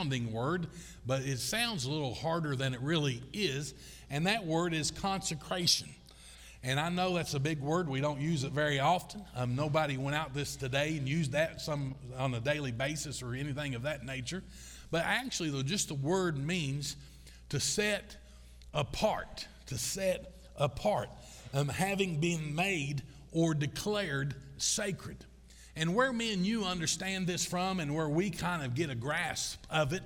sounding 0.00 0.32
word, 0.32 0.68
but 1.08 1.22
it 1.22 1.40
sounds 1.40 1.84
a 1.84 1.90
little 1.90 2.14
harder 2.14 2.54
than 2.54 2.72
it 2.72 2.80
really 2.80 3.20
is, 3.32 3.74
and 4.10 4.28
that 4.28 4.46
word 4.46 4.72
is 4.72 4.92
consecration. 4.92 5.88
And 6.62 6.78
I 6.78 6.88
know 6.88 7.16
that's 7.16 7.34
a 7.34 7.40
big 7.40 7.60
word. 7.60 7.88
We 7.88 8.00
don't 8.00 8.20
use 8.20 8.44
it 8.44 8.52
very 8.52 8.78
often. 8.78 9.24
Um, 9.34 9.56
nobody 9.56 9.96
went 9.96 10.14
out 10.14 10.34
this 10.34 10.54
today 10.54 10.96
and 10.96 11.08
used 11.08 11.32
that 11.32 11.60
some 11.60 11.96
on 12.16 12.32
a 12.32 12.38
daily 12.38 12.70
basis 12.70 13.24
or 13.24 13.34
anything 13.34 13.74
of 13.74 13.82
that 13.82 14.04
nature. 14.04 14.44
But 14.92 15.02
actually, 15.04 15.50
though, 15.50 15.64
just 15.64 15.88
the 15.88 15.94
word 15.94 16.38
means 16.38 16.94
to 17.48 17.58
set 17.58 18.14
apart, 18.72 19.48
to 19.66 19.76
set 19.76 20.32
apart, 20.54 21.08
um, 21.52 21.68
having 21.68 22.20
been 22.20 22.54
made 22.54 23.02
or 23.32 23.52
declared 23.52 24.36
sacred. 24.58 25.24
And 25.78 25.94
where 25.94 26.12
me 26.12 26.32
and 26.32 26.44
you 26.44 26.64
understand 26.64 27.28
this 27.28 27.44
from, 27.44 27.78
and 27.78 27.94
where 27.94 28.08
we 28.08 28.30
kind 28.30 28.64
of 28.64 28.74
get 28.74 28.90
a 28.90 28.96
grasp 28.96 29.64
of 29.70 29.92
it, 29.92 30.02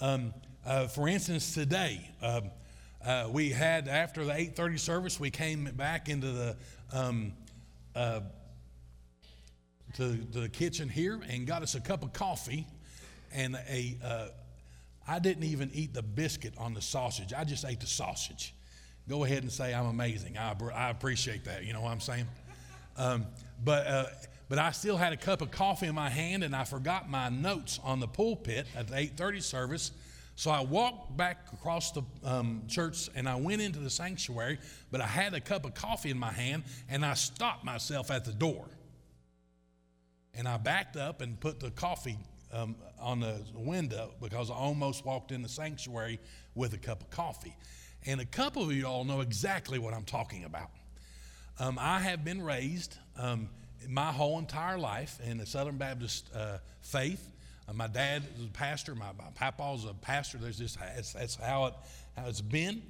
um, 0.00 0.34
uh, 0.66 0.86
for 0.86 1.08
instance, 1.08 1.54
today. 1.54 2.10
Um, 2.20 2.50
uh, 3.02 3.28
we 3.32 3.48
had 3.48 3.88
after 3.88 4.22
the 4.22 4.32
8:30 4.32 4.78
service, 4.78 5.18
we 5.18 5.30
came 5.30 5.64
back 5.64 6.10
into 6.10 6.30
the 6.30 6.56
um, 6.92 7.32
uh, 7.96 8.20
to, 9.94 10.08
the 10.08 10.50
kitchen 10.50 10.90
here 10.90 11.22
and 11.26 11.46
got 11.46 11.62
us 11.62 11.74
a 11.74 11.80
cup 11.80 12.02
of 12.02 12.12
coffee 12.12 12.66
and 13.32 13.56
a. 13.70 13.96
Uh, 14.04 14.26
I 15.08 15.20
didn't 15.20 15.44
even 15.44 15.70
eat 15.72 15.94
the 15.94 16.02
biscuit 16.02 16.52
on 16.58 16.74
the 16.74 16.82
sausage. 16.82 17.32
I 17.32 17.44
just 17.44 17.64
ate 17.64 17.80
the 17.80 17.86
sausage. 17.86 18.54
Go 19.08 19.24
ahead 19.24 19.42
and 19.42 19.50
say 19.50 19.72
I'm 19.72 19.86
amazing. 19.86 20.36
I, 20.36 20.54
I 20.74 20.90
appreciate 20.90 21.46
that. 21.46 21.64
You 21.64 21.72
know 21.72 21.80
what 21.80 21.92
I'm 21.92 22.00
saying? 22.00 22.26
Um, 22.98 23.26
but 23.64 23.86
uh, 23.86 24.04
but 24.52 24.58
I 24.58 24.70
still 24.72 24.98
had 24.98 25.14
a 25.14 25.16
cup 25.16 25.40
of 25.40 25.50
coffee 25.50 25.86
in 25.86 25.94
my 25.94 26.10
hand, 26.10 26.44
and 26.44 26.54
I 26.54 26.64
forgot 26.64 27.08
my 27.08 27.30
notes 27.30 27.80
on 27.82 28.00
the 28.00 28.06
pulpit 28.06 28.66
at 28.76 28.86
the 28.86 28.96
8:30 28.96 29.40
service. 29.40 29.92
So 30.36 30.50
I 30.50 30.60
walked 30.60 31.16
back 31.16 31.46
across 31.54 31.90
the 31.92 32.02
um, 32.22 32.64
church 32.68 33.08
and 33.14 33.26
I 33.26 33.36
went 33.36 33.62
into 33.62 33.78
the 33.78 33.88
sanctuary, 33.88 34.58
but 34.90 35.00
I 35.00 35.06
had 35.06 35.32
a 35.32 35.40
cup 35.40 35.64
of 35.64 35.72
coffee 35.72 36.10
in 36.10 36.18
my 36.18 36.30
hand 36.30 36.64
and 36.90 37.02
I 37.02 37.14
stopped 37.14 37.64
myself 37.64 38.10
at 38.10 38.26
the 38.26 38.32
door. 38.34 38.66
And 40.34 40.46
I 40.46 40.58
backed 40.58 40.98
up 40.98 41.22
and 41.22 41.40
put 41.40 41.58
the 41.58 41.70
coffee 41.70 42.18
um, 42.52 42.76
on 43.00 43.20
the 43.20 43.42
window 43.54 44.12
because 44.20 44.50
I 44.50 44.54
almost 44.54 45.06
walked 45.06 45.32
in 45.32 45.40
the 45.40 45.48
sanctuary 45.48 46.20
with 46.54 46.74
a 46.74 46.78
cup 46.78 47.00
of 47.00 47.08
coffee. 47.08 47.56
And 48.04 48.20
a 48.20 48.26
couple 48.26 48.62
of 48.64 48.72
you 48.74 48.84
all 48.84 49.04
know 49.04 49.22
exactly 49.22 49.78
what 49.78 49.94
I'm 49.94 50.04
talking 50.04 50.44
about. 50.44 50.68
Um, 51.58 51.78
I 51.80 52.00
have 52.00 52.22
been 52.22 52.42
raised 52.42 52.98
um, 53.16 53.48
my 53.88 54.12
whole 54.12 54.38
entire 54.38 54.78
life 54.78 55.18
in 55.24 55.38
the 55.38 55.46
Southern 55.46 55.76
Baptist 55.76 56.28
uh, 56.34 56.58
faith. 56.80 57.30
Uh, 57.68 57.72
my 57.72 57.86
dad 57.86 58.22
is 58.38 58.44
a 58.44 58.48
pastor. 58.48 58.94
My, 58.94 59.12
my 59.18 59.30
papa's 59.34 59.84
a 59.84 59.94
pastor. 59.94 60.38
There's 60.38 60.58
just 60.58 60.78
that's, 60.78 61.12
that's 61.12 61.36
how 61.36 61.66
it 61.66 61.74
how 62.16 62.26
it's 62.26 62.40
been, 62.40 62.82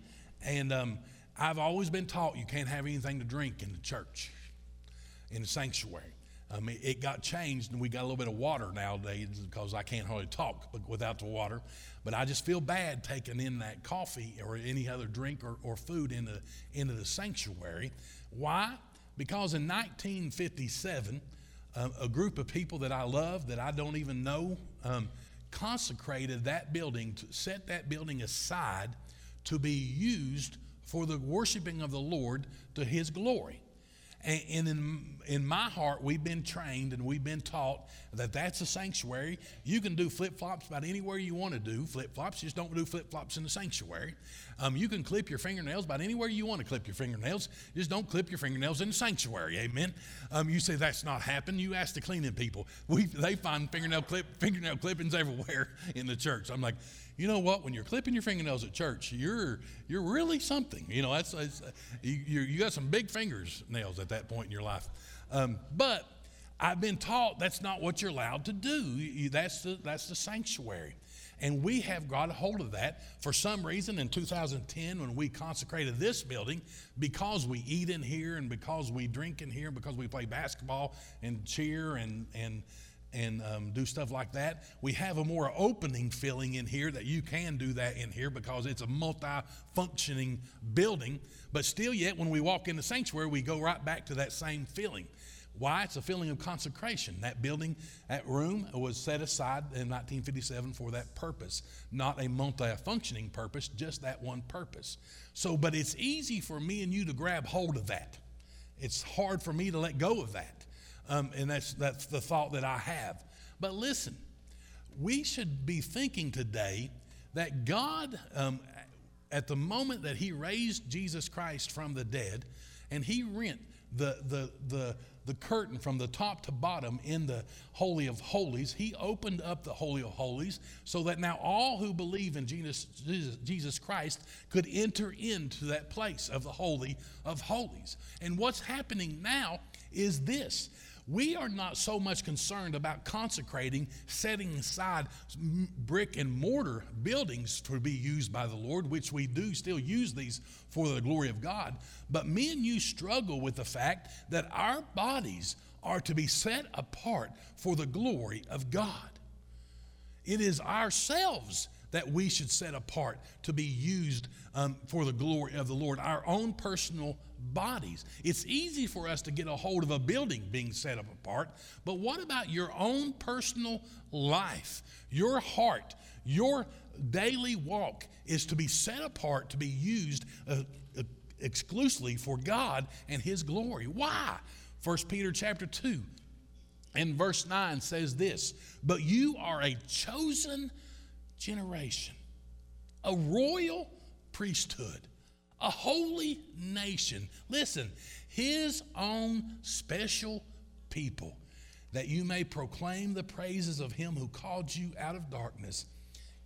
and 0.44 0.72
um, 0.72 0.98
I've 1.38 1.58
always 1.58 1.90
been 1.90 2.06
taught 2.06 2.36
you 2.36 2.46
can't 2.46 2.68
have 2.68 2.86
anything 2.86 3.18
to 3.20 3.24
drink 3.24 3.62
in 3.62 3.72
the 3.72 3.78
church, 3.78 4.32
in 5.30 5.42
the 5.42 5.48
sanctuary. 5.48 6.12
I 6.54 6.60
mean, 6.60 6.78
it 6.82 7.00
got 7.00 7.22
changed, 7.22 7.72
and 7.72 7.80
we 7.80 7.88
got 7.88 8.00
a 8.00 8.02
little 8.02 8.18
bit 8.18 8.28
of 8.28 8.34
water 8.34 8.70
nowadays 8.74 9.38
because 9.38 9.72
I 9.72 9.82
can't 9.82 10.06
hardly 10.06 10.26
talk 10.26 10.68
without 10.86 11.18
the 11.18 11.24
water. 11.24 11.62
But 12.04 12.12
I 12.12 12.26
just 12.26 12.44
feel 12.44 12.60
bad 12.60 13.02
taking 13.02 13.40
in 13.40 13.60
that 13.60 13.82
coffee 13.82 14.34
or 14.44 14.56
any 14.56 14.86
other 14.86 15.06
drink 15.06 15.44
or, 15.44 15.56
or 15.62 15.76
food 15.76 16.12
into, 16.12 16.42
into 16.74 16.92
the 16.92 17.06
sanctuary. 17.06 17.92
Why? 18.30 18.74
Because 19.16 19.54
in 19.54 19.68
1957, 19.68 21.20
um, 21.74 21.92
a 22.00 22.08
group 22.08 22.38
of 22.38 22.46
people 22.46 22.78
that 22.78 22.92
I 22.92 23.02
love 23.02 23.46
that 23.48 23.58
I 23.58 23.70
don't 23.70 23.96
even 23.96 24.22
know 24.22 24.58
um, 24.84 25.08
consecrated 25.50 26.44
that 26.44 26.72
building, 26.72 27.16
set 27.30 27.66
that 27.68 27.88
building 27.88 28.22
aside 28.22 28.90
to 29.44 29.58
be 29.58 29.70
used 29.70 30.56
for 30.84 31.06
the 31.06 31.18
worshiping 31.18 31.82
of 31.82 31.90
the 31.90 31.98
Lord 31.98 32.46
to 32.74 32.84
His 32.84 33.10
glory. 33.10 33.60
And 34.24 34.68
in, 34.68 35.04
in 35.26 35.46
my 35.46 35.64
heart, 35.64 36.02
we've 36.02 36.22
been 36.22 36.42
trained 36.42 36.92
and 36.92 37.04
we've 37.04 37.22
been 37.22 37.40
taught 37.40 37.88
that 38.14 38.32
that's 38.32 38.60
a 38.60 38.66
sanctuary. 38.66 39.38
You 39.64 39.80
can 39.80 39.94
do 39.94 40.10
flip 40.10 40.38
flops 40.38 40.68
about 40.68 40.84
anywhere 40.84 41.18
you 41.18 41.34
want 41.34 41.54
to 41.54 41.60
do 41.60 41.84
flip 41.84 42.14
flops, 42.14 42.40
just 42.40 42.56
don't 42.56 42.74
do 42.74 42.84
flip 42.84 43.10
flops 43.10 43.36
in 43.36 43.42
the 43.42 43.48
sanctuary. 43.48 44.14
Um, 44.58 44.76
you 44.76 44.88
can 44.88 45.02
clip 45.02 45.30
your 45.30 45.38
fingernails 45.38 45.84
about 45.84 46.00
anywhere 46.00 46.28
you 46.28 46.46
want 46.46 46.60
to 46.60 46.66
clip 46.66 46.86
your 46.86 46.94
fingernails, 46.94 47.48
just 47.74 47.90
don't 47.90 48.08
clip 48.08 48.30
your 48.30 48.38
fingernails 48.38 48.80
in 48.80 48.88
the 48.88 48.94
sanctuary. 48.94 49.58
Amen. 49.58 49.94
Um, 50.30 50.48
you 50.48 50.60
say 50.60 50.74
that's 50.74 51.04
not 51.04 51.22
happened. 51.22 51.60
You 51.60 51.74
ask 51.74 51.94
the 51.94 52.00
cleaning 52.00 52.32
people. 52.32 52.66
We, 52.88 53.06
they 53.06 53.34
find 53.34 53.70
fingernail, 53.70 54.02
clip, 54.02 54.26
fingernail 54.38 54.76
clippings 54.76 55.14
everywhere 55.14 55.68
in 55.94 56.06
the 56.06 56.16
church. 56.16 56.50
I'm 56.50 56.60
like, 56.60 56.76
you 57.16 57.28
know 57.28 57.38
what? 57.38 57.62
When 57.62 57.74
you're 57.74 57.84
clipping 57.84 58.14
your 58.14 58.22
fingernails 58.22 58.64
at 58.64 58.72
church, 58.72 59.12
you're 59.12 59.60
you're 59.86 60.02
really 60.02 60.40
something. 60.40 60.86
You 60.88 61.02
know, 61.02 61.12
that's, 61.12 61.32
that's 61.32 61.62
you, 62.02 62.40
you 62.40 62.58
got 62.58 62.72
some 62.72 62.88
big 62.88 63.10
fingers 63.10 63.62
nails 63.68 63.98
at 63.98 64.08
that 64.08 64.28
point 64.28 64.46
in 64.46 64.52
your 64.52 64.62
life. 64.62 64.88
Um, 65.32 65.58
but 65.76 66.06
I've 66.60 66.80
been 66.80 66.96
taught 66.96 67.38
that's 67.40 67.62
not 67.62 67.80
what 67.80 68.02
you're 68.02 68.10
allowed 68.10 68.44
to 68.44 68.52
do. 68.52 68.82
You, 68.82 69.30
that's 69.30 69.62
the 69.62 69.78
that's 69.82 70.08
the 70.08 70.14
sanctuary. 70.14 70.94
And 71.40 71.64
we 71.64 71.80
have 71.80 72.06
got 72.06 72.30
a 72.30 72.32
hold 72.32 72.60
of 72.60 72.70
that 72.70 73.02
for 73.20 73.32
some 73.32 73.66
reason 73.66 73.98
in 73.98 74.08
2010 74.08 75.00
when 75.00 75.16
we 75.16 75.28
consecrated 75.28 75.98
this 75.98 76.22
building 76.22 76.62
because 77.00 77.48
we 77.48 77.64
eat 77.66 77.90
in 77.90 78.00
here 78.00 78.36
and 78.36 78.48
because 78.48 78.92
we 78.92 79.08
drink 79.08 79.42
in 79.42 79.50
here, 79.50 79.72
because 79.72 79.96
we 79.96 80.06
play 80.06 80.24
basketball 80.24 80.94
and 81.20 81.44
cheer 81.44 81.96
and, 81.96 82.26
and 82.32 82.62
and 83.14 83.42
um, 83.42 83.70
do 83.72 83.84
stuff 83.86 84.10
like 84.10 84.32
that. 84.32 84.64
We 84.80 84.92
have 84.92 85.18
a 85.18 85.24
more 85.24 85.52
opening 85.56 86.10
feeling 86.10 86.54
in 86.54 86.66
here 86.66 86.90
that 86.90 87.04
you 87.04 87.22
can 87.22 87.56
do 87.56 87.72
that 87.74 87.96
in 87.96 88.10
here 88.10 88.30
because 88.30 88.66
it's 88.66 88.82
a 88.82 88.86
multi 88.86 89.26
functioning 89.74 90.40
building. 90.74 91.20
But 91.52 91.64
still, 91.64 91.92
yet, 91.92 92.16
when 92.16 92.30
we 92.30 92.40
walk 92.40 92.68
in 92.68 92.76
the 92.76 92.82
sanctuary, 92.82 93.26
we 93.26 93.42
go 93.42 93.60
right 93.60 93.82
back 93.84 94.06
to 94.06 94.14
that 94.16 94.32
same 94.32 94.64
feeling. 94.64 95.06
Why? 95.58 95.84
It's 95.84 95.96
a 95.96 96.02
feeling 96.02 96.30
of 96.30 96.38
consecration. 96.38 97.16
That 97.20 97.42
building, 97.42 97.76
that 98.08 98.26
room 98.26 98.66
was 98.72 98.96
set 98.96 99.20
aside 99.20 99.64
in 99.74 99.88
1957 99.88 100.72
for 100.72 100.92
that 100.92 101.14
purpose, 101.14 101.62
not 101.90 102.22
a 102.22 102.28
multi 102.28 102.74
functioning 102.84 103.28
purpose, 103.28 103.68
just 103.68 104.02
that 104.02 104.22
one 104.22 104.42
purpose. 104.48 104.96
So, 105.34 105.56
but 105.56 105.74
it's 105.74 105.94
easy 105.96 106.40
for 106.40 106.58
me 106.58 106.82
and 106.82 106.92
you 106.92 107.04
to 107.04 107.12
grab 107.12 107.46
hold 107.46 107.76
of 107.76 107.88
that. 107.88 108.16
It's 108.78 109.02
hard 109.02 109.42
for 109.42 109.52
me 109.52 109.70
to 109.70 109.78
let 109.78 109.98
go 109.98 110.22
of 110.22 110.32
that. 110.32 110.61
Um, 111.08 111.30
and 111.36 111.50
that's, 111.50 111.74
that's 111.74 112.06
the 112.06 112.20
thought 112.20 112.52
that 112.52 112.64
I 112.64 112.78
have. 112.78 113.22
But 113.60 113.74
listen, 113.74 114.16
we 115.00 115.24
should 115.24 115.66
be 115.66 115.80
thinking 115.80 116.30
today 116.30 116.90
that 117.34 117.64
God, 117.64 118.18
um, 118.34 118.60
at 119.30 119.48
the 119.48 119.56
moment 119.56 120.02
that 120.02 120.16
He 120.16 120.32
raised 120.32 120.88
Jesus 120.88 121.28
Christ 121.28 121.70
from 121.70 121.94
the 121.94 122.04
dead, 122.04 122.44
and 122.90 123.04
He 123.04 123.22
rent 123.22 123.60
the, 123.96 124.18
the, 124.28 124.50
the, 124.68 124.96
the 125.26 125.34
curtain 125.34 125.78
from 125.78 125.98
the 125.98 126.06
top 126.06 126.42
to 126.42 126.52
bottom 126.52 126.98
in 127.04 127.26
the 127.26 127.44
Holy 127.72 128.06
of 128.06 128.20
Holies, 128.20 128.72
He 128.72 128.94
opened 128.98 129.40
up 129.42 129.64
the 129.64 129.72
Holy 129.72 130.02
of 130.02 130.10
Holies 130.10 130.60
so 130.84 131.02
that 131.04 131.18
now 131.18 131.38
all 131.42 131.78
who 131.78 131.94
believe 131.94 132.36
in 132.36 132.46
Jesus, 132.46 132.84
Jesus 133.44 133.78
Christ 133.78 134.20
could 134.50 134.66
enter 134.70 135.14
into 135.18 135.66
that 135.66 135.90
place 135.90 136.28
of 136.28 136.42
the 136.42 136.52
Holy 136.52 136.96
of 137.24 137.40
Holies. 137.40 137.96
And 138.20 138.36
what's 138.36 138.60
happening 138.60 139.20
now 139.22 139.60
is 139.92 140.20
this 140.22 140.70
we 141.08 141.34
are 141.34 141.48
not 141.48 141.76
so 141.76 141.98
much 141.98 142.24
concerned 142.24 142.74
about 142.74 143.04
consecrating, 143.04 143.88
setting 144.06 144.52
aside 144.52 145.08
brick 145.78 146.16
and 146.16 146.30
mortar 146.32 146.84
buildings 147.02 147.60
to 147.62 147.80
be 147.80 147.90
used 147.90 148.32
by 148.32 148.46
the 148.46 148.56
Lord, 148.56 148.88
which 148.88 149.12
we 149.12 149.26
do 149.26 149.54
still 149.54 149.78
use 149.78 150.14
these 150.14 150.40
for 150.70 150.88
the 150.88 151.00
glory 151.00 151.28
of 151.28 151.40
God. 151.40 151.76
But 152.10 152.28
me 152.28 152.52
and 152.52 152.64
you 152.64 152.78
struggle 152.78 153.40
with 153.40 153.56
the 153.56 153.64
fact 153.64 154.10
that 154.30 154.48
our 154.52 154.82
bodies 154.94 155.56
are 155.82 156.00
to 156.00 156.14
be 156.14 156.28
set 156.28 156.66
apart 156.74 157.30
for 157.56 157.74
the 157.74 157.86
glory 157.86 158.44
of 158.48 158.70
God. 158.70 159.10
It 160.24 160.40
is 160.40 160.60
ourselves 160.60 161.68
that 161.92 162.10
we 162.10 162.28
should 162.28 162.50
set 162.50 162.74
apart 162.74 163.20
to 163.44 163.52
be 163.52 163.64
used 163.64 164.28
um, 164.54 164.76
for 164.88 165.04
the 165.04 165.12
glory 165.12 165.54
of 165.54 165.68
the 165.68 165.74
Lord, 165.74 165.98
our 165.98 166.22
own 166.26 166.52
personal 166.52 167.16
bodies. 167.52 168.04
It's 168.24 168.46
easy 168.46 168.86
for 168.86 169.08
us 169.08 169.22
to 169.22 169.30
get 169.30 169.46
a 169.46 169.56
hold 169.56 169.82
of 169.82 169.90
a 169.90 169.98
building 169.98 170.48
being 170.50 170.72
set 170.72 170.98
up 170.98 171.06
apart, 171.12 171.50
but 171.84 171.98
what 171.98 172.22
about 172.22 172.50
your 172.50 172.70
own 172.76 173.12
personal 173.14 173.82
life? 174.10 174.82
Your 175.10 175.40
heart, 175.40 175.94
your 176.24 176.66
daily 177.10 177.56
walk 177.56 178.06
is 178.26 178.46
to 178.46 178.56
be 178.56 178.68
set 178.68 179.02
apart 179.02 179.50
to 179.50 179.56
be 179.56 179.66
used 179.66 180.24
uh, 180.48 180.62
uh, 180.98 181.02
exclusively 181.40 182.16
for 182.16 182.36
God 182.36 182.86
and 183.08 183.20
His 183.20 183.42
glory. 183.42 183.86
Why? 183.86 184.36
1 184.84 184.96
Peter 185.08 185.32
chapter 185.32 185.66
2 185.66 186.00
and 186.94 187.14
verse 187.14 187.46
9 187.46 187.80
says 187.80 188.16
this 188.16 188.54
But 188.82 189.02
you 189.02 189.36
are 189.38 189.62
a 189.62 189.76
chosen 189.88 190.70
generation, 191.44 192.14
a 193.04 193.14
royal 193.14 193.90
priesthood 194.32 195.00
a 195.62 195.70
holy 195.70 196.40
nation. 196.58 197.28
Listen, 197.48 197.90
his 198.28 198.82
own 198.96 199.44
special 199.62 200.42
people, 200.90 201.36
that 201.92 202.08
you 202.08 202.24
may 202.24 202.44
proclaim 202.44 203.14
the 203.14 203.22
praises 203.22 203.80
of 203.80 203.92
him 203.92 204.16
who 204.16 204.28
called 204.28 204.74
you 204.74 204.90
out 204.98 205.14
of 205.14 205.30
darkness 205.30 205.86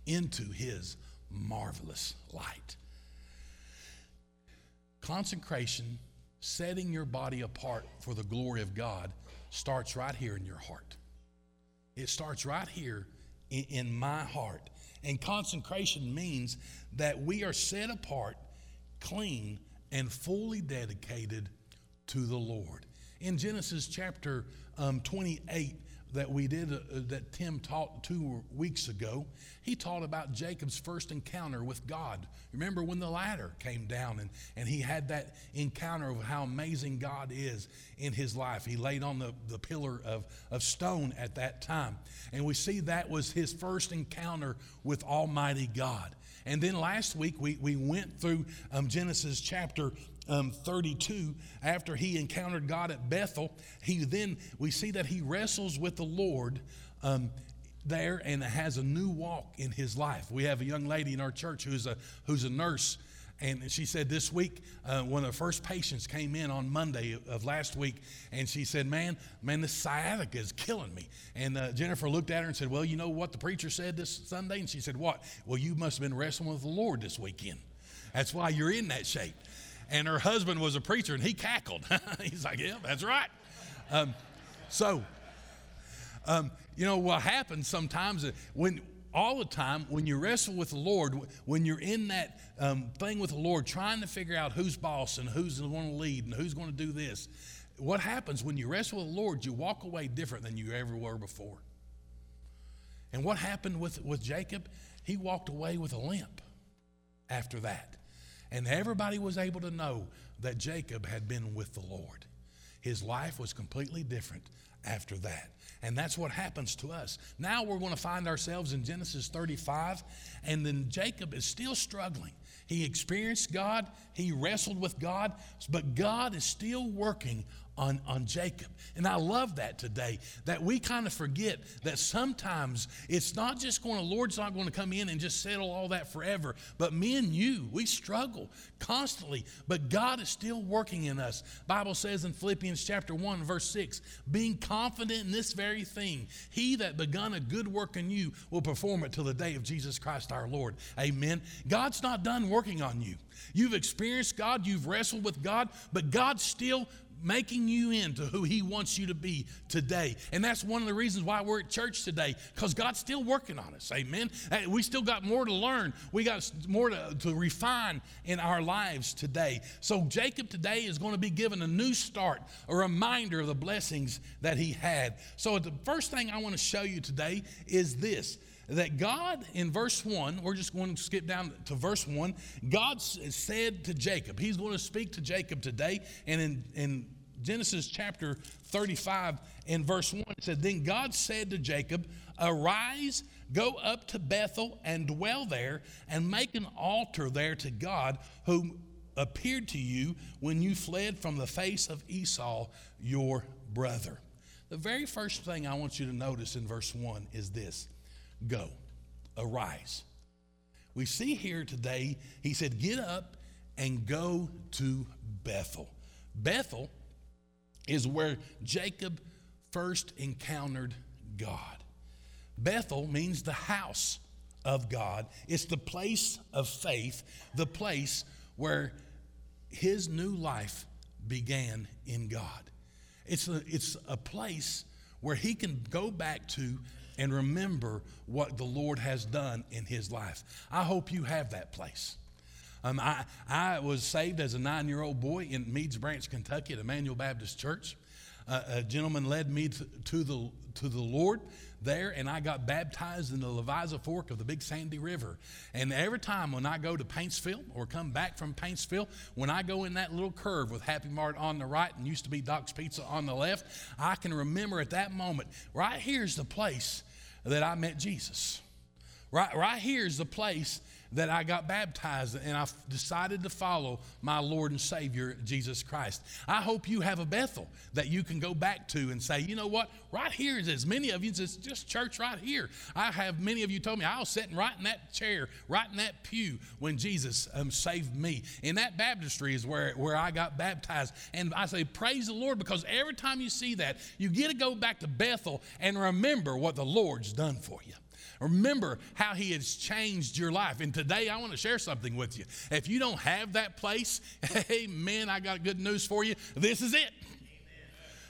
into 0.05 0.43
his 0.51 0.97
marvelous 1.31 2.13
light. 2.31 2.75
Consecration, 5.01 5.97
setting 6.39 6.91
your 6.91 7.05
body 7.05 7.41
apart 7.41 7.85
for 7.99 8.13
the 8.13 8.23
glory 8.23 8.61
of 8.61 8.75
God, 8.75 9.11
starts 9.49 9.95
right 9.95 10.15
here 10.15 10.35
in 10.37 10.45
your 10.45 10.57
heart. 10.57 10.95
It 11.95 12.09
starts 12.09 12.45
right 12.45 12.67
here 12.67 13.07
in, 13.49 13.93
my 13.93 14.23
heart. 14.23 14.69
And 15.03 15.19
consecration 15.19 16.13
means 16.13 16.57
that 16.95 17.21
we 17.21 17.43
are 17.43 17.53
set 17.53 17.89
apart, 17.89 18.37
clean, 18.99 19.59
and 19.91 20.11
fully 20.11 20.61
dedicated 20.61 21.49
to 22.07 22.25
the 22.25 22.37
Lord. 22.37 22.85
In 23.19 23.37
Genesis 23.37 23.87
chapter 23.87 24.45
um, 24.77 25.01
28, 25.01 25.75
that 26.13 26.31
we 26.31 26.47
did, 26.47 26.73
uh, 26.73 26.77
that 27.09 27.31
Tim 27.31 27.59
taught 27.59 28.03
two 28.03 28.43
weeks 28.55 28.87
ago, 28.87 29.25
he 29.61 29.75
taught 29.75 30.03
about 30.03 30.31
Jacob's 30.31 30.77
first 30.77 31.11
encounter 31.11 31.63
with 31.63 31.85
God. 31.87 32.25
Remember 32.53 32.83
when 32.83 32.99
the 32.99 33.09
ladder 33.09 33.51
came 33.59 33.85
down 33.85 34.19
and, 34.19 34.29
and 34.55 34.67
he 34.67 34.79
had 34.79 35.09
that 35.09 35.35
encounter 35.53 36.09
of 36.09 36.23
how 36.23 36.43
amazing 36.43 36.99
God 36.99 37.31
is 37.33 37.67
in 37.97 38.13
his 38.13 38.35
life. 38.35 38.65
He 38.65 38.77
laid 38.77 39.03
on 39.03 39.19
the, 39.19 39.33
the 39.49 39.59
pillar 39.59 40.01
of, 40.05 40.23
of 40.51 40.63
stone 40.63 41.13
at 41.17 41.35
that 41.35 41.61
time. 41.61 41.97
And 42.31 42.45
we 42.45 42.53
see 42.53 42.79
that 42.81 43.09
was 43.09 43.31
his 43.31 43.51
first 43.53 43.91
encounter 43.91 44.55
with 44.83 45.03
Almighty 45.03 45.69
God. 45.75 46.15
And 46.45 46.61
then 46.61 46.79
last 46.79 47.15
week 47.15 47.35
we, 47.39 47.57
we 47.61 47.75
went 47.75 48.19
through 48.19 48.45
um, 48.71 48.87
Genesis 48.87 49.41
chapter 49.41 49.91
um, 50.29 50.51
32, 50.51 51.35
after 51.63 51.95
he 51.95 52.17
encountered 52.17 52.67
God 52.67 52.91
at 52.91 53.09
Bethel, 53.09 53.53
he 53.81 54.03
then, 54.03 54.37
we 54.59 54.71
see 54.71 54.91
that 54.91 55.05
he 55.05 55.21
wrestles 55.21 55.79
with 55.79 55.95
the 55.95 56.03
Lord 56.03 56.59
um, 57.03 57.29
there 57.85 58.21
and 58.23 58.43
has 58.43 58.77
a 58.77 58.83
new 58.83 59.09
walk 59.09 59.53
in 59.57 59.71
his 59.71 59.97
life. 59.97 60.29
We 60.29 60.43
have 60.43 60.61
a 60.61 60.65
young 60.65 60.85
lady 60.85 61.13
in 61.13 61.21
our 61.21 61.31
church 61.31 61.63
who's 61.63 61.87
a, 61.87 61.95
who's 62.25 62.43
a 62.43 62.49
nurse. 62.49 62.97
And 63.39 63.71
she 63.71 63.85
said 63.85 64.09
this 64.09 64.33
week, 64.33 64.63
uh, 64.83 65.03
one 65.03 65.23
of 65.23 65.31
the 65.31 65.37
first 65.37 65.63
patients 65.63 66.07
came 66.07 66.35
in 66.35 66.49
on 66.49 66.67
Monday 66.69 67.19
of 67.29 67.45
last 67.45 67.75
week, 67.75 68.01
and 68.31 68.49
she 68.49 68.65
said, 68.65 68.87
"Man, 68.87 69.15
man, 69.43 69.61
this 69.61 69.71
sciatica 69.73 70.39
is 70.39 70.51
killing 70.51 70.91
me." 70.95 71.07
And 71.35 71.55
uh, 71.55 71.71
Jennifer 71.71 72.09
looked 72.09 72.31
at 72.31 72.41
her 72.41 72.47
and 72.47 72.57
said, 72.57 72.71
"Well, 72.71 72.83
you 72.83 72.95
know 72.97 73.09
what 73.09 73.31
the 73.31 73.37
preacher 73.37 73.69
said 73.69 73.95
this 73.95 74.09
Sunday?" 74.09 74.59
And 74.59 74.67
she 74.67 74.79
said, 74.79 74.97
"What?" 74.97 75.21
Well, 75.45 75.59
you 75.59 75.75
must 75.75 75.99
have 75.99 76.09
been 76.09 76.17
wrestling 76.17 76.49
with 76.49 76.61
the 76.61 76.67
Lord 76.67 76.99
this 76.99 77.19
weekend. 77.19 77.59
That's 78.11 78.33
why 78.33 78.49
you're 78.49 78.71
in 78.71 78.87
that 78.87 79.05
shape 79.05 79.35
and 79.89 80.07
her 80.07 80.19
husband 80.19 80.59
was 80.59 80.75
a 80.75 80.81
preacher, 80.81 81.13
and 81.13 81.23
he 81.23 81.33
cackled. 81.33 81.85
He's 82.21 82.45
like, 82.45 82.59
Yeah, 82.59 82.75
that's 82.83 83.03
right. 83.03 83.29
Um, 83.91 84.13
so, 84.69 85.03
um, 86.25 86.51
you 86.75 86.85
know, 86.85 86.97
what 86.97 87.21
happens 87.21 87.67
sometimes 87.67 88.29
when 88.53 88.81
all 89.13 89.39
the 89.39 89.45
time 89.45 89.85
when 89.89 90.05
you 90.05 90.17
wrestle 90.17 90.53
with 90.53 90.69
the 90.69 90.77
Lord, 90.77 91.19
when 91.45 91.65
you're 91.65 91.79
in 91.79 92.09
that 92.09 92.39
um, 92.59 92.91
thing 92.99 93.19
with 93.19 93.31
the 93.31 93.37
Lord, 93.37 93.65
trying 93.65 94.01
to 94.01 94.07
figure 94.07 94.37
out 94.37 94.51
who's 94.51 94.77
boss 94.77 95.17
and 95.17 95.27
who's 95.27 95.59
going 95.59 95.89
to 95.89 95.95
lead 95.95 96.25
and 96.25 96.33
who's 96.33 96.53
going 96.53 96.67
to 96.67 96.73
do 96.73 96.91
this, 96.91 97.27
what 97.77 97.99
happens 97.99 98.43
when 98.43 98.57
you 98.57 98.67
wrestle 98.67 98.99
with 98.99 99.07
the 99.07 99.19
Lord, 99.19 99.45
you 99.45 99.53
walk 99.53 99.83
away 99.83 100.07
different 100.07 100.43
than 100.43 100.57
you 100.57 100.71
ever 100.71 100.95
were 100.95 101.17
before. 101.17 101.57
And 103.13 103.23
what 103.23 103.37
happened 103.37 103.79
with, 103.79 104.03
with 104.03 104.21
Jacob? 104.21 104.69
He 105.03 105.17
walked 105.17 105.49
away 105.49 105.77
with 105.77 105.93
a 105.93 105.97
limp 105.97 106.41
after 107.29 107.59
that. 107.61 107.96
And 108.51 108.67
everybody 108.67 109.19
was 109.19 109.37
able 109.37 109.61
to 109.61 109.71
know 109.71 110.07
that 110.41 110.57
Jacob 110.57 111.05
had 111.05 111.27
been 111.27 111.53
with 111.53 111.73
the 111.73 111.81
Lord. 111.89 112.25
His 112.81 113.03
life 113.03 113.39
was 113.39 113.53
completely 113.53 114.03
different 114.03 114.43
after 114.85 115.15
that. 115.17 115.49
And 115.81 115.97
that's 115.97 116.17
what 116.17 116.31
happens 116.31 116.75
to 116.77 116.91
us. 116.91 117.17
Now 117.37 117.63
we're 117.63 117.79
going 117.79 117.91
to 117.91 117.97
find 117.97 118.27
ourselves 118.27 118.73
in 118.73 118.83
Genesis 118.83 119.27
35, 119.27 120.03
and 120.43 120.65
then 120.65 120.85
Jacob 120.89 121.33
is 121.33 121.45
still 121.45 121.75
struggling. 121.75 122.31
He 122.65 122.83
experienced 122.83 123.51
God, 123.51 123.87
he 124.13 124.31
wrestled 124.31 124.79
with 124.79 124.99
God, 124.99 125.33
but 125.69 125.95
God 125.95 126.35
is 126.35 126.43
still 126.43 126.89
working 126.89 127.45
on, 127.77 128.01
on 128.07 128.25
Jacob. 128.25 128.67
And 128.95 129.07
I 129.07 129.15
love 129.15 129.57
that 129.57 129.77
today, 129.77 130.19
that 130.45 130.61
we 130.61 130.79
kind 130.79 131.05
of 131.05 131.13
forget 131.13 131.59
that 131.83 131.99
sometimes 131.99 132.87
it's 133.07 133.35
not 133.35 133.59
just 133.59 133.83
going 133.83 133.97
to, 133.97 134.01
Lord's 134.01 134.37
not 134.37 134.53
going 134.53 134.65
to 134.65 134.71
come 134.71 134.91
in 134.91 135.09
and 135.09 135.19
just 135.19 135.41
settle 135.41 135.71
all 135.71 135.89
that 135.89 136.11
forever, 136.11 136.55
but 136.77 136.93
me 136.93 137.17
and 137.17 137.27
you, 137.27 137.67
we 137.71 137.85
struggle 137.85 138.49
constantly, 138.79 139.45
but 139.67 139.89
God 139.89 140.21
is 140.21 140.29
still 140.29 140.61
working 140.61 141.05
in 141.05 141.19
us. 141.19 141.43
Bible 141.67 141.95
says 141.95 142.25
in 142.25 142.33
Philippians 142.33 142.83
chapter 142.83 143.13
1, 143.13 143.43
verse 143.43 143.69
6, 143.69 144.01
being 144.31 144.57
confident 144.57 145.25
in 145.25 145.31
this 145.31 145.53
very 145.53 145.83
thing, 145.83 146.27
he 146.49 146.75
that 146.77 146.97
begun 146.97 147.33
a 147.33 147.39
good 147.39 147.67
work 147.67 147.97
in 147.97 148.09
you 148.09 148.33
will 148.49 148.61
perform 148.61 149.03
it 149.03 149.11
till 149.11 149.23
the 149.23 149.33
day 149.33 149.55
of 149.55 149.63
Jesus 149.63 149.99
Christ 149.99 150.31
our 150.31 150.47
Lord. 150.47 150.75
Amen. 150.99 151.41
God's 151.67 152.01
not 152.01 152.23
done 152.23 152.49
working 152.49 152.81
on 152.81 153.01
you. 153.01 153.15
You've 153.53 153.73
experienced 153.73 154.37
God, 154.37 154.65
you've 154.65 154.87
wrestled 154.87 155.23
with 155.23 155.43
God, 155.43 155.69
but 155.93 156.09
God's 156.09 156.43
still 156.43 156.87
making 157.23 157.67
you 157.67 157.91
into 157.91 158.23
who 158.23 158.43
He 158.43 158.61
wants 158.61 158.97
you 158.97 159.07
to 159.07 159.13
be 159.13 159.45
today. 159.67 160.15
And 160.31 160.43
that's 160.43 160.63
one 160.63 160.81
of 160.81 160.87
the 160.87 160.93
reasons 160.93 161.23
why 161.23 161.41
we're 161.41 161.61
at 161.61 161.69
church 161.69 162.03
today, 162.03 162.35
because 162.55 162.73
God's 162.73 162.99
still 162.99 163.23
working 163.23 163.59
on 163.59 163.73
us. 163.73 163.91
Amen. 163.93 164.29
We 164.67 164.83
still 164.83 165.01
got 165.01 165.23
more 165.23 165.45
to 165.45 165.53
learn, 165.53 165.93
we 166.11 166.23
got 166.23 166.49
more 166.67 166.89
to, 166.89 167.15
to 167.19 167.33
refine 167.33 168.01
in 168.25 168.39
our 168.39 168.61
lives 168.61 169.13
today. 169.13 169.61
So, 169.79 170.01
Jacob 170.05 170.49
today 170.49 170.85
is 170.85 170.97
going 170.97 171.13
to 171.13 171.19
be 171.19 171.29
given 171.29 171.61
a 171.61 171.67
new 171.67 171.93
start, 171.93 172.41
a 172.67 172.75
reminder 172.75 173.39
of 173.39 173.47
the 173.47 173.55
blessings 173.55 174.19
that 174.41 174.57
he 174.57 174.71
had. 174.73 175.15
So, 175.35 175.59
the 175.59 175.73
first 175.83 176.11
thing 176.11 176.29
I 176.29 176.37
want 176.37 176.53
to 176.53 176.57
show 176.59 176.81
you 176.81 177.01
today 177.01 177.43
is 177.67 177.97
this 177.97 178.37
that 178.69 178.97
God, 178.97 179.45
in 179.53 179.71
verse 179.71 180.03
1, 180.05 180.41
we're 180.41 180.53
just 180.53 180.75
going 180.75 180.95
to 180.95 181.01
skip 181.01 181.25
down 181.25 181.53
to 181.65 181.75
verse 181.75 182.05
1. 182.05 182.33
God 182.69 183.01
said 183.01 183.85
to 183.85 183.93
Jacob, 183.93 184.39
He's 184.39 184.57
going 184.57 184.73
to 184.73 184.79
speak 184.79 185.13
to 185.13 185.21
Jacob 185.21 185.61
today. 185.61 186.01
And 186.25 186.41
in, 186.41 186.63
in 186.75 187.05
Genesis 187.41 187.87
chapter 187.87 188.35
35, 188.65 189.37
in 189.67 189.85
verse 189.85 190.11
1, 190.13 190.23
it 190.27 190.43
said, 190.43 190.61
Then 190.61 190.83
God 190.83 191.13
said 191.13 191.49
to 191.51 191.57
Jacob, 191.57 192.07
Arise, 192.39 193.23
go 193.53 193.75
up 193.81 194.07
to 194.09 194.19
Bethel 194.19 194.79
and 194.83 195.07
dwell 195.07 195.45
there, 195.45 195.81
and 196.09 196.29
make 196.29 196.55
an 196.55 196.67
altar 196.77 197.29
there 197.29 197.55
to 197.55 197.71
God 197.71 198.17
who 198.45 198.77
appeared 199.15 199.69
to 199.69 199.77
you 199.77 200.15
when 200.39 200.61
you 200.61 200.75
fled 200.75 201.17
from 201.17 201.37
the 201.37 201.47
face 201.47 201.87
of 201.87 202.03
Esau, 202.07 202.67
your 202.99 203.45
brother. 203.73 204.19
The 204.69 204.77
very 204.77 205.05
first 205.05 205.43
thing 205.45 205.65
I 205.65 205.73
want 205.75 205.99
you 205.99 206.05
to 206.07 206.13
notice 206.13 206.55
in 206.55 206.67
verse 206.67 206.93
1 206.93 207.27
is 207.31 207.51
this 207.51 207.87
Go, 208.45 208.69
arise. 209.37 210.03
We 210.93 211.05
see 211.05 211.35
here 211.35 211.63
today, 211.63 212.17
he 212.41 212.53
said, 212.53 212.79
Get 212.79 212.99
up 212.99 213.37
and 213.77 214.05
go 214.05 214.49
to 214.71 215.05
Bethel. 215.43 215.89
Bethel 216.35 216.89
is 217.87 218.07
where 218.07 218.37
Jacob 218.63 219.21
first 219.71 220.13
encountered 220.17 220.93
God. 221.37 221.83
Bethel 222.57 223.07
means 223.07 223.43
the 223.43 223.53
house 223.53 224.19
of 224.65 224.89
God, 224.89 225.27
it's 225.47 225.65
the 225.65 225.77
place 225.77 226.39
of 226.51 226.67
faith, 226.67 227.23
the 227.55 227.65
place 227.65 228.25
where 228.55 228.91
his 229.69 230.09
new 230.09 230.35
life 230.35 230.85
began 231.27 231.87
in 232.05 232.27
God. 232.27 232.71
It's 233.25 233.47
a, 233.47 233.61
it's 233.65 233.95
a 234.07 234.17
place 234.17 234.83
where 235.21 235.35
he 235.35 235.55
can 235.55 235.85
go 235.89 236.11
back 236.11 236.47
to 236.49 236.79
and 237.17 237.33
remember 237.33 238.01
what 238.25 238.57
the 238.57 238.63
Lord 238.63 238.99
has 238.99 239.25
done 239.25 239.63
in 239.71 239.85
his 239.85 240.11
life. 240.11 240.43
I 240.71 240.83
hope 240.83 241.11
you 241.11 241.23
have 241.23 241.51
that 241.51 241.71
place. 241.71 242.15
Um, 242.83 242.99
I, 242.99 243.25
I 243.49 243.79
was 243.79 244.03
saved 244.03 244.39
as 244.39 244.53
a 244.53 244.59
nine 244.59 244.87
year 244.87 245.01
old 245.01 245.19
boy 245.19 245.45
in 245.45 245.73
Meads 245.73 245.97
Branch, 245.97 246.29
Kentucky 246.29 246.73
at 246.73 246.79
Emmanuel 246.79 247.15
Baptist 247.15 247.59
Church. 247.59 247.97
Uh, 248.47 248.61
a 248.75 248.83
gentleman 248.83 249.25
led 249.25 249.51
me 249.51 249.67
to, 249.67 249.85
to, 250.05 250.23
the, 250.23 250.49
to 250.75 250.87
the 250.87 251.01
Lord 251.01 251.41
there, 251.81 252.13
and 252.15 252.29
I 252.29 252.39
got 252.39 252.65
baptized 252.65 253.33
in 253.33 253.41
the 253.41 253.47
Levisa 253.47 254.01
Fork 254.01 254.31
of 254.31 254.37
the 254.37 254.45
Big 254.45 254.61
Sandy 254.61 254.99
River. 254.99 255.37
And 255.73 255.91
every 255.91 256.19
time 256.19 256.53
when 256.53 256.65
I 256.65 256.77
go 256.77 256.95
to 256.95 257.03
Paintsville 257.03 257.63
or 257.75 257.85
come 257.85 258.11
back 258.11 258.37
from 258.37 258.53
Paintsville, 258.53 259.07
when 259.35 259.49
I 259.49 259.63
go 259.63 259.83
in 259.83 259.95
that 259.95 260.13
little 260.13 260.31
curve 260.31 260.71
with 260.71 260.81
Happy 260.81 261.09
Mart 261.09 261.35
on 261.37 261.59
the 261.59 261.65
right 261.65 261.91
and 261.97 262.07
used 262.07 262.23
to 262.23 262.29
be 262.29 262.41
Doc's 262.41 262.71
Pizza 262.71 263.03
on 263.03 263.25
the 263.25 263.35
left, 263.35 263.65
I 263.99 264.15
can 264.15 264.33
remember 264.33 264.79
at 264.79 264.91
that 264.91 265.13
moment, 265.13 265.49
right 265.73 265.99
here's 265.99 266.35
the 266.35 266.45
place 266.45 267.03
that 267.47 267.63
I 267.63 267.75
met 267.75 267.97
Jesus. 267.97 268.61
Right, 269.31 269.55
right 269.55 269.79
here 269.79 270.05
is 270.05 270.17
the 270.17 270.25
place 270.25 270.81
that 271.13 271.29
I 271.29 271.43
got 271.43 271.67
baptized 271.67 272.37
and 272.43 272.55
I 272.55 272.65
decided 272.89 273.43
to 273.43 273.49
follow 273.49 273.99
my 274.21 274.39
Lord 274.39 274.71
and 274.71 274.81
Savior, 274.81 275.37
Jesus 275.43 275.83
Christ. 275.83 276.21
I 276.47 276.61
hope 276.61 276.87
you 276.87 277.01
have 277.01 277.19
a 277.19 277.25
Bethel 277.25 277.67
that 277.93 278.07
you 278.07 278.23
can 278.23 278.39
go 278.39 278.53
back 278.53 278.87
to 278.89 279.11
and 279.11 279.21
say, 279.21 279.39
you 279.39 279.55
know 279.55 279.67
what, 279.67 279.89
right 280.11 280.31
here 280.31 280.57
is 280.57 280.67
as 280.67 280.85
many 280.85 281.09
of 281.11 281.23
you, 281.23 281.29
it's 281.29 281.57
just 281.57 281.87
church 281.87 282.19
right 282.19 282.39
here. 282.39 282.69
I 282.95 283.11
have 283.11 283.39
many 283.39 283.63
of 283.63 283.71
you 283.71 283.79
told 283.79 283.99
me 283.99 284.05
I 284.05 284.19
was 284.19 284.29
sitting 284.29 284.55
right 284.55 284.73
in 284.77 284.83
that 284.83 285.13
chair, 285.13 285.49
right 285.67 285.87
in 285.89 285.97
that 285.97 286.23
pew 286.23 286.57
when 286.79 286.97
Jesus 286.97 287.47
um, 287.53 287.71
saved 287.71 288.15
me. 288.15 288.43
And 288.63 288.77
that 288.77 288.97
baptistry 288.97 289.55
is 289.55 289.65
where, 289.65 289.93
where 289.93 290.15
I 290.15 290.31
got 290.31 290.57
baptized. 290.57 291.13
And 291.33 291.53
I 291.53 291.65
say, 291.65 291.83
praise 291.83 292.27
the 292.27 292.33
Lord, 292.33 292.57
because 292.57 292.85
every 292.89 293.13
time 293.13 293.41
you 293.41 293.49
see 293.49 293.75
that, 293.75 293.97
you 294.17 294.29
get 294.29 294.49
to 294.49 294.55
go 294.55 294.75
back 294.75 294.99
to 294.99 295.07
Bethel 295.07 295.61
and 295.79 295.99
remember 295.99 296.57
what 296.57 296.75
the 296.75 296.85
Lord's 296.85 297.33
done 297.33 297.55
for 297.55 297.79
you. 297.85 297.93
Remember 298.39 298.99
how 299.13 299.33
he 299.33 299.51
has 299.53 299.75
changed 299.75 300.37
your 300.37 300.51
life. 300.51 300.79
And 300.81 300.93
today 300.93 301.29
I 301.29 301.37
want 301.37 301.51
to 301.51 301.57
share 301.57 301.79
something 301.79 302.15
with 302.15 302.37
you. 302.37 302.45
If 302.71 302.87
you 302.87 302.99
don't 302.99 303.19
have 303.19 303.53
that 303.53 303.77
place, 303.77 304.21
hey 304.67 304.87
man, 304.87 305.29
I 305.29 305.39
got 305.39 305.63
good 305.63 305.79
news 305.79 306.05
for 306.05 306.23
you. 306.23 306.35
This 306.55 306.81
is 306.81 306.93
it. 306.93 307.11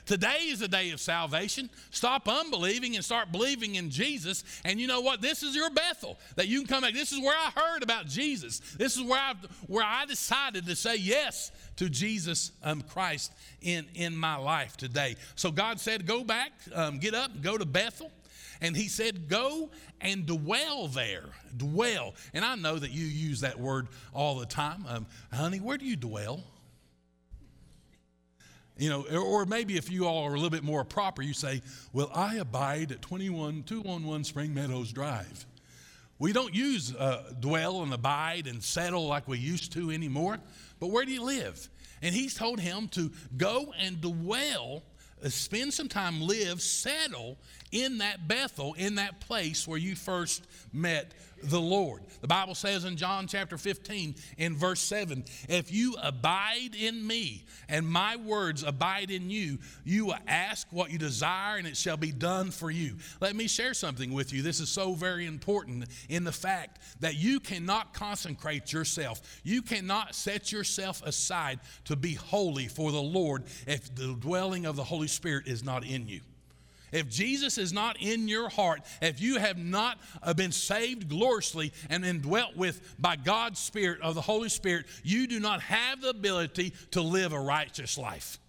Today 0.07 0.47
is 0.47 0.61
a 0.61 0.69
day 0.69 0.91
of 0.91 1.01
salvation. 1.01 1.69
Stop 1.91 2.29
unbelieving 2.29 2.95
and 2.95 3.03
start 3.03 3.29
believing 3.29 3.75
in 3.75 3.89
Jesus. 3.89 4.45
And 4.63 4.79
you 4.79 4.87
know 4.87 5.01
what? 5.01 5.21
This 5.21 5.43
is 5.43 5.53
your 5.53 5.69
Bethel 5.69 6.17
that 6.37 6.47
you 6.47 6.59
can 6.59 6.67
come 6.67 6.81
back. 6.83 6.93
This 6.93 7.11
is 7.11 7.19
where 7.19 7.35
I 7.37 7.51
heard 7.53 7.83
about 7.83 8.07
Jesus. 8.07 8.59
This 8.77 8.95
is 8.95 9.03
where 9.03 9.19
I 9.19 9.33
where 9.67 9.83
I 9.83 10.05
decided 10.05 10.65
to 10.67 10.77
say 10.77 10.95
yes 10.95 11.51
to 11.75 11.89
Jesus 11.89 12.53
um, 12.63 12.81
Christ 12.81 13.33
in 13.61 13.85
in 13.95 14.15
my 14.15 14.37
life 14.37 14.77
today. 14.77 15.17
So 15.35 15.51
God 15.51 15.77
said, 15.77 16.07
"Go 16.07 16.23
back, 16.23 16.53
um, 16.73 16.99
get 16.99 17.13
up, 17.13 17.41
go 17.41 17.57
to 17.57 17.65
Bethel." 17.65 18.09
And 18.61 18.75
he 18.75 18.87
said, 18.87 19.27
Go 19.27 19.69
and 20.01 20.25
dwell 20.25 20.87
there. 20.87 21.25
Dwell. 21.55 22.15
And 22.33 22.43
I 22.43 22.55
know 22.55 22.77
that 22.77 22.91
you 22.91 23.05
use 23.05 23.41
that 23.41 23.59
word 23.59 23.87
all 24.13 24.39
the 24.39 24.45
time. 24.45 24.85
Um, 24.87 25.05
honey, 25.31 25.59
where 25.59 25.77
do 25.77 25.85
you 25.85 25.95
dwell? 25.95 26.43
You 28.77 28.89
know, 28.89 29.05
or 29.17 29.45
maybe 29.45 29.75
if 29.75 29.89
you 29.91 30.05
all 30.05 30.25
are 30.25 30.31
a 30.31 30.35
little 30.35 30.51
bit 30.51 30.63
more 30.63 30.83
proper, 30.83 31.21
you 31.21 31.33
say, 31.33 31.61
Well, 31.93 32.11
I 32.13 32.35
abide 32.35 32.91
at 32.91 33.01
21 33.01 33.63
211 33.63 34.23
Spring 34.23 34.53
Meadows 34.53 34.91
Drive. 34.91 35.45
We 36.19 36.33
don't 36.33 36.53
use 36.53 36.95
uh, 36.95 37.33
dwell 37.39 37.83
and 37.83 37.93
abide 37.93 38.47
and 38.47 38.63
settle 38.63 39.07
like 39.07 39.27
we 39.27 39.37
used 39.37 39.71
to 39.73 39.91
anymore, 39.91 40.39
but 40.79 40.87
where 40.87 41.05
do 41.05 41.11
you 41.11 41.23
live? 41.23 41.69
And 42.01 42.13
he's 42.13 42.33
told 42.33 42.59
him 42.59 42.87
to 42.89 43.11
go 43.35 43.73
and 43.79 44.01
dwell, 44.01 44.83
uh, 45.23 45.29
spend 45.29 45.73
some 45.73 45.87
time, 45.87 46.21
live, 46.21 46.61
settle 46.61 47.37
in 47.71 47.99
that 47.99 48.27
Bethel, 48.27 48.73
in 48.73 48.95
that 48.95 49.19
place 49.19 49.67
where 49.67 49.77
you 49.77 49.95
first 49.95 50.45
met 50.71 51.13
the 51.43 51.59
Lord. 51.61 52.01
The 52.21 52.27
Bible 52.27 52.55
says 52.55 52.85
in 52.85 52.97
John 52.97 53.27
chapter 53.27 53.57
15, 53.57 54.15
in 54.37 54.55
verse 54.55 54.79
7, 54.79 55.23
if 55.49 55.71
you 55.71 55.95
abide 56.01 56.75
in 56.79 57.05
me 57.05 57.45
and 57.69 57.87
my 57.87 58.15
words 58.15 58.63
abide 58.63 59.11
in 59.11 59.29
you, 59.29 59.59
you 59.83 60.05
will 60.05 60.17
ask 60.27 60.67
what 60.71 60.91
you 60.91 60.97
desire 60.97 61.57
and 61.57 61.67
it 61.67 61.77
shall 61.77 61.97
be 61.97 62.11
done 62.11 62.51
for 62.51 62.71
you. 62.71 62.95
Let 63.21 63.35
me 63.35 63.47
share 63.47 63.73
something 63.73 64.13
with 64.13 64.33
you. 64.33 64.41
This 64.41 64.59
is 64.59 64.69
so 64.69 64.93
very 64.93 65.25
important 65.25 65.85
in 66.09 66.23
the 66.23 66.31
fact 66.31 66.79
that 67.01 67.15
you 67.15 67.39
cannot 67.39 67.93
consecrate 67.93 68.73
yourself, 68.73 69.21
you 69.43 69.61
cannot 69.61 70.15
set 70.15 70.51
yourself 70.51 71.03
aside 71.05 71.59
to 71.85 71.95
be 71.95 72.13
holy 72.13 72.67
for 72.67 72.91
the 72.91 73.01
Lord 73.01 73.43
if 73.67 73.93
the 73.95 74.15
dwelling 74.19 74.65
of 74.65 74.75
the 74.75 74.83
Holy 74.83 75.07
Spirit 75.07 75.47
is 75.47 75.63
not 75.63 75.85
in 75.85 76.07
you. 76.07 76.21
If 76.91 77.09
Jesus 77.09 77.57
is 77.57 77.73
not 77.73 77.97
in 77.99 78.27
your 78.27 78.49
heart, 78.49 78.81
if 79.01 79.19
you 79.19 79.37
have 79.37 79.57
not 79.57 79.99
uh, 80.23 80.33
been 80.33 80.51
saved 80.51 81.09
gloriously 81.09 81.73
and 81.89 82.03
been 82.03 82.21
dwelt 82.21 82.55
with 82.55 82.95
by 82.99 83.15
God's 83.15 83.59
Spirit 83.59 84.01
of 84.01 84.15
the 84.15 84.21
Holy 84.21 84.49
Spirit, 84.49 84.85
you 85.03 85.27
do 85.27 85.39
not 85.39 85.61
have 85.61 86.01
the 86.01 86.09
ability 86.09 86.73
to 86.91 87.01
live 87.01 87.33
a 87.33 87.39
righteous 87.39 87.97
life. 87.97 88.39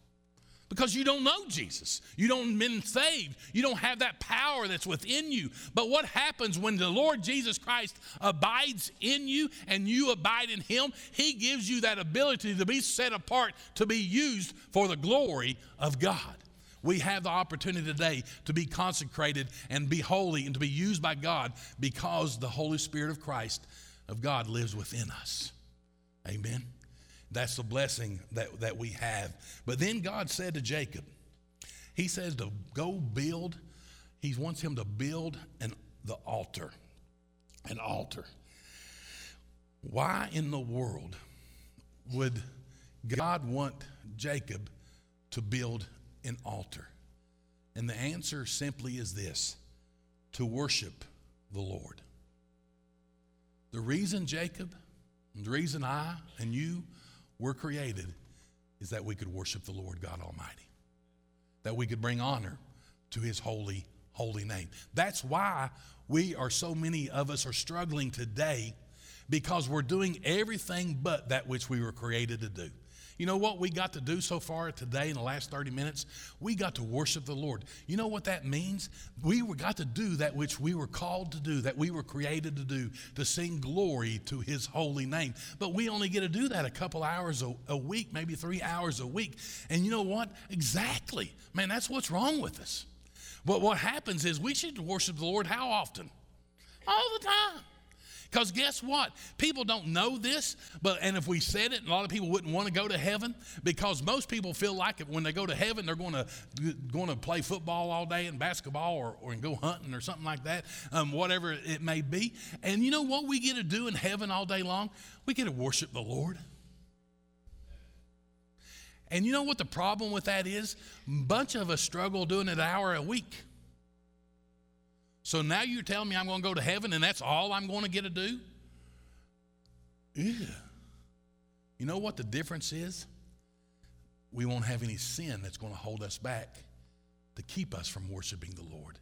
Because 0.68 0.94
you 0.94 1.02
don't 1.02 1.24
know 1.24 1.46
Jesus. 1.48 2.02
You 2.16 2.28
don't 2.28 2.58
been 2.58 2.82
saved. 2.82 3.36
You 3.54 3.62
don't 3.62 3.78
have 3.78 4.00
that 4.00 4.20
power 4.20 4.68
that's 4.68 4.86
within 4.86 5.32
you. 5.32 5.48
But 5.74 5.88
what 5.88 6.04
happens 6.04 6.58
when 6.58 6.76
the 6.76 6.90
Lord 6.90 7.22
Jesus 7.22 7.56
Christ 7.56 7.98
abides 8.20 8.92
in 9.00 9.26
you 9.28 9.48
and 9.66 9.88
you 9.88 10.12
abide 10.12 10.50
in 10.50 10.60
him? 10.60 10.92
He 11.12 11.32
gives 11.32 11.70
you 11.70 11.80
that 11.82 11.98
ability 11.98 12.54
to 12.54 12.66
be 12.66 12.82
set 12.82 13.14
apart, 13.14 13.54
to 13.76 13.86
be 13.86 13.96
used 13.96 14.54
for 14.70 14.88
the 14.88 14.96
glory 14.96 15.56
of 15.78 15.98
God. 15.98 16.36
We 16.82 17.00
have 17.00 17.24
the 17.24 17.28
opportunity 17.28 17.86
today 17.86 18.22
to 18.44 18.52
be 18.52 18.66
consecrated 18.66 19.48
and 19.70 19.88
be 19.88 20.00
holy 20.00 20.44
and 20.44 20.54
to 20.54 20.60
be 20.60 20.68
used 20.68 21.02
by 21.02 21.14
God 21.14 21.52
because 21.80 22.38
the 22.38 22.48
Holy 22.48 22.78
Spirit 22.78 23.10
of 23.10 23.20
Christ, 23.20 23.66
of 24.08 24.20
God, 24.20 24.48
lives 24.48 24.76
within 24.76 25.10
us. 25.10 25.52
Amen. 26.28 26.62
That's 27.30 27.56
the 27.56 27.62
blessing 27.62 28.20
that, 28.32 28.60
that 28.60 28.76
we 28.76 28.90
have. 28.90 29.32
But 29.66 29.78
then 29.78 30.00
God 30.00 30.30
said 30.30 30.54
to 30.54 30.60
Jacob, 30.60 31.04
He 31.94 32.08
says 32.08 32.34
to 32.36 32.50
go 32.74 32.92
build, 32.92 33.56
He 34.20 34.34
wants 34.34 34.60
him 34.60 34.76
to 34.76 34.84
build 34.84 35.38
an, 35.60 35.74
the 36.04 36.14
altar. 36.14 36.70
An 37.68 37.78
altar. 37.78 38.24
Why 39.82 40.28
in 40.32 40.50
the 40.50 40.58
world 40.58 41.16
would 42.12 42.40
God 43.06 43.46
want 43.46 43.74
Jacob 44.16 44.70
to 45.32 45.42
build 45.42 45.86
an 46.24 46.36
altar? 46.44 46.88
And 47.74 47.88
the 47.88 47.96
answer 47.96 48.46
simply 48.46 48.94
is 48.94 49.14
this 49.14 49.56
to 50.32 50.44
worship 50.44 51.04
the 51.52 51.60
Lord. 51.60 52.00
The 53.72 53.80
reason 53.80 54.26
Jacob, 54.26 54.74
the 55.34 55.50
reason 55.50 55.84
I 55.84 56.14
and 56.38 56.52
you 56.52 56.82
were 57.38 57.54
created 57.54 58.12
is 58.80 58.90
that 58.90 59.04
we 59.04 59.14
could 59.14 59.32
worship 59.32 59.64
the 59.64 59.72
Lord 59.72 60.00
God 60.00 60.20
Almighty, 60.20 60.68
that 61.62 61.76
we 61.76 61.86
could 61.86 62.00
bring 62.00 62.20
honor 62.20 62.58
to 63.10 63.20
his 63.20 63.38
holy, 63.38 63.84
holy 64.12 64.44
name. 64.44 64.68
That's 64.94 65.22
why 65.22 65.70
we 66.08 66.34
are 66.34 66.50
so 66.50 66.74
many 66.74 67.10
of 67.10 67.30
us 67.30 67.46
are 67.46 67.52
struggling 67.52 68.10
today 68.10 68.74
because 69.28 69.68
we're 69.68 69.82
doing 69.82 70.18
everything 70.24 70.98
but 71.02 71.28
that 71.28 71.46
which 71.46 71.68
we 71.68 71.80
were 71.80 71.92
created 71.92 72.40
to 72.40 72.48
do. 72.48 72.70
You 73.18 73.26
know 73.26 73.36
what 73.36 73.58
we 73.58 73.68
got 73.68 73.94
to 73.94 74.00
do 74.00 74.20
so 74.20 74.38
far 74.38 74.70
today 74.70 75.08
in 75.08 75.14
the 75.14 75.22
last 75.22 75.50
30 75.50 75.72
minutes? 75.72 76.06
We 76.38 76.54
got 76.54 76.76
to 76.76 76.84
worship 76.84 77.24
the 77.24 77.34
Lord. 77.34 77.64
You 77.88 77.96
know 77.96 78.06
what 78.06 78.24
that 78.24 78.46
means? 78.46 78.90
We 79.24 79.42
got 79.56 79.76
to 79.78 79.84
do 79.84 80.16
that 80.16 80.36
which 80.36 80.60
we 80.60 80.74
were 80.74 80.86
called 80.86 81.32
to 81.32 81.40
do, 81.40 81.60
that 81.62 81.76
we 81.76 81.90
were 81.90 82.04
created 82.04 82.56
to 82.56 82.64
do, 82.64 82.90
to 83.16 83.24
sing 83.24 83.60
glory 83.60 84.20
to 84.26 84.38
His 84.38 84.66
holy 84.66 85.04
name. 85.04 85.34
But 85.58 85.74
we 85.74 85.88
only 85.88 86.08
get 86.08 86.20
to 86.20 86.28
do 86.28 86.48
that 86.48 86.64
a 86.64 86.70
couple 86.70 87.02
hours 87.02 87.42
a, 87.42 87.52
a 87.66 87.76
week, 87.76 88.12
maybe 88.12 88.36
three 88.36 88.62
hours 88.62 89.00
a 89.00 89.06
week. 89.06 89.36
And 89.68 89.84
you 89.84 89.90
know 89.90 90.02
what? 90.02 90.30
Exactly. 90.50 91.34
Man, 91.54 91.68
that's 91.68 91.90
what's 91.90 92.12
wrong 92.12 92.40
with 92.40 92.60
us. 92.60 92.86
But 93.44 93.60
what 93.60 93.78
happens 93.78 94.24
is 94.24 94.38
we 94.38 94.54
should 94.54 94.78
worship 94.78 95.16
the 95.16 95.24
Lord 95.24 95.46
how 95.46 95.68
often? 95.68 96.08
All 96.86 97.18
the 97.18 97.26
time. 97.26 97.64
Because 98.30 98.52
guess 98.52 98.82
what? 98.82 99.12
People 99.38 99.64
don't 99.64 99.88
know 99.88 100.18
this, 100.18 100.56
but 100.82 100.98
and 101.00 101.16
if 101.16 101.26
we 101.26 101.40
said 101.40 101.72
it, 101.72 101.86
a 101.86 101.90
lot 101.90 102.04
of 102.04 102.10
people 102.10 102.28
wouldn't 102.28 102.52
want 102.52 102.66
to 102.66 102.72
go 102.72 102.86
to 102.86 102.98
heaven 102.98 103.34
because 103.62 104.02
most 104.02 104.28
people 104.28 104.52
feel 104.52 104.74
like 104.74 105.00
it 105.00 105.08
when 105.08 105.22
they 105.22 105.32
go 105.32 105.46
to 105.46 105.54
heaven, 105.54 105.86
they're 105.86 105.94
going 105.94 106.12
to 106.12 106.26
going 106.92 107.06
to 107.06 107.16
play 107.16 107.40
football 107.40 107.90
all 107.90 108.04
day 108.04 108.26
and 108.26 108.38
basketball 108.38 108.96
or, 108.96 109.16
or 109.22 109.34
go 109.36 109.54
hunting 109.54 109.94
or 109.94 110.02
something 110.02 110.24
like 110.24 110.44
that, 110.44 110.66
um, 110.92 111.10
whatever 111.10 111.52
it 111.52 111.80
may 111.80 112.02
be. 112.02 112.34
And 112.62 112.82
you 112.84 112.90
know 112.90 113.02
what 113.02 113.24
we 113.24 113.40
get 113.40 113.56
to 113.56 113.62
do 113.62 113.88
in 113.88 113.94
heaven 113.94 114.30
all 114.30 114.44
day 114.44 114.62
long? 114.62 114.90
We 115.24 115.32
get 115.32 115.44
to 115.46 115.52
worship 115.52 115.94
the 115.94 116.02
Lord. 116.02 116.38
And 119.10 119.24
you 119.24 119.32
know 119.32 119.42
what 119.42 119.56
the 119.56 119.64
problem 119.64 120.12
with 120.12 120.24
that 120.24 120.46
is? 120.46 120.76
A 121.06 121.22
bunch 121.22 121.54
of 121.54 121.70
us 121.70 121.80
struggle 121.80 122.26
doing 122.26 122.48
it 122.48 122.52
an 122.52 122.60
hour 122.60 122.94
a 122.94 123.00
week. 123.00 123.42
So 125.28 125.42
now 125.42 125.60
you're 125.60 125.82
telling 125.82 126.08
me 126.08 126.16
I'm 126.16 126.24
going 126.24 126.40
to 126.40 126.48
go 126.48 126.54
to 126.54 126.62
heaven 126.62 126.94
and 126.94 127.04
that's 127.04 127.20
all 127.20 127.52
I'm 127.52 127.66
going 127.66 127.82
to 127.82 127.90
get 127.90 128.04
to 128.04 128.08
do? 128.08 128.38
Yeah. 130.14 130.32
You 131.76 131.84
know 131.84 131.98
what 131.98 132.16
the 132.16 132.24
difference 132.24 132.72
is? 132.72 133.06
We 134.32 134.46
won't 134.46 134.64
have 134.64 134.82
any 134.82 134.96
sin 134.96 135.40
that's 135.42 135.58
going 135.58 135.74
to 135.74 135.78
hold 135.78 136.02
us 136.02 136.16
back 136.16 136.56
to 137.36 137.42
keep 137.42 137.74
us 137.74 137.88
from 137.88 138.08
worshiping 138.08 138.54
the 138.56 138.74
Lord. 138.74 138.98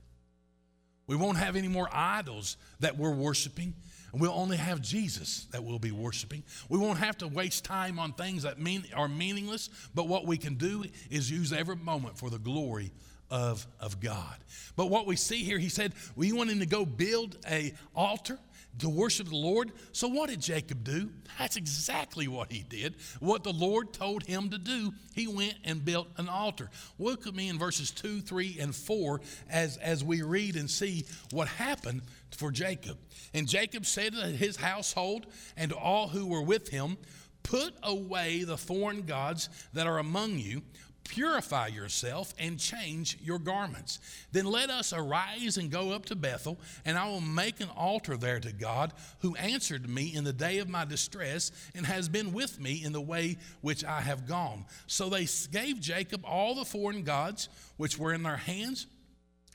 We 1.06 1.14
won't 1.14 1.38
have 1.38 1.54
any 1.54 1.68
more 1.68 1.88
idols 1.92 2.56
that 2.80 2.98
we're 2.98 3.14
worshiping. 3.14 3.72
And 4.10 4.20
we'll 4.20 4.32
only 4.32 4.56
have 4.56 4.80
Jesus 4.80 5.46
that 5.52 5.62
we'll 5.62 5.78
be 5.78 5.92
worshiping. 5.92 6.42
We 6.68 6.80
won't 6.80 6.98
have 6.98 7.16
to 7.18 7.28
waste 7.28 7.64
time 7.64 8.00
on 8.00 8.14
things 8.14 8.42
that 8.42 8.58
mean, 8.58 8.84
are 8.96 9.06
meaningless, 9.06 9.70
but 9.94 10.08
what 10.08 10.26
we 10.26 10.38
can 10.38 10.54
do 10.54 10.86
is 11.08 11.30
use 11.30 11.52
every 11.52 11.76
moment 11.76 12.18
for 12.18 12.30
the 12.30 12.38
glory 12.40 12.90
of, 13.30 13.66
of 13.80 14.00
God. 14.00 14.36
But 14.76 14.90
what 14.90 15.06
we 15.06 15.16
see 15.16 15.42
here, 15.42 15.58
he 15.58 15.68
said, 15.68 15.92
we 16.14 16.32
want 16.32 16.50
him 16.50 16.60
to 16.60 16.66
go 16.66 16.84
build 16.84 17.36
a 17.48 17.72
altar 17.94 18.38
to 18.78 18.88
worship 18.88 19.28
the 19.28 19.36
Lord. 19.36 19.72
So 19.92 20.08
what 20.08 20.28
did 20.28 20.40
Jacob 20.40 20.84
do? 20.84 21.08
That's 21.38 21.56
exactly 21.56 22.28
what 22.28 22.52
he 22.52 22.62
did. 22.68 22.96
What 23.20 23.42
the 23.42 23.52
Lord 23.52 23.92
told 23.92 24.24
him 24.24 24.50
to 24.50 24.58
do, 24.58 24.92
he 25.14 25.26
went 25.26 25.54
and 25.64 25.84
built 25.84 26.08
an 26.18 26.28
altar. 26.28 26.70
Look 26.98 27.26
at 27.26 27.34
me 27.34 27.48
in 27.48 27.58
verses 27.58 27.90
2, 27.90 28.20
3, 28.20 28.58
and 28.60 28.74
4 28.74 29.20
as, 29.48 29.76
as 29.78 30.04
we 30.04 30.22
read 30.22 30.56
and 30.56 30.70
see 30.70 31.06
what 31.30 31.48
happened 31.48 32.02
for 32.36 32.50
Jacob. 32.50 32.98
And 33.32 33.48
Jacob 33.48 33.86
said 33.86 34.12
to 34.12 34.26
his 34.26 34.56
household 34.56 35.26
and 35.56 35.70
to 35.70 35.76
all 35.76 36.08
who 36.08 36.26
were 36.26 36.42
with 36.42 36.68
him, 36.68 36.98
Put 37.42 37.74
away 37.84 38.42
the 38.42 38.56
foreign 38.56 39.02
gods 39.02 39.48
that 39.72 39.86
are 39.86 39.98
among 39.98 40.40
you 40.40 40.62
Purify 41.08 41.68
yourself 41.68 42.34
and 42.38 42.58
change 42.58 43.18
your 43.22 43.38
garments. 43.38 43.98
Then 44.32 44.46
let 44.46 44.70
us 44.70 44.92
arise 44.92 45.56
and 45.56 45.70
go 45.70 45.92
up 45.92 46.06
to 46.06 46.16
Bethel, 46.16 46.58
and 46.84 46.98
I 46.98 47.08
will 47.08 47.20
make 47.20 47.60
an 47.60 47.70
altar 47.76 48.16
there 48.16 48.40
to 48.40 48.52
God, 48.52 48.92
who 49.20 49.34
answered 49.36 49.88
me 49.88 50.14
in 50.14 50.24
the 50.24 50.32
day 50.32 50.58
of 50.58 50.68
my 50.68 50.84
distress 50.84 51.52
and 51.74 51.86
has 51.86 52.08
been 52.08 52.32
with 52.32 52.60
me 52.60 52.82
in 52.84 52.92
the 52.92 53.00
way 53.00 53.38
which 53.60 53.84
I 53.84 54.00
have 54.00 54.26
gone. 54.26 54.64
So 54.86 55.08
they 55.08 55.26
gave 55.50 55.80
Jacob 55.80 56.24
all 56.24 56.54
the 56.54 56.64
foreign 56.64 57.02
gods 57.02 57.48
which 57.76 57.98
were 57.98 58.12
in 58.12 58.22
their 58.22 58.36
hands 58.36 58.86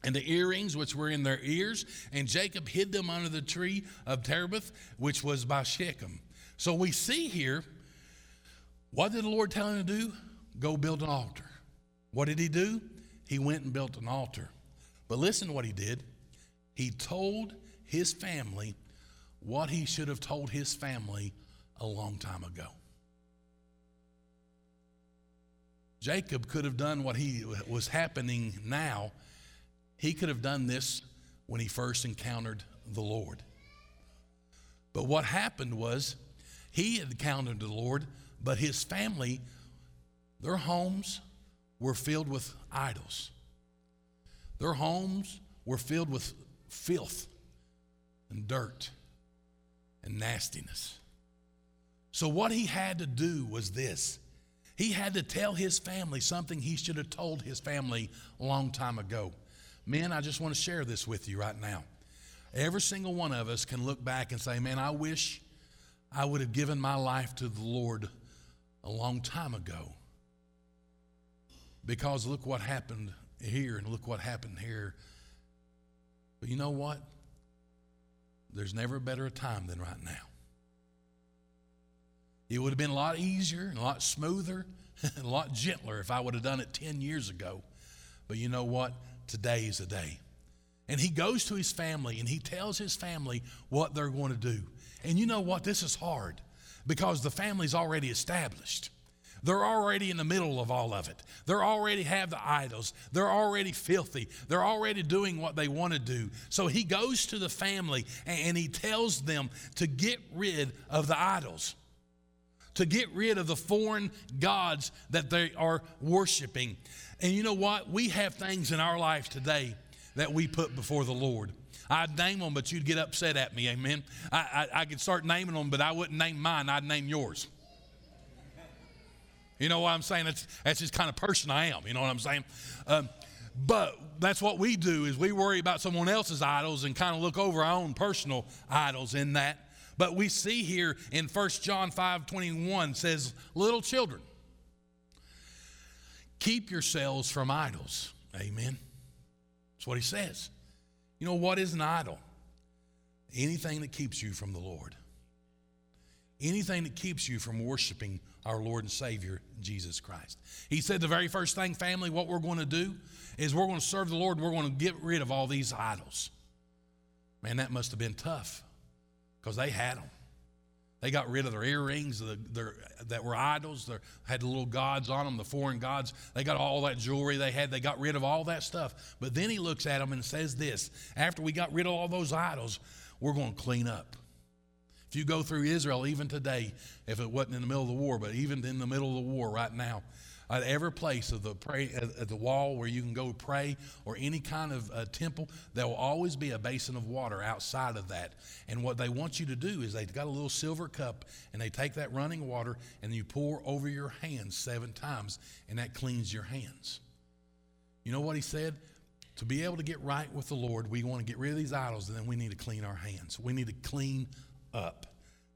and 0.03 0.15
the 0.15 0.31
earrings 0.31 0.75
which 0.75 0.95
were 0.95 1.09
in 1.09 1.23
their 1.23 1.39
ears, 1.43 1.85
and 2.11 2.27
Jacob 2.27 2.67
hid 2.67 2.91
them 2.91 3.09
under 3.09 3.29
the 3.29 3.41
tree 3.41 3.83
of 4.07 4.23
Terebinth, 4.23 4.71
which 4.97 5.23
was 5.23 5.45
by 5.45 5.63
Shechem. 5.63 6.19
So 6.57 6.73
we 6.73 6.91
see 6.91 7.27
here, 7.27 7.63
what 8.91 9.11
did 9.11 9.23
the 9.23 9.29
Lord 9.29 9.51
tell 9.51 9.69
him 9.69 9.77
to 9.77 9.83
do? 9.83 10.13
Go 10.59 10.77
build 10.77 11.01
an 11.01 11.09
altar. 11.09 11.45
What 12.11 12.25
did 12.27 12.39
he 12.39 12.47
do? 12.47 12.81
He 13.27 13.39
went 13.39 13.63
and 13.63 13.73
built 13.73 13.97
an 13.97 14.07
altar. 14.07 14.49
But 15.07 15.19
listen 15.19 15.47
to 15.47 15.53
what 15.53 15.65
he 15.65 15.71
did. 15.71 16.03
He 16.73 16.91
told 16.91 17.53
his 17.85 18.13
family 18.13 18.75
what 19.39 19.69
he 19.69 19.85
should 19.85 20.07
have 20.07 20.19
told 20.19 20.49
his 20.49 20.73
family 20.73 21.33
a 21.79 21.85
long 21.85 22.17
time 22.17 22.43
ago. 22.43 22.67
Jacob 25.99 26.47
could 26.47 26.65
have 26.65 26.77
done 26.77 27.03
what 27.03 27.15
he 27.15 27.43
was 27.67 27.87
happening 27.87 28.59
now. 28.65 29.11
He 29.97 30.13
could 30.13 30.29
have 30.29 30.41
done 30.41 30.65
this 30.65 31.01
when 31.45 31.61
he 31.61 31.67
first 31.67 32.05
encountered 32.05 32.63
the 32.91 33.01
Lord. 33.01 33.43
But 34.93 35.05
what 35.05 35.25
happened 35.25 35.75
was 35.75 36.15
he 36.71 36.99
encountered 36.99 37.59
the 37.59 37.67
Lord, 37.67 38.07
but 38.43 38.57
his 38.57 38.83
family, 38.83 39.41
their 40.41 40.57
homes 40.57 41.21
were 41.79 41.93
filled 41.93 42.27
with 42.27 42.53
idols. 42.71 43.31
Their 44.59 44.73
homes 44.73 45.39
were 45.65 45.77
filled 45.77 46.09
with 46.09 46.33
filth 46.67 47.27
and 48.29 48.47
dirt 48.47 48.89
and 50.03 50.19
nastiness. 50.19 50.99
So, 52.11 52.27
what 52.27 52.51
he 52.51 52.65
had 52.65 52.99
to 52.99 53.07
do 53.07 53.45
was 53.49 53.71
this 53.71 54.19
he 54.75 54.91
had 54.91 55.13
to 55.13 55.23
tell 55.23 55.53
his 55.53 55.79
family 55.79 56.19
something 56.19 56.59
he 56.59 56.75
should 56.75 56.97
have 56.97 57.09
told 57.09 57.41
his 57.41 57.59
family 57.59 58.09
a 58.39 58.43
long 58.43 58.71
time 58.71 58.97
ago. 58.99 59.31
Men, 59.85 60.11
I 60.11 60.21
just 60.21 60.39
want 60.39 60.55
to 60.55 60.59
share 60.59 60.85
this 60.85 61.07
with 61.07 61.27
you 61.27 61.39
right 61.39 61.59
now. 61.59 61.83
Every 62.53 62.81
single 62.81 63.13
one 63.13 63.31
of 63.31 63.47
us 63.47 63.63
can 63.65 63.85
look 63.85 64.03
back 64.03 64.31
and 64.31 64.41
say, 64.41 64.59
Man, 64.59 64.79
I 64.79 64.91
wish 64.91 65.41
I 66.11 66.25
would 66.25 66.41
have 66.41 66.51
given 66.51 66.79
my 66.79 66.95
life 66.95 67.35
to 67.35 67.47
the 67.47 67.61
Lord 67.61 68.09
a 68.83 68.89
long 68.89 69.21
time 69.21 69.53
ago. 69.53 69.93
Because 71.85 72.25
look 72.25 72.45
what 72.45 72.61
happened 72.61 73.11
here 73.41 73.77
and 73.77 73.87
look 73.87 74.07
what 74.07 74.19
happened 74.19 74.59
here. 74.59 74.95
But 76.39 76.49
you 76.49 76.55
know 76.55 76.69
what? 76.69 76.99
There's 78.53 78.73
never 78.73 78.97
a 78.97 79.01
better 79.01 79.29
time 79.29 79.67
than 79.67 79.79
right 79.79 80.03
now. 80.03 80.27
It 82.49 82.59
would 82.59 82.71
have 82.71 82.77
been 82.77 82.89
a 82.89 82.95
lot 82.95 83.17
easier 83.17 83.63
and 83.69 83.77
a 83.77 83.81
lot 83.81 84.03
smoother 84.03 84.65
and 85.01 85.25
a 85.25 85.27
lot 85.27 85.53
gentler 85.53 85.99
if 85.99 86.11
I 86.11 86.19
would 86.19 86.33
have 86.33 86.43
done 86.43 86.59
it 86.59 86.73
10 86.73 87.01
years 87.01 87.29
ago. 87.29 87.63
But 88.27 88.37
you 88.37 88.49
know 88.49 88.65
what? 88.65 88.93
Today 89.27 89.61
is 89.61 89.79
a 89.79 89.85
day. 89.85 90.19
And 90.87 90.99
he 90.99 91.09
goes 91.09 91.45
to 91.45 91.55
his 91.55 91.71
family 91.71 92.19
and 92.19 92.27
he 92.27 92.39
tells 92.39 92.77
his 92.77 92.95
family 92.95 93.43
what 93.69 93.95
they're 93.95 94.09
going 94.09 94.31
to 94.31 94.37
do. 94.37 94.59
And 95.03 95.17
you 95.17 95.25
know 95.25 95.39
what? 95.39 95.63
This 95.63 95.83
is 95.83 95.95
hard 95.95 96.41
because 96.85 97.23
the 97.23 97.31
family's 97.31 97.73
already 97.73 98.09
established. 98.09 98.89
They're 99.43 99.65
already 99.65 100.11
in 100.11 100.17
the 100.17 100.23
middle 100.23 100.59
of 100.59 100.69
all 100.69 100.93
of 100.93 101.09
it. 101.09 101.15
They 101.45 101.53
already 101.53 102.03
have 102.03 102.29
the 102.29 102.39
idols. 102.43 102.93
They're 103.11 103.29
already 103.29 103.71
filthy. 103.71 104.29
They're 104.47 104.63
already 104.63 105.01
doing 105.01 105.41
what 105.41 105.55
they 105.55 105.67
want 105.67 105.93
to 105.93 105.99
do. 105.99 106.29
So 106.49 106.67
he 106.67 106.83
goes 106.83 107.25
to 107.27 107.39
the 107.39 107.49
family 107.49 108.05
and 108.25 108.55
he 108.57 108.67
tells 108.67 109.21
them 109.21 109.49
to 109.75 109.87
get 109.87 110.19
rid 110.35 110.71
of 110.89 111.07
the 111.07 111.19
idols 111.19 111.75
to 112.75 112.85
get 112.85 113.09
rid 113.13 113.37
of 113.37 113.47
the 113.47 113.55
foreign 113.55 114.11
gods 114.39 114.91
that 115.09 115.29
they 115.29 115.51
are 115.57 115.81
worshiping. 116.01 116.77
And 117.19 117.31
you 117.31 117.43
know 117.43 117.53
what? 117.53 117.89
We 117.89 118.09
have 118.09 118.35
things 118.35 118.71
in 118.71 118.79
our 118.79 118.97
life 118.97 119.29
today 119.29 119.75
that 120.15 120.33
we 120.33 120.47
put 120.47 120.75
before 120.75 121.03
the 121.03 121.13
Lord. 121.13 121.51
I'd 121.89 122.17
name 122.17 122.39
them, 122.39 122.53
but 122.53 122.71
you'd 122.71 122.85
get 122.85 122.97
upset 122.97 123.35
at 123.35 123.53
me. 123.55 123.67
Amen. 123.69 124.03
I, 124.31 124.67
I, 124.73 124.81
I 124.81 124.85
could 124.85 125.01
start 125.01 125.25
naming 125.25 125.55
them, 125.55 125.69
but 125.69 125.81
I 125.81 125.91
wouldn't 125.91 126.17
name 126.17 126.39
mine. 126.39 126.69
I'd 126.69 126.85
name 126.85 127.07
yours. 127.07 127.47
You 129.61 129.69
know 129.69 129.81
what 129.81 129.91
I'm 129.91 130.01
saying? 130.01 130.25
That's, 130.25 130.47
that's 130.63 130.79
just 130.79 130.91
kind 130.91 131.07
of 131.07 131.15
person 131.15 131.51
I 131.51 131.67
am. 131.67 131.83
You 131.85 131.93
know 131.93 132.01
what 132.01 132.09
I'm 132.09 132.17
saying? 132.17 132.43
Um, 132.87 133.09
but 133.55 133.95
that's 134.19 134.41
what 134.41 134.57
we 134.57 134.75
do 134.75 135.05
is 135.05 135.15
we 135.17 135.31
worry 135.31 135.59
about 135.59 135.81
someone 135.81 136.09
else's 136.09 136.41
idols 136.41 136.83
and 136.83 136.95
kind 136.95 137.15
of 137.15 137.21
look 137.21 137.37
over 137.37 137.63
our 137.63 137.73
own 137.73 137.93
personal 137.93 138.47
idols 138.71 139.13
in 139.13 139.33
that. 139.33 139.69
But 139.99 140.15
we 140.15 140.29
see 140.29 140.63
here 140.63 140.97
in 141.11 141.27
1 141.27 141.49
John 141.61 141.91
5 141.91 142.25
21 142.25 142.95
says, 142.95 143.35
Little 143.53 143.83
children, 143.83 144.21
keep 146.39 146.71
yourselves 146.71 147.29
from 147.29 147.51
idols. 147.51 148.13
Amen. 148.35 148.79
That's 149.77 149.85
what 149.85 149.97
he 149.97 150.03
says. 150.03 150.49
You 151.19 151.27
know 151.27 151.35
what 151.35 151.59
is 151.59 151.75
an 151.75 151.81
idol? 151.81 152.17
Anything 153.35 153.81
that 153.81 153.91
keeps 153.91 154.23
you 154.23 154.31
from 154.31 154.53
the 154.53 154.59
Lord. 154.59 154.95
Anything 156.41 156.83
that 156.85 156.95
keeps 156.95 157.29
you 157.29 157.37
from 157.37 157.63
worshiping 157.63 158.19
our 158.45 158.57
Lord 158.57 158.83
and 158.83 158.91
Savior, 158.91 159.41
Jesus 159.61 159.99
Christ. 159.99 160.39
He 160.69 160.81
said 160.81 161.01
the 161.01 161.07
very 161.07 161.27
first 161.27 161.55
thing, 161.55 161.73
family, 161.73 162.09
what 162.09 162.27
we're 162.27 162.39
going 162.39 162.59
to 162.59 162.65
do 162.65 162.93
is 163.37 163.53
we're 163.53 163.67
going 163.67 163.79
to 163.79 163.85
serve 163.85 164.09
the 164.09 164.15
Lord 164.15 164.39
we're 164.39 164.51
going 164.51 164.65
to 164.65 164.83
get 164.83 164.95
rid 165.01 165.21
of 165.21 165.31
all 165.31 165.47
these 165.47 165.73
idols. 165.73 166.31
Man, 167.41 167.57
that 167.57 167.71
must 167.71 167.91
have 167.91 167.99
been 167.99 168.13
tough 168.13 168.63
because 169.41 169.55
they 169.55 169.69
had 169.69 169.97
them. 169.97 170.09
They 171.01 171.09
got 171.09 171.31
rid 171.31 171.47
of 171.47 171.51
their 171.51 171.63
earrings 171.63 172.19
the, 172.19 172.37
their, 172.53 172.75
that 173.07 173.23
were 173.23 173.35
idols. 173.35 173.87
They 173.87 173.95
had 174.27 174.41
the 174.41 174.47
little 174.47 174.67
gods 174.67 175.09
on 175.09 175.25
them, 175.25 175.35
the 175.35 175.43
foreign 175.43 175.79
gods. 175.79 176.13
They 176.35 176.43
got 176.43 176.57
all 176.57 176.83
that 176.83 176.99
jewelry 176.99 177.37
they 177.37 177.49
had. 177.49 177.71
They 177.71 177.79
got 177.79 177.99
rid 177.99 178.15
of 178.15 178.23
all 178.23 178.43
that 178.45 178.61
stuff. 178.61 179.15
But 179.19 179.33
then 179.33 179.49
he 179.49 179.57
looks 179.57 179.87
at 179.87 179.97
them 179.97 180.13
and 180.13 180.23
says 180.23 180.55
this 180.55 180.91
After 181.17 181.41
we 181.41 181.51
got 181.51 181.73
rid 181.73 181.87
of 181.87 181.93
all 181.93 182.07
those 182.07 182.31
idols, 182.31 182.79
we're 183.19 183.33
going 183.33 183.53
to 183.53 183.59
clean 183.59 183.87
up. 183.87 184.15
If 185.11 185.17
you 185.17 185.25
go 185.25 185.43
through 185.43 185.63
Israel, 185.63 186.07
even 186.07 186.29
today, 186.29 186.71
if 187.05 187.19
it 187.19 187.29
wasn't 187.29 187.55
in 187.55 187.61
the 187.61 187.67
middle 187.67 187.81
of 187.81 187.89
the 187.89 187.93
war, 187.93 188.17
but 188.17 188.33
even 188.33 188.63
in 188.63 188.79
the 188.79 188.87
middle 188.87 189.09
of 189.09 189.25
the 189.25 189.29
war 189.29 189.49
right 189.49 189.73
now, 189.73 190.03
at 190.49 190.63
every 190.63 190.91
place 190.91 191.33
of 191.33 191.43
the 191.43 191.53
pray 191.53 191.91
at 191.93 192.29
the 192.29 192.35
wall 192.37 192.77
where 192.77 192.87
you 192.87 193.01
can 193.01 193.11
go 193.11 193.33
pray 193.33 193.75
or 194.05 194.15
any 194.17 194.39
kind 194.39 194.71
of 194.71 194.89
uh, 194.93 195.03
temple 195.11 195.49
there 195.73 195.85
will 195.85 195.95
always 195.95 196.37
be 196.37 196.51
a 196.51 196.59
basin 196.59 196.95
of 196.95 197.07
water 197.07 197.43
outside 197.43 197.97
of 197.97 198.07
that. 198.07 198.33
And 198.69 198.83
what 198.83 198.95
they 198.95 199.09
want 199.09 199.37
you 199.37 199.45
to 199.47 199.55
do 199.55 199.81
is 199.81 199.91
they've 199.91 200.13
got 200.13 200.27
a 200.27 200.29
little 200.29 200.49
silver 200.49 200.87
cup 200.87 201.25
and 201.51 201.61
they 201.61 201.69
take 201.69 201.95
that 201.95 202.13
running 202.13 202.47
water 202.47 202.77
and 203.03 203.13
you 203.13 203.25
pour 203.25 203.61
over 203.65 203.89
your 203.89 204.13
hands 204.21 204.57
seven 204.57 204.93
times 204.93 205.39
and 205.69 205.77
that 205.77 205.93
cleans 205.93 206.33
your 206.33 206.43
hands. 206.43 207.01
You 208.05 208.13
know 208.13 208.21
what 208.21 208.37
he 208.37 208.41
said? 208.41 208.75
To 209.37 209.45
be 209.45 209.63
able 209.63 209.77
to 209.77 209.83
get 209.83 210.01
right 210.01 210.31
with 210.33 210.47
the 210.47 210.55
lord 210.55 210.89
we 210.89 211.03
want 211.03 211.19
to 211.19 211.25
get 211.25 211.37
rid 211.37 211.51
of 211.51 211.57
these 211.57 211.73
idols 211.73 212.07
and 212.07 212.17
then 212.17 212.25
we 212.27 212.37
need 212.37 212.51
to 212.51 212.57
clean 212.57 212.85
our 212.85 212.95
hands. 212.95 213.37
We 213.39 213.51
need 213.51 213.67
to 213.67 213.89
clean 213.89 214.27
up 214.73 215.05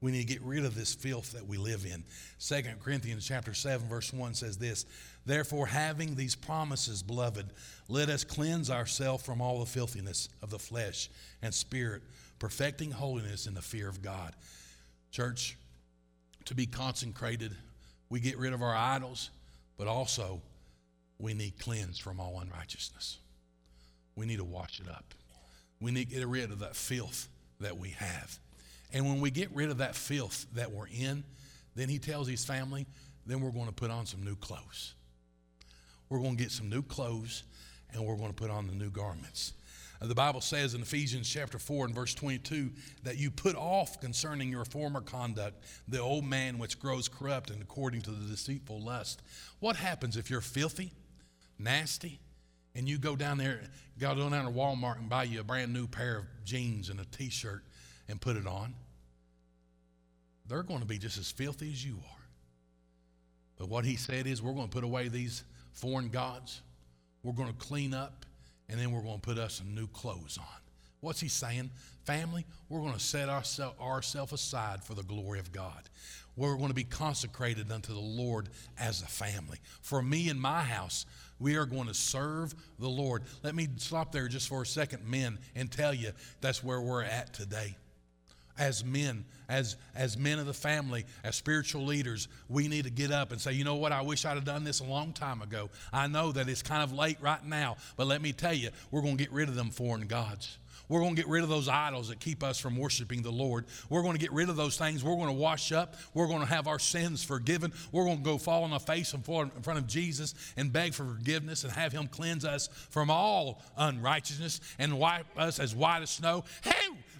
we 0.00 0.12
need 0.12 0.28
to 0.28 0.34
get 0.34 0.42
rid 0.42 0.64
of 0.64 0.74
this 0.74 0.94
filth 0.94 1.32
that 1.32 1.46
we 1.46 1.56
live 1.56 1.86
in. 1.86 2.04
2 2.38 2.62
Corinthians 2.82 3.26
chapter 3.26 3.54
7 3.54 3.88
verse 3.88 4.12
1 4.12 4.34
says 4.34 4.58
this, 4.58 4.84
Therefore 5.24 5.66
having 5.66 6.14
these 6.14 6.34
promises, 6.34 7.02
beloved, 7.02 7.46
let 7.88 8.08
us 8.08 8.22
cleanse 8.22 8.70
ourselves 8.70 9.24
from 9.24 9.40
all 9.40 9.60
the 9.60 9.66
filthiness 9.66 10.28
of 10.42 10.50
the 10.50 10.58
flesh 10.58 11.08
and 11.42 11.52
spirit, 11.52 12.02
perfecting 12.38 12.90
holiness 12.90 13.46
in 13.46 13.54
the 13.54 13.62
fear 13.62 13.88
of 13.88 14.02
God. 14.02 14.34
Church, 15.10 15.56
to 16.44 16.54
be 16.54 16.66
consecrated, 16.66 17.56
we 18.10 18.20
get 18.20 18.38
rid 18.38 18.52
of 18.52 18.62
our 18.62 18.76
idols, 18.76 19.30
but 19.78 19.88
also 19.88 20.40
we 21.18 21.32
need 21.32 21.58
cleansed 21.58 22.02
from 22.02 22.20
all 22.20 22.38
unrighteousness. 22.40 23.18
We 24.14 24.26
need 24.26 24.38
to 24.38 24.44
wash 24.44 24.78
it 24.78 24.88
up. 24.88 25.14
We 25.80 25.90
need 25.90 26.10
to 26.10 26.16
get 26.16 26.26
rid 26.26 26.52
of 26.52 26.60
that 26.60 26.76
filth 26.76 27.28
that 27.60 27.78
we 27.78 27.90
have. 27.90 28.38
And 28.92 29.06
when 29.06 29.20
we 29.20 29.30
get 29.30 29.54
rid 29.54 29.70
of 29.70 29.78
that 29.78 29.94
filth 29.94 30.46
that 30.54 30.70
we're 30.70 30.88
in, 30.88 31.24
then 31.74 31.88
he 31.88 31.98
tells 31.98 32.28
his 32.28 32.44
family, 32.44 32.86
then 33.26 33.40
we're 33.40 33.50
going 33.50 33.66
to 33.66 33.72
put 33.72 33.90
on 33.90 34.06
some 34.06 34.24
new 34.24 34.36
clothes. 34.36 34.94
We're 36.08 36.20
going 36.20 36.36
to 36.36 36.42
get 36.42 36.52
some 36.52 36.68
new 36.68 36.82
clothes 36.82 37.42
and 37.92 38.04
we're 38.04 38.16
going 38.16 38.28
to 38.28 38.34
put 38.34 38.50
on 38.50 38.66
the 38.66 38.74
new 38.74 38.90
garments. 38.90 39.52
Uh, 40.00 40.06
the 40.06 40.14
Bible 40.14 40.40
says 40.40 40.74
in 40.74 40.82
Ephesians 40.82 41.28
chapter 41.28 41.58
4 41.58 41.86
and 41.86 41.94
verse 41.94 42.14
22 42.14 42.70
that 43.02 43.16
you 43.16 43.30
put 43.30 43.56
off 43.56 44.00
concerning 44.00 44.50
your 44.50 44.64
former 44.64 45.00
conduct 45.00 45.64
the 45.88 45.98
old 45.98 46.24
man 46.24 46.58
which 46.58 46.78
grows 46.78 47.08
corrupt 47.08 47.50
and 47.50 47.62
according 47.62 48.02
to 48.02 48.10
the 48.10 48.28
deceitful 48.28 48.80
lust. 48.80 49.22
What 49.60 49.76
happens 49.76 50.16
if 50.16 50.30
you're 50.30 50.40
filthy, 50.40 50.92
nasty, 51.58 52.20
and 52.74 52.88
you 52.88 52.98
go 52.98 53.16
down 53.16 53.38
there, 53.38 53.62
go 53.98 54.14
down 54.14 54.44
to 54.44 54.50
Walmart 54.50 54.98
and 54.98 55.08
buy 55.08 55.24
you 55.24 55.40
a 55.40 55.44
brand 55.44 55.72
new 55.72 55.86
pair 55.86 56.18
of 56.18 56.24
jeans 56.44 56.90
and 56.90 57.00
a 57.00 57.04
t 57.06 57.30
shirt 57.30 57.64
and 58.08 58.20
put 58.20 58.36
it 58.36 58.46
on, 58.46 58.74
they're 60.48 60.62
going 60.62 60.80
to 60.80 60.86
be 60.86 60.98
just 60.98 61.18
as 61.18 61.30
filthy 61.30 61.70
as 61.72 61.84
you 61.84 61.94
are. 61.94 62.24
But 63.56 63.68
what 63.68 63.84
he 63.84 63.96
said 63.96 64.26
is, 64.26 64.42
we're 64.42 64.52
going 64.52 64.68
to 64.68 64.74
put 64.74 64.84
away 64.84 65.08
these 65.08 65.42
foreign 65.72 66.08
gods, 66.08 66.62
we're 67.22 67.32
going 67.32 67.48
to 67.48 67.54
clean 67.54 67.94
up, 67.94 68.24
and 68.68 68.78
then 68.78 68.92
we're 68.92 69.02
going 69.02 69.16
to 69.16 69.20
put 69.20 69.38
us 69.38 69.54
some 69.54 69.74
new 69.74 69.86
clothes 69.88 70.38
on. 70.38 70.60
What's 71.00 71.20
he 71.20 71.28
saying? 71.28 71.70
Family, 72.04 72.44
we're 72.68 72.80
going 72.80 72.94
to 72.94 73.00
set 73.00 73.28
ourselves 73.28 74.32
aside 74.32 74.82
for 74.82 74.94
the 74.94 75.02
glory 75.02 75.38
of 75.38 75.52
God. 75.52 75.88
We're 76.36 76.56
going 76.56 76.68
to 76.68 76.74
be 76.74 76.84
consecrated 76.84 77.72
unto 77.72 77.92
the 77.92 77.98
Lord 77.98 78.48
as 78.78 79.02
a 79.02 79.06
family. 79.06 79.58
For 79.82 80.02
me 80.02 80.28
and 80.28 80.40
my 80.40 80.62
house, 80.62 81.06
We 81.38 81.56
are 81.56 81.66
going 81.66 81.86
to 81.86 81.94
serve 81.94 82.54
the 82.78 82.88
Lord. 82.88 83.22
Let 83.42 83.54
me 83.54 83.68
stop 83.76 84.12
there 84.12 84.28
just 84.28 84.48
for 84.48 84.62
a 84.62 84.66
second, 84.66 85.06
men, 85.06 85.38
and 85.54 85.70
tell 85.70 85.92
you 85.92 86.12
that's 86.40 86.64
where 86.64 86.80
we're 86.80 87.02
at 87.02 87.34
today. 87.34 87.76
As 88.58 88.84
men, 88.84 89.24
as, 89.48 89.76
as 89.94 90.16
men 90.16 90.38
of 90.38 90.46
the 90.46 90.54
family, 90.54 91.04
as 91.24 91.36
spiritual 91.36 91.84
leaders, 91.84 92.28
we 92.48 92.68
need 92.68 92.84
to 92.84 92.90
get 92.90 93.10
up 93.10 93.32
and 93.32 93.40
say, 93.40 93.52
you 93.52 93.64
know 93.64 93.76
what, 93.76 93.92
I 93.92 94.02
wish 94.02 94.24
I'd 94.24 94.34
have 94.34 94.44
done 94.44 94.64
this 94.64 94.80
a 94.80 94.84
long 94.84 95.12
time 95.12 95.42
ago. 95.42 95.70
I 95.92 96.06
know 96.06 96.32
that 96.32 96.48
it's 96.48 96.62
kind 96.62 96.82
of 96.82 96.92
late 96.92 97.18
right 97.20 97.44
now, 97.44 97.76
but 97.96 98.06
let 98.06 98.22
me 98.22 98.32
tell 98.32 98.54
you, 98.54 98.70
we're 98.90 99.02
going 99.02 99.16
to 99.16 99.22
get 99.22 99.32
rid 99.32 99.48
of 99.48 99.54
them 99.54 99.70
foreign 99.70 100.06
gods. 100.06 100.58
We're 100.88 101.00
going 101.00 101.16
to 101.16 101.22
get 101.22 101.28
rid 101.28 101.42
of 101.42 101.48
those 101.48 101.68
idols 101.68 102.08
that 102.08 102.20
keep 102.20 102.42
us 102.42 102.58
from 102.58 102.76
worshiping 102.76 103.22
the 103.22 103.30
Lord. 103.30 103.66
We're 103.88 104.02
going 104.02 104.14
to 104.14 104.20
get 104.20 104.32
rid 104.32 104.48
of 104.48 104.56
those 104.56 104.76
things. 104.76 105.02
We're 105.02 105.16
going 105.16 105.26
to 105.26 105.32
wash 105.32 105.72
up. 105.72 105.96
We're 106.14 106.28
going 106.28 106.40
to 106.40 106.46
have 106.46 106.68
our 106.68 106.78
sins 106.78 107.24
forgiven. 107.24 107.72
We're 107.92 108.04
going 108.04 108.18
to 108.18 108.24
go 108.24 108.38
fall 108.38 108.64
on 108.64 108.72
our 108.72 108.80
face 108.80 109.12
in 109.12 109.22
front 109.22 109.52
of 109.66 109.86
Jesus 109.86 110.34
and 110.56 110.72
beg 110.72 110.94
for 110.94 111.04
forgiveness 111.04 111.64
and 111.64 111.72
have 111.72 111.92
Him 111.92 112.06
cleanse 112.06 112.44
us 112.44 112.68
from 112.90 113.10
all 113.10 113.62
unrighteousness 113.76 114.60
and 114.78 114.98
wipe 114.98 115.26
us 115.36 115.58
as 115.58 115.74
white 115.74 116.02
as 116.02 116.10
snow. 116.10 116.44
Hey, 116.62 116.72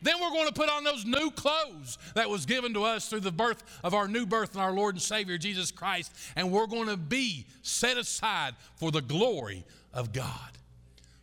then 0.02 0.20
we're 0.20 0.30
going 0.30 0.46
to 0.46 0.52
put 0.52 0.68
on 0.68 0.84
those 0.84 1.04
new 1.04 1.30
clothes 1.30 1.98
that 2.14 2.30
was 2.30 2.46
given 2.46 2.74
to 2.74 2.84
us 2.84 3.08
through 3.08 3.20
the 3.20 3.32
birth 3.32 3.64
of 3.82 3.94
our 3.94 4.06
new 4.06 4.26
birth 4.26 4.54
in 4.54 4.60
our 4.60 4.72
Lord 4.72 4.94
and 4.94 5.02
Savior 5.02 5.38
Jesus 5.38 5.70
Christ. 5.70 6.12
And 6.36 6.52
we're 6.52 6.66
going 6.66 6.88
to 6.88 6.96
be 6.96 7.46
set 7.62 7.96
aside 7.96 8.54
for 8.76 8.90
the 8.90 9.02
glory 9.02 9.64
of 9.92 10.12
God. 10.12 10.52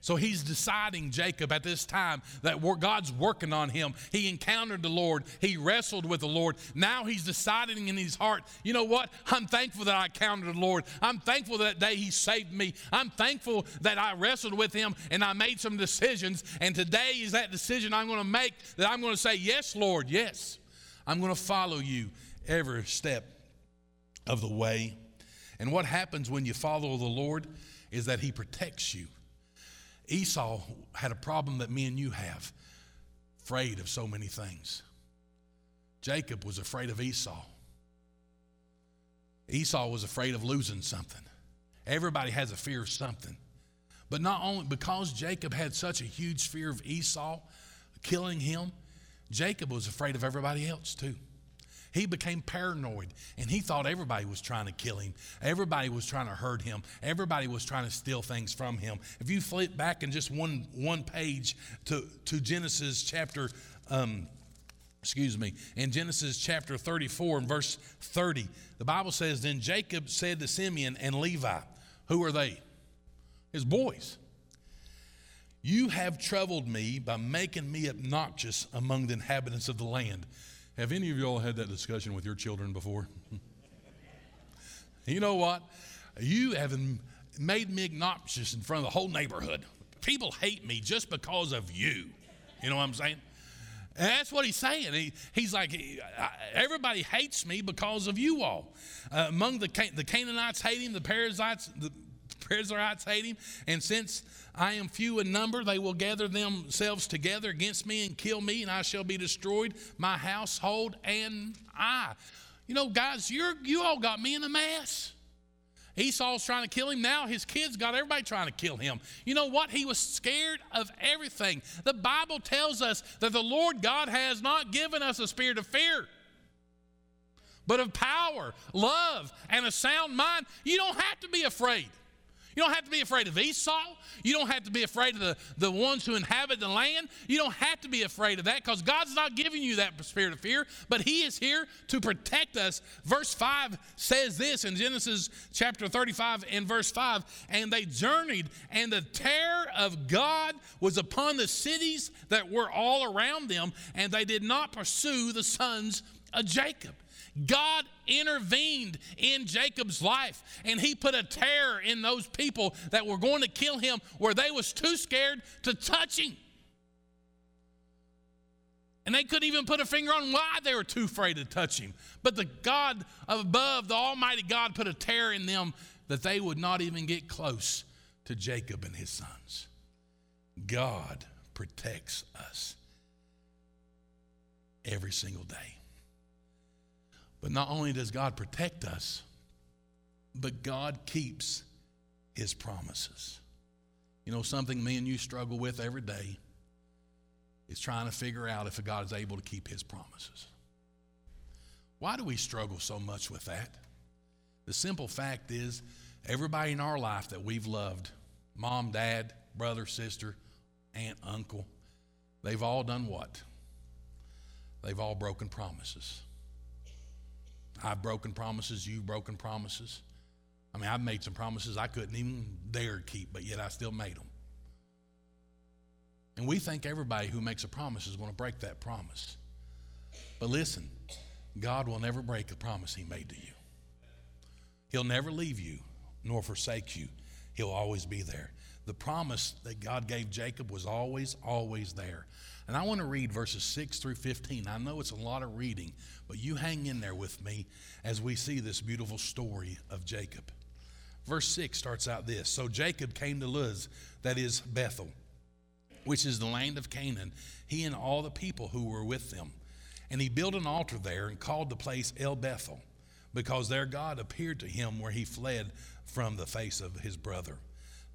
So 0.03 0.17
he's 0.17 0.43
deciding, 0.43 1.11
Jacob, 1.11 1.53
at 1.53 1.63
this 1.63 1.85
time 1.85 2.21
that 2.41 2.61
God's 2.81 3.09
working 3.09 3.53
on 3.53 3.69
him. 3.69 3.93
He 4.11 4.27
encountered 4.27 4.81
the 4.81 4.89
Lord, 4.89 5.23
he 5.39 5.55
wrestled 5.55 6.05
with 6.05 6.19
the 6.19 6.27
Lord. 6.27 6.57
Now 6.75 7.05
he's 7.05 7.23
deciding 7.23 7.87
in 7.87 7.95
his 7.95 8.15
heart, 8.15 8.43
you 8.63 8.73
know 8.73 8.83
what? 8.83 9.09
I'm 9.27 9.47
thankful 9.47 9.85
that 9.85 9.95
I 9.95 10.05
encountered 10.05 10.55
the 10.55 10.59
Lord. 10.59 10.83
I'm 11.01 11.19
thankful 11.19 11.59
that 11.59 11.79
day 11.79 11.95
he 11.95 12.11
saved 12.11 12.51
me. 12.51 12.73
I'm 12.91 13.11
thankful 13.11 13.65
that 13.79 13.97
I 13.97 14.13
wrestled 14.15 14.57
with 14.57 14.73
him 14.73 14.93
and 15.09 15.23
I 15.23 15.31
made 15.31 15.61
some 15.61 15.77
decisions. 15.77 16.43
And 16.59 16.75
today 16.75 17.13
is 17.21 17.31
that 17.31 17.49
decision 17.49 17.93
I'm 17.93 18.07
going 18.07 18.19
to 18.19 18.25
make 18.25 18.55
that 18.75 18.89
I'm 18.89 18.99
going 18.99 19.13
to 19.13 19.17
say, 19.17 19.35
Yes, 19.35 19.73
Lord, 19.73 20.09
yes. 20.09 20.59
I'm 21.07 21.21
going 21.21 21.33
to 21.33 21.41
follow 21.41 21.77
you 21.77 22.09
every 22.45 22.83
step 22.83 23.23
of 24.27 24.41
the 24.41 24.53
way. 24.53 24.97
And 25.59 25.71
what 25.71 25.85
happens 25.85 26.29
when 26.29 26.45
you 26.45 26.53
follow 26.53 26.97
the 26.97 27.05
Lord 27.05 27.47
is 27.89 28.07
that 28.07 28.19
he 28.19 28.33
protects 28.33 28.93
you. 28.93 29.07
Esau 30.13 30.61
had 30.93 31.11
a 31.11 31.15
problem 31.15 31.57
that 31.57 31.71
me 31.71 31.85
and 31.85 31.97
you 31.97 32.11
have 32.11 32.53
afraid 33.41 33.79
of 33.79 33.89
so 33.89 34.07
many 34.07 34.27
things. 34.27 34.83
Jacob 36.01 36.45
was 36.45 36.59
afraid 36.59 36.89
of 36.89 37.01
Esau. 37.01 37.43
Esau 39.49 39.87
was 39.89 40.03
afraid 40.03 40.35
of 40.35 40.43
losing 40.43 40.81
something. 40.81 41.21
Everybody 41.87 42.31
has 42.31 42.51
a 42.51 42.55
fear 42.55 42.81
of 42.81 42.89
something. 42.89 43.35
But 44.09 44.21
not 44.21 44.41
only 44.43 44.65
because 44.65 45.11
Jacob 45.11 45.53
had 45.53 45.73
such 45.73 45.99
a 46.01 46.05
huge 46.05 46.49
fear 46.49 46.69
of 46.69 46.85
Esau 46.85 47.39
killing 48.03 48.39
him, 48.39 48.71
Jacob 49.31 49.71
was 49.71 49.87
afraid 49.87 50.15
of 50.15 50.23
everybody 50.23 50.67
else 50.67 50.93
too. 50.93 51.15
He 51.93 52.07
became 52.07 52.41
paranoid 52.41 53.13
and 53.37 53.49
he 53.49 53.59
thought 53.59 53.85
everybody 53.85 54.25
was 54.25 54.41
trying 54.41 54.65
to 54.65 54.71
kill 54.71 54.97
him. 54.97 55.13
Everybody 55.41 55.89
was 55.89 56.07
trying 56.07 56.25
to 56.25 56.33
hurt 56.33 56.63
him. 56.63 56.81
Everybody 57.03 57.47
was 57.47 57.63
trying 57.63 57.85
to 57.85 57.91
steal 57.91 58.23
things 58.23 58.51
from 58.51 58.79
him. 58.79 58.99
If 59.19 59.29
you 59.29 59.39
flip 59.39 59.77
back 59.77 60.01
in 60.01 60.11
just 60.11 60.31
one, 60.31 60.65
one 60.73 61.03
page 61.03 61.55
to, 61.85 62.03
to 62.25 62.41
Genesis 62.41 63.03
chapter, 63.03 63.49
um, 63.91 64.27
excuse 65.03 65.37
me, 65.37 65.53
in 65.75 65.91
Genesis 65.91 66.39
chapter 66.39 66.79
34 66.79 67.37
and 67.37 67.47
verse 67.47 67.77
30, 68.01 68.47
the 68.79 68.85
Bible 68.85 69.11
says, 69.11 69.41
Then 69.41 69.59
Jacob 69.59 70.09
said 70.09 70.39
to 70.39 70.47
Simeon 70.47 70.97
and 70.99 71.13
Levi, 71.13 71.59
Who 72.07 72.23
are 72.23 72.31
they? 72.31 72.59
His 73.51 73.63
boys. 73.63 74.17
You 75.61 75.89
have 75.89 76.17
troubled 76.17 76.67
me 76.67 76.97
by 76.97 77.17
making 77.17 77.71
me 77.71 77.87
obnoxious 77.87 78.65
among 78.73 79.07
the 79.07 79.13
inhabitants 79.13 79.69
of 79.69 79.77
the 79.77 79.85
land. 79.85 80.25
Have 80.77 80.91
any 80.91 81.11
of 81.11 81.19
y'all 81.19 81.37
had 81.37 81.55
that 81.57 81.69
discussion 81.69 82.15
with 82.15 82.25
your 82.25 82.33
children 82.33 82.73
before? 82.73 83.07
you 85.05 85.19
know 85.19 85.35
what? 85.35 85.61
You 86.19 86.53
have 86.53 86.75
made 87.39 87.69
me 87.69 87.85
obnoxious 87.85 88.55
in 88.55 88.61
front 88.61 88.79
of 88.79 88.91
the 88.91 88.97
whole 88.97 89.07
neighborhood. 89.07 89.61
People 90.01 90.31
hate 90.31 90.65
me 90.65 90.79
just 90.79 91.11
because 91.11 91.51
of 91.51 91.71
you. 91.71 92.05
You 92.63 92.69
know 92.69 92.77
what 92.77 92.83
I'm 92.83 92.93
saying? 92.95 93.17
And 93.95 94.07
that's 94.07 94.31
what 94.31 94.45
he's 94.45 94.55
saying. 94.55 94.91
He, 94.93 95.13
he's 95.33 95.53
like, 95.53 95.79
everybody 96.53 97.03
hates 97.03 97.45
me 97.45 97.61
because 97.61 98.07
of 98.07 98.17
you 98.17 98.41
all. 98.41 98.73
Uh, 99.11 99.27
among 99.29 99.59
the, 99.59 99.67
the 99.93 100.03
Canaanites 100.03 100.61
hate 100.61 100.81
him, 100.81 100.93
the 100.93 101.01
Perizzites, 101.01 101.67
the 101.77 101.91
Perizzites 102.43 103.03
hate 103.03 103.25
him, 103.25 103.37
and 103.67 103.81
since 103.81 104.23
I 104.55 104.73
am 104.73 104.87
few 104.87 105.19
in 105.19 105.31
number. 105.31 105.63
They 105.63 105.79
will 105.79 105.93
gather 105.93 106.27
themselves 106.27 107.07
together 107.07 107.49
against 107.49 107.87
me 107.87 108.05
and 108.05 108.17
kill 108.17 108.41
me, 108.41 108.61
and 108.61 108.71
I 108.71 108.81
shall 108.83 109.03
be 109.03 109.17
destroyed, 109.17 109.73
my 109.97 110.17
household 110.17 110.95
and 111.03 111.55
I. 111.75 112.13
You 112.67 112.75
know, 112.75 112.89
guys, 112.89 113.31
you're, 113.31 113.53
you 113.63 113.81
all 113.83 113.99
got 113.99 114.21
me 114.21 114.35
in 114.35 114.43
a 114.43 114.49
mess. 114.49 115.13
Esau's 115.95 116.43
trying 116.43 116.63
to 116.63 116.69
kill 116.69 116.89
him. 116.89 117.01
Now 117.01 117.27
his 117.27 117.45
kids 117.45 117.77
got 117.77 117.93
everybody 117.93 118.23
trying 118.23 118.47
to 118.47 118.51
kill 118.51 118.77
him. 118.77 118.99
You 119.25 119.35
know 119.35 119.47
what? 119.47 119.69
He 119.69 119.85
was 119.85 119.99
scared 119.99 120.59
of 120.71 120.91
everything. 120.99 121.61
The 121.83 121.93
Bible 121.93 122.39
tells 122.39 122.81
us 122.81 123.03
that 123.19 123.31
the 123.31 123.43
Lord 123.43 123.81
God 123.81 124.09
has 124.09 124.41
not 124.41 124.71
given 124.71 125.03
us 125.03 125.19
a 125.19 125.27
spirit 125.27 125.59
of 125.59 125.67
fear, 125.67 126.07
but 127.67 127.79
of 127.79 127.93
power, 127.93 128.55
love, 128.73 129.31
and 129.49 129.67
a 129.67 129.71
sound 129.71 130.17
mind. 130.17 130.47
You 130.63 130.77
don't 130.77 130.99
have 130.99 131.19
to 131.21 131.27
be 131.29 131.43
afraid. 131.43 131.89
You 132.55 132.63
don't 132.63 132.73
have 132.73 132.85
to 132.85 132.91
be 132.91 133.01
afraid 133.01 133.27
of 133.27 133.37
Esau. 133.37 133.79
You 134.23 134.33
don't 134.33 134.49
have 134.49 134.63
to 134.63 134.71
be 134.71 134.83
afraid 134.83 135.15
of 135.15 135.19
the, 135.19 135.37
the 135.57 135.71
ones 135.71 136.05
who 136.05 136.15
inhabit 136.15 136.59
the 136.59 136.67
land. 136.67 137.09
You 137.27 137.37
don't 137.37 137.53
have 137.53 137.81
to 137.81 137.89
be 137.89 138.03
afraid 138.03 138.39
of 138.39 138.45
that 138.45 138.63
because 138.63 138.81
God's 138.81 139.15
not 139.15 139.35
giving 139.35 139.63
you 139.63 139.77
that 139.77 139.93
spirit 140.05 140.33
of 140.33 140.39
fear, 140.39 140.67
but 140.89 141.01
He 141.01 141.23
is 141.23 141.37
here 141.37 141.65
to 141.87 141.99
protect 141.99 142.57
us. 142.57 142.81
Verse 143.05 143.33
5 143.33 143.77
says 143.95 144.37
this 144.37 144.65
in 144.65 144.75
Genesis 144.75 145.29
chapter 145.51 145.87
35 145.87 146.45
and 146.51 146.67
verse 146.67 146.91
5 146.91 147.23
And 147.49 147.71
they 147.71 147.85
journeyed, 147.85 148.49
and 148.71 148.91
the 148.91 149.01
terror 149.01 149.65
of 149.77 150.07
God 150.07 150.55
was 150.79 150.97
upon 150.97 151.37
the 151.37 151.47
cities 151.47 152.11
that 152.29 152.51
were 152.51 152.71
all 152.71 153.13
around 153.13 153.49
them, 153.49 153.73
and 153.95 154.11
they 154.11 154.25
did 154.25 154.43
not 154.43 154.71
pursue 154.71 155.31
the 155.31 155.43
sons 155.43 156.03
of 156.33 156.45
Jacob. 156.45 156.93
God 157.47 157.85
intervened 158.05 158.99
in 159.17 159.47
Jacob's 159.47 160.01
life 160.01 160.43
and 160.65 160.79
he 160.79 160.93
put 160.93 161.15
a 161.15 161.23
terror 161.23 161.79
in 161.79 162.01
those 162.01 162.27
people 162.27 162.75
that 162.91 163.05
were 163.05 163.17
going 163.17 163.41
to 163.41 163.47
kill 163.47 163.79
him 163.79 163.99
where 164.19 164.33
they 164.33 164.51
was 164.51 164.71
too 164.71 164.97
scared 164.97 165.41
to 165.63 165.73
touch 165.73 166.19
him. 166.19 166.35
And 169.05 169.13
they 169.13 169.23
couldn't 169.23 169.47
even 169.47 169.65
put 169.65 169.81
a 169.81 169.85
finger 169.85 170.13
on 170.13 170.31
why 170.31 170.59
they 170.63 170.75
were 170.75 170.83
too 170.83 171.05
afraid 171.05 171.35
to 171.35 171.45
touch 171.45 171.79
him. 171.79 171.93
But 172.21 172.35
the 172.35 172.45
God 172.45 173.03
above, 173.27 173.89
the 173.89 173.95
Almighty 173.95 174.43
God, 174.43 174.75
put 174.75 174.87
a 174.87 174.93
terror 174.93 175.33
in 175.33 175.45
them 175.45 175.73
that 176.07 176.23
they 176.23 176.39
would 176.39 176.57
not 176.57 176.81
even 176.81 177.05
get 177.05 177.27
close 177.27 177.83
to 178.25 178.35
Jacob 178.35 178.85
and 178.85 178.95
his 178.95 179.09
sons. 179.09 179.67
God 180.67 181.25
protects 181.53 182.23
us 182.35 182.75
every 184.85 185.11
single 185.11 185.43
day. 185.43 185.77
But 187.43 187.51
not 187.51 187.69
only 187.69 187.91
does 187.91 188.09
God 188.09 188.37
protect 188.37 188.85
us, 188.85 189.21
but 190.33 190.63
God 190.63 190.99
keeps 191.05 191.63
his 192.33 192.53
promises. 192.53 193.41
You 194.23 194.31
know, 194.31 194.43
something 194.43 194.81
me 194.81 194.97
and 194.97 195.05
you 195.05 195.17
struggle 195.17 195.59
with 195.59 195.81
every 195.81 195.99
day 195.99 196.39
is 197.67 197.81
trying 197.81 198.05
to 198.05 198.13
figure 198.15 198.47
out 198.47 198.67
if 198.67 198.81
God 198.81 199.03
is 199.05 199.11
able 199.11 199.35
to 199.35 199.43
keep 199.43 199.67
his 199.67 199.83
promises. 199.83 200.47
Why 201.99 202.15
do 202.15 202.23
we 202.23 202.37
struggle 202.37 202.79
so 202.79 202.97
much 202.97 203.29
with 203.29 203.43
that? 203.43 203.69
The 204.65 204.73
simple 204.73 205.09
fact 205.09 205.51
is, 205.51 205.81
everybody 206.25 206.71
in 206.71 206.79
our 206.79 206.97
life 206.97 207.29
that 207.29 207.43
we've 207.43 207.67
loved 207.67 208.09
mom, 208.55 208.91
dad, 208.91 209.33
brother, 209.53 209.85
sister, 209.85 210.37
aunt, 210.95 211.17
uncle 211.27 211.67
they've 212.41 212.63
all 212.63 212.83
done 212.83 213.05
what? 213.07 213.41
They've 214.81 214.99
all 214.99 215.15
broken 215.15 215.49
promises. 215.49 216.21
I've 217.83 218.01
broken 218.01 218.33
promises, 218.33 218.87
you've 218.87 219.05
broken 219.05 219.35
promises. 219.35 220.01
I 220.73 220.77
mean, 220.77 220.89
I've 220.89 221.01
made 221.01 221.23
some 221.23 221.33
promises 221.33 221.77
I 221.77 221.87
couldn't 221.87 222.15
even 222.15 222.57
dare 222.71 222.99
keep, 223.05 223.31
but 223.31 223.43
yet 223.43 223.59
I 223.59 223.67
still 223.67 223.91
made 223.91 224.15
them. 224.15 224.27
And 226.37 226.47
we 226.47 226.57
think 226.57 226.85
everybody 226.85 227.27
who 227.27 227.41
makes 227.41 227.63
a 227.63 227.67
promise 227.67 228.07
is 228.07 228.15
going 228.15 228.29
to 228.29 228.35
break 228.35 228.61
that 228.61 228.79
promise. 228.79 229.37
But 230.39 230.49
listen, 230.49 230.89
God 231.59 231.87
will 231.87 231.99
never 231.99 232.21
break 232.21 232.51
a 232.51 232.55
promise 232.55 232.95
He 232.95 233.03
made 233.03 233.29
to 233.29 233.35
you. 233.35 233.53
He'll 234.89 235.03
never 235.03 235.31
leave 235.31 235.59
you 235.59 235.79
nor 236.23 236.41
forsake 236.41 236.95
you, 236.95 237.07
He'll 237.53 237.69
always 237.69 238.05
be 238.05 238.21
there. 238.21 238.51
The 238.85 238.93
promise 238.93 239.55
that 239.63 239.79
God 239.79 240.07
gave 240.07 240.29
Jacob 240.29 240.69
was 240.69 240.85
always, 240.85 241.37
always 241.43 241.93
there. 241.93 242.25
And 242.67 242.77
I 242.77 242.83
want 242.83 242.99
to 242.99 243.05
read 243.05 243.31
verses 243.31 243.63
6 243.63 243.99
through 243.99 244.15
15. 244.15 244.67
I 244.67 244.77
know 244.77 244.99
it's 244.99 245.11
a 245.11 245.15
lot 245.15 245.43
of 245.43 245.57
reading, 245.57 245.93
but 246.27 246.37
you 246.37 246.55
hang 246.55 246.85
in 246.85 246.99
there 246.99 247.15
with 247.15 247.43
me 247.43 247.65
as 248.03 248.21
we 248.21 248.35
see 248.35 248.59
this 248.59 248.81
beautiful 248.81 249.17
story 249.17 249.77
of 249.89 250.05
Jacob. 250.05 250.43
Verse 251.25 251.47
6 251.47 251.77
starts 251.77 252.07
out 252.07 252.27
this 252.27 252.49
So 252.49 252.67
Jacob 252.67 253.13
came 253.13 253.39
to 253.39 253.47
Luz, 253.47 253.89
that 254.23 254.37
is 254.37 254.61
Bethel, 254.61 255.09
which 256.05 256.25
is 256.25 256.39
the 256.39 256.45
land 256.45 256.77
of 256.77 256.89
Canaan, 256.89 257.33
he 257.67 257.83
and 257.83 257.95
all 257.95 258.21
the 258.21 258.31
people 258.31 258.69
who 258.69 258.85
were 258.85 259.03
with 259.03 259.31
them. 259.31 259.51
And 260.11 260.21
he 260.21 260.29
built 260.29 260.55
an 260.55 260.67
altar 260.67 260.97
there 260.97 261.27
and 261.27 261.39
called 261.39 261.69
the 261.69 261.75
place 261.75 262.13
El 262.19 262.35
Bethel, 262.35 262.81
because 263.33 263.67
there 263.67 263.85
God 263.85 264.19
appeared 264.19 264.59
to 264.59 264.67
him 264.67 264.99
where 264.99 265.11
he 265.11 265.25
fled 265.25 265.71
from 266.05 266.35
the 266.35 266.45
face 266.45 266.81
of 266.81 266.99
his 266.99 267.17
brother. 267.17 267.57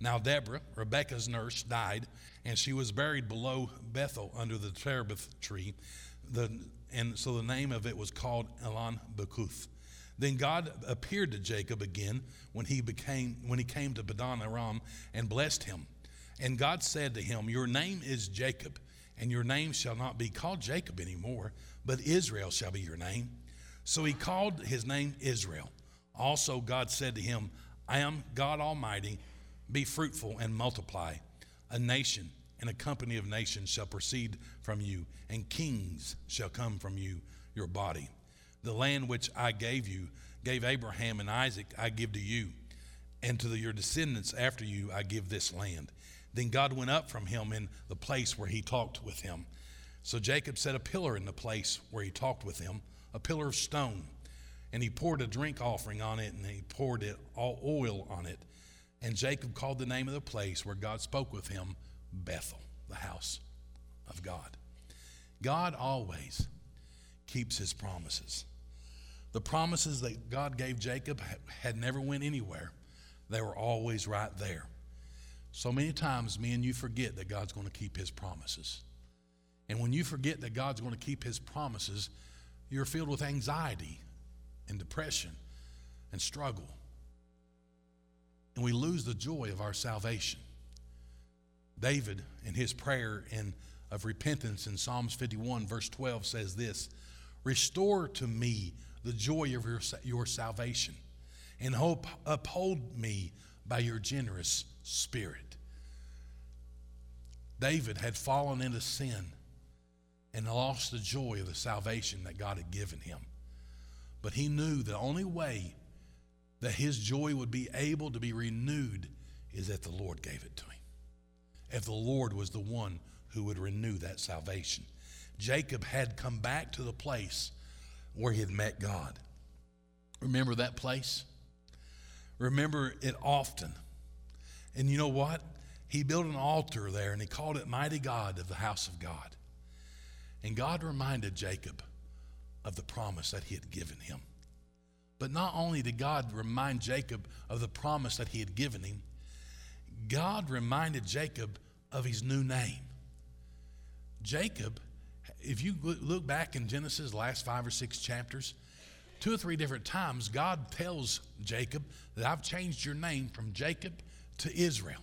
Now 0.00 0.18
Deborah, 0.18 0.60
Rebekah's 0.76 1.28
nurse, 1.28 1.62
died, 1.62 2.06
and 2.44 2.56
she 2.56 2.72
was 2.72 2.92
buried 2.92 3.28
below 3.28 3.70
Bethel 3.92 4.32
under 4.36 4.56
the 4.56 4.70
terebinth 4.70 5.40
tree. 5.40 5.74
The, 6.30 6.50
and 6.92 7.18
so 7.18 7.36
the 7.36 7.42
name 7.42 7.72
of 7.72 7.86
it 7.86 7.96
was 7.96 8.10
called 8.10 8.46
Allon 8.64 9.00
Bachuth. 9.16 9.66
Then 10.18 10.36
God 10.36 10.72
appeared 10.86 11.32
to 11.32 11.38
Jacob 11.38 11.80
again 11.80 12.22
when 12.52 12.66
he 12.66 12.80
became 12.80 13.36
when 13.46 13.58
he 13.58 13.64
came 13.64 13.94
to 13.94 14.02
Padan 14.02 14.42
Aram 14.42 14.80
and 15.14 15.28
blessed 15.28 15.64
him. 15.64 15.86
And 16.40 16.58
God 16.58 16.82
said 16.82 17.14
to 17.14 17.22
him, 17.22 17.48
Your 17.48 17.66
name 17.66 18.00
is 18.04 18.28
Jacob, 18.28 18.78
and 19.16 19.30
your 19.30 19.44
name 19.44 19.72
shall 19.72 19.96
not 19.96 20.18
be 20.18 20.28
called 20.28 20.60
Jacob 20.60 21.00
anymore, 21.00 21.52
but 21.84 22.00
Israel 22.00 22.50
shall 22.50 22.70
be 22.70 22.80
your 22.80 22.96
name. 22.96 23.30
So 23.84 24.04
he 24.04 24.12
called 24.12 24.64
his 24.64 24.86
name 24.86 25.14
Israel. 25.20 25.70
Also, 26.14 26.60
God 26.60 26.90
said 26.90 27.14
to 27.14 27.20
him, 27.20 27.50
I 27.88 28.00
am 28.00 28.24
God 28.34 28.60
Almighty. 28.60 29.18
Be 29.70 29.84
fruitful 29.84 30.38
and 30.40 30.54
multiply. 30.54 31.14
A 31.70 31.78
nation 31.78 32.30
and 32.60 32.70
a 32.70 32.74
company 32.74 33.16
of 33.16 33.26
nations 33.26 33.68
shall 33.68 33.86
proceed 33.86 34.38
from 34.62 34.80
you, 34.80 35.06
and 35.28 35.48
kings 35.48 36.16
shall 36.26 36.48
come 36.48 36.78
from 36.78 36.98
you, 36.98 37.20
your 37.54 37.66
body. 37.66 38.08
The 38.62 38.72
land 38.72 39.08
which 39.08 39.30
I 39.36 39.52
gave 39.52 39.86
you, 39.86 40.08
gave 40.44 40.64
Abraham 40.64 41.20
and 41.20 41.30
Isaac, 41.30 41.66
I 41.78 41.90
give 41.90 42.12
to 42.12 42.18
you, 42.18 42.48
and 43.22 43.38
to 43.40 43.48
the, 43.48 43.58
your 43.58 43.72
descendants 43.72 44.34
after 44.34 44.64
you, 44.64 44.90
I 44.92 45.02
give 45.02 45.28
this 45.28 45.52
land. 45.52 45.92
Then 46.34 46.50
God 46.50 46.72
went 46.72 46.90
up 46.90 47.10
from 47.10 47.26
him 47.26 47.52
in 47.52 47.68
the 47.88 47.96
place 47.96 48.38
where 48.38 48.48
he 48.48 48.62
talked 48.62 49.04
with 49.04 49.20
him. 49.20 49.46
So 50.02 50.18
Jacob 50.18 50.58
set 50.58 50.74
a 50.74 50.80
pillar 50.80 51.16
in 51.16 51.24
the 51.24 51.32
place 51.32 51.80
where 51.90 52.04
he 52.04 52.10
talked 52.10 52.44
with 52.44 52.58
him, 52.58 52.80
a 53.14 53.18
pillar 53.18 53.48
of 53.48 53.54
stone. 53.54 54.04
And 54.72 54.82
he 54.82 54.90
poured 54.90 55.22
a 55.22 55.26
drink 55.26 55.60
offering 55.60 56.02
on 56.02 56.18
it, 56.18 56.34
and 56.34 56.44
he 56.44 56.62
poured 56.68 57.02
it, 57.02 57.16
all 57.34 57.58
oil 57.64 58.06
on 58.10 58.26
it. 58.26 58.38
And 59.02 59.14
Jacob 59.14 59.54
called 59.54 59.78
the 59.78 59.86
name 59.86 60.08
of 60.08 60.14
the 60.14 60.20
place 60.20 60.66
where 60.66 60.74
God 60.74 61.00
spoke 61.00 61.32
with 61.32 61.48
him 61.48 61.76
Bethel, 62.12 62.60
the 62.88 62.96
house 62.96 63.40
of 64.08 64.22
God. 64.22 64.56
God 65.42 65.74
always 65.74 66.48
keeps 67.26 67.58
his 67.58 67.72
promises. 67.72 68.44
The 69.32 69.40
promises 69.40 70.00
that 70.00 70.30
God 70.30 70.56
gave 70.56 70.78
Jacob 70.78 71.20
had 71.60 71.76
never 71.76 72.00
went 72.00 72.24
anywhere. 72.24 72.72
They 73.30 73.40
were 73.40 73.54
always 73.56 74.08
right 74.08 74.36
there. 74.38 74.66
So 75.52 75.70
many 75.70 75.92
times 75.92 76.38
me 76.38 76.52
and 76.52 76.64
you 76.64 76.72
forget 76.72 77.16
that 77.16 77.28
God's 77.28 77.52
going 77.52 77.66
to 77.66 77.72
keep 77.72 77.96
his 77.96 78.10
promises. 78.10 78.82
And 79.68 79.80
when 79.80 79.92
you 79.92 80.02
forget 80.02 80.40
that 80.40 80.54
God's 80.54 80.80
going 80.80 80.94
to 80.94 80.98
keep 80.98 81.22
his 81.22 81.38
promises, 81.38 82.08
you're 82.70 82.84
filled 82.86 83.08
with 83.08 83.22
anxiety 83.22 84.00
and 84.68 84.78
depression 84.78 85.32
and 86.10 86.20
struggle. 86.20 86.68
And 88.58 88.64
we 88.64 88.72
lose 88.72 89.04
the 89.04 89.14
joy 89.14 89.50
of 89.52 89.60
our 89.60 89.72
salvation. 89.72 90.40
David, 91.78 92.24
in 92.44 92.54
his 92.54 92.72
prayer 92.72 93.22
in, 93.30 93.54
of 93.92 94.04
repentance 94.04 94.66
in 94.66 94.76
Psalms 94.76 95.14
51, 95.14 95.64
verse 95.64 95.88
12, 95.88 96.26
says 96.26 96.56
this 96.56 96.88
Restore 97.44 98.08
to 98.08 98.26
me 98.26 98.72
the 99.04 99.12
joy 99.12 99.54
of 99.56 99.64
your, 99.64 99.78
your 100.02 100.26
salvation 100.26 100.96
and 101.60 101.72
hope, 101.72 102.08
uphold 102.26 102.98
me 102.98 103.30
by 103.64 103.78
your 103.78 104.00
generous 104.00 104.64
spirit. 104.82 105.56
David 107.60 107.98
had 107.98 108.16
fallen 108.16 108.60
into 108.60 108.80
sin 108.80 109.34
and 110.34 110.48
lost 110.48 110.90
the 110.90 110.98
joy 110.98 111.38
of 111.40 111.46
the 111.46 111.54
salvation 111.54 112.24
that 112.24 112.38
God 112.38 112.56
had 112.56 112.72
given 112.72 112.98
him. 112.98 113.20
But 114.20 114.32
he 114.32 114.48
knew 114.48 114.82
the 114.82 114.98
only 114.98 115.22
way 115.22 115.76
that 116.60 116.72
his 116.72 116.98
joy 116.98 117.34
would 117.34 117.50
be 117.50 117.68
able 117.74 118.10
to 118.10 118.18
be 118.18 118.32
renewed 118.32 119.08
is 119.52 119.68
that 119.68 119.82
the 119.82 119.90
Lord 119.90 120.22
gave 120.22 120.44
it 120.44 120.56
to 120.56 120.64
him. 120.64 120.72
If 121.70 121.84
the 121.84 121.92
Lord 121.92 122.32
was 122.32 122.50
the 122.50 122.58
one 122.58 123.00
who 123.28 123.44
would 123.44 123.58
renew 123.58 123.98
that 123.98 124.20
salvation. 124.20 124.84
Jacob 125.38 125.84
had 125.84 126.16
come 126.16 126.38
back 126.38 126.72
to 126.72 126.82
the 126.82 126.92
place 126.92 127.52
where 128.14 128.32
he 128.32 128.40
had 128.40 128.50
met 128.50 128.80
God. 128.80 129.18
Remember 130.20 130.54
that 130.56 130.76
place? 130.76 131.24
Remember 132.38 132.94
it 133.00 133.14
often. 133.22 133.72
And 134.76 134.88
you 134.88 134.98
know 134.98 135.08
what? 135.08 135.40
He 135.88 136.02
built 136.02 136.26
an 136.26 136.36
altar 136.36 136.90
there 136.90 137.12
and 137.12 137.20
he 137.20 137.28
called 137.28 137.56
it 137.56 137.66
Mighty 137.66 137.98
God 137.98 138.38
of 138.38 138.48
the 138.48 138.54
house 138.54 138.88
of 138.88 138.98
God. 138.98 139.36
And 140.42 140.56
God 140.56 140.82
reminded 140.82 141.34
Jacob 141.34 141.82
of 142.64 142.76
the 142.76 142.82
promise 142.82 143.30
that 143.30 143.44
he 143.44 143.54
had 143.54 143.70
given 143.70 143.96
him. 143.98 144.20
But 145.18 145.32
not 145.32 145.52
only 145.56 145.82
did 145.82 145.98
God 145.98 146.32
remind 146.32 146.80
Jacob 146.80 147.26
of 147.48 147.60
the 147.60 147.68
promise 147.68 148.16
that 148.18 148.28
he 148.28 148.38
had 148.38 148.54
given 148.54 148.82
him, 148.82 149.02
God 150.08 150.48
reminded 150.48 151.06
Jacob 151.06 151.58
of 151.90 152.04
his 152.04 152.22
new 152.22 152.44
name. 152.44 152.78
Jacob 154.22 154.80
if 155.40 155.62
you 155.62 155.74
look 155.82 156.26
back 156.26 156.56
in 156.56 156.68
Genesis, 156.68 157.14
last 157.14 157.44
five 157.44 157.66
or 157.66 157.70
six 157.70 157.98
chapters, 157.98 158.54
two 159.20 159.34
or 159.34 159.36
three 159.36 159.56
different 159.56 159.84
times, 159.84 160.28
God 160.28 160.70
tells 160.70 161.20
Jacob 161.42 161.82
that 162.16 162.26
I've 162.26 162.42
changed 162.42 162.84
your 162.84 162.94
name 162.94 163.28
from 163.28 163.52
Jacob 163.52 163.92
to 164.38 164.56
Israel. 164.56 165.00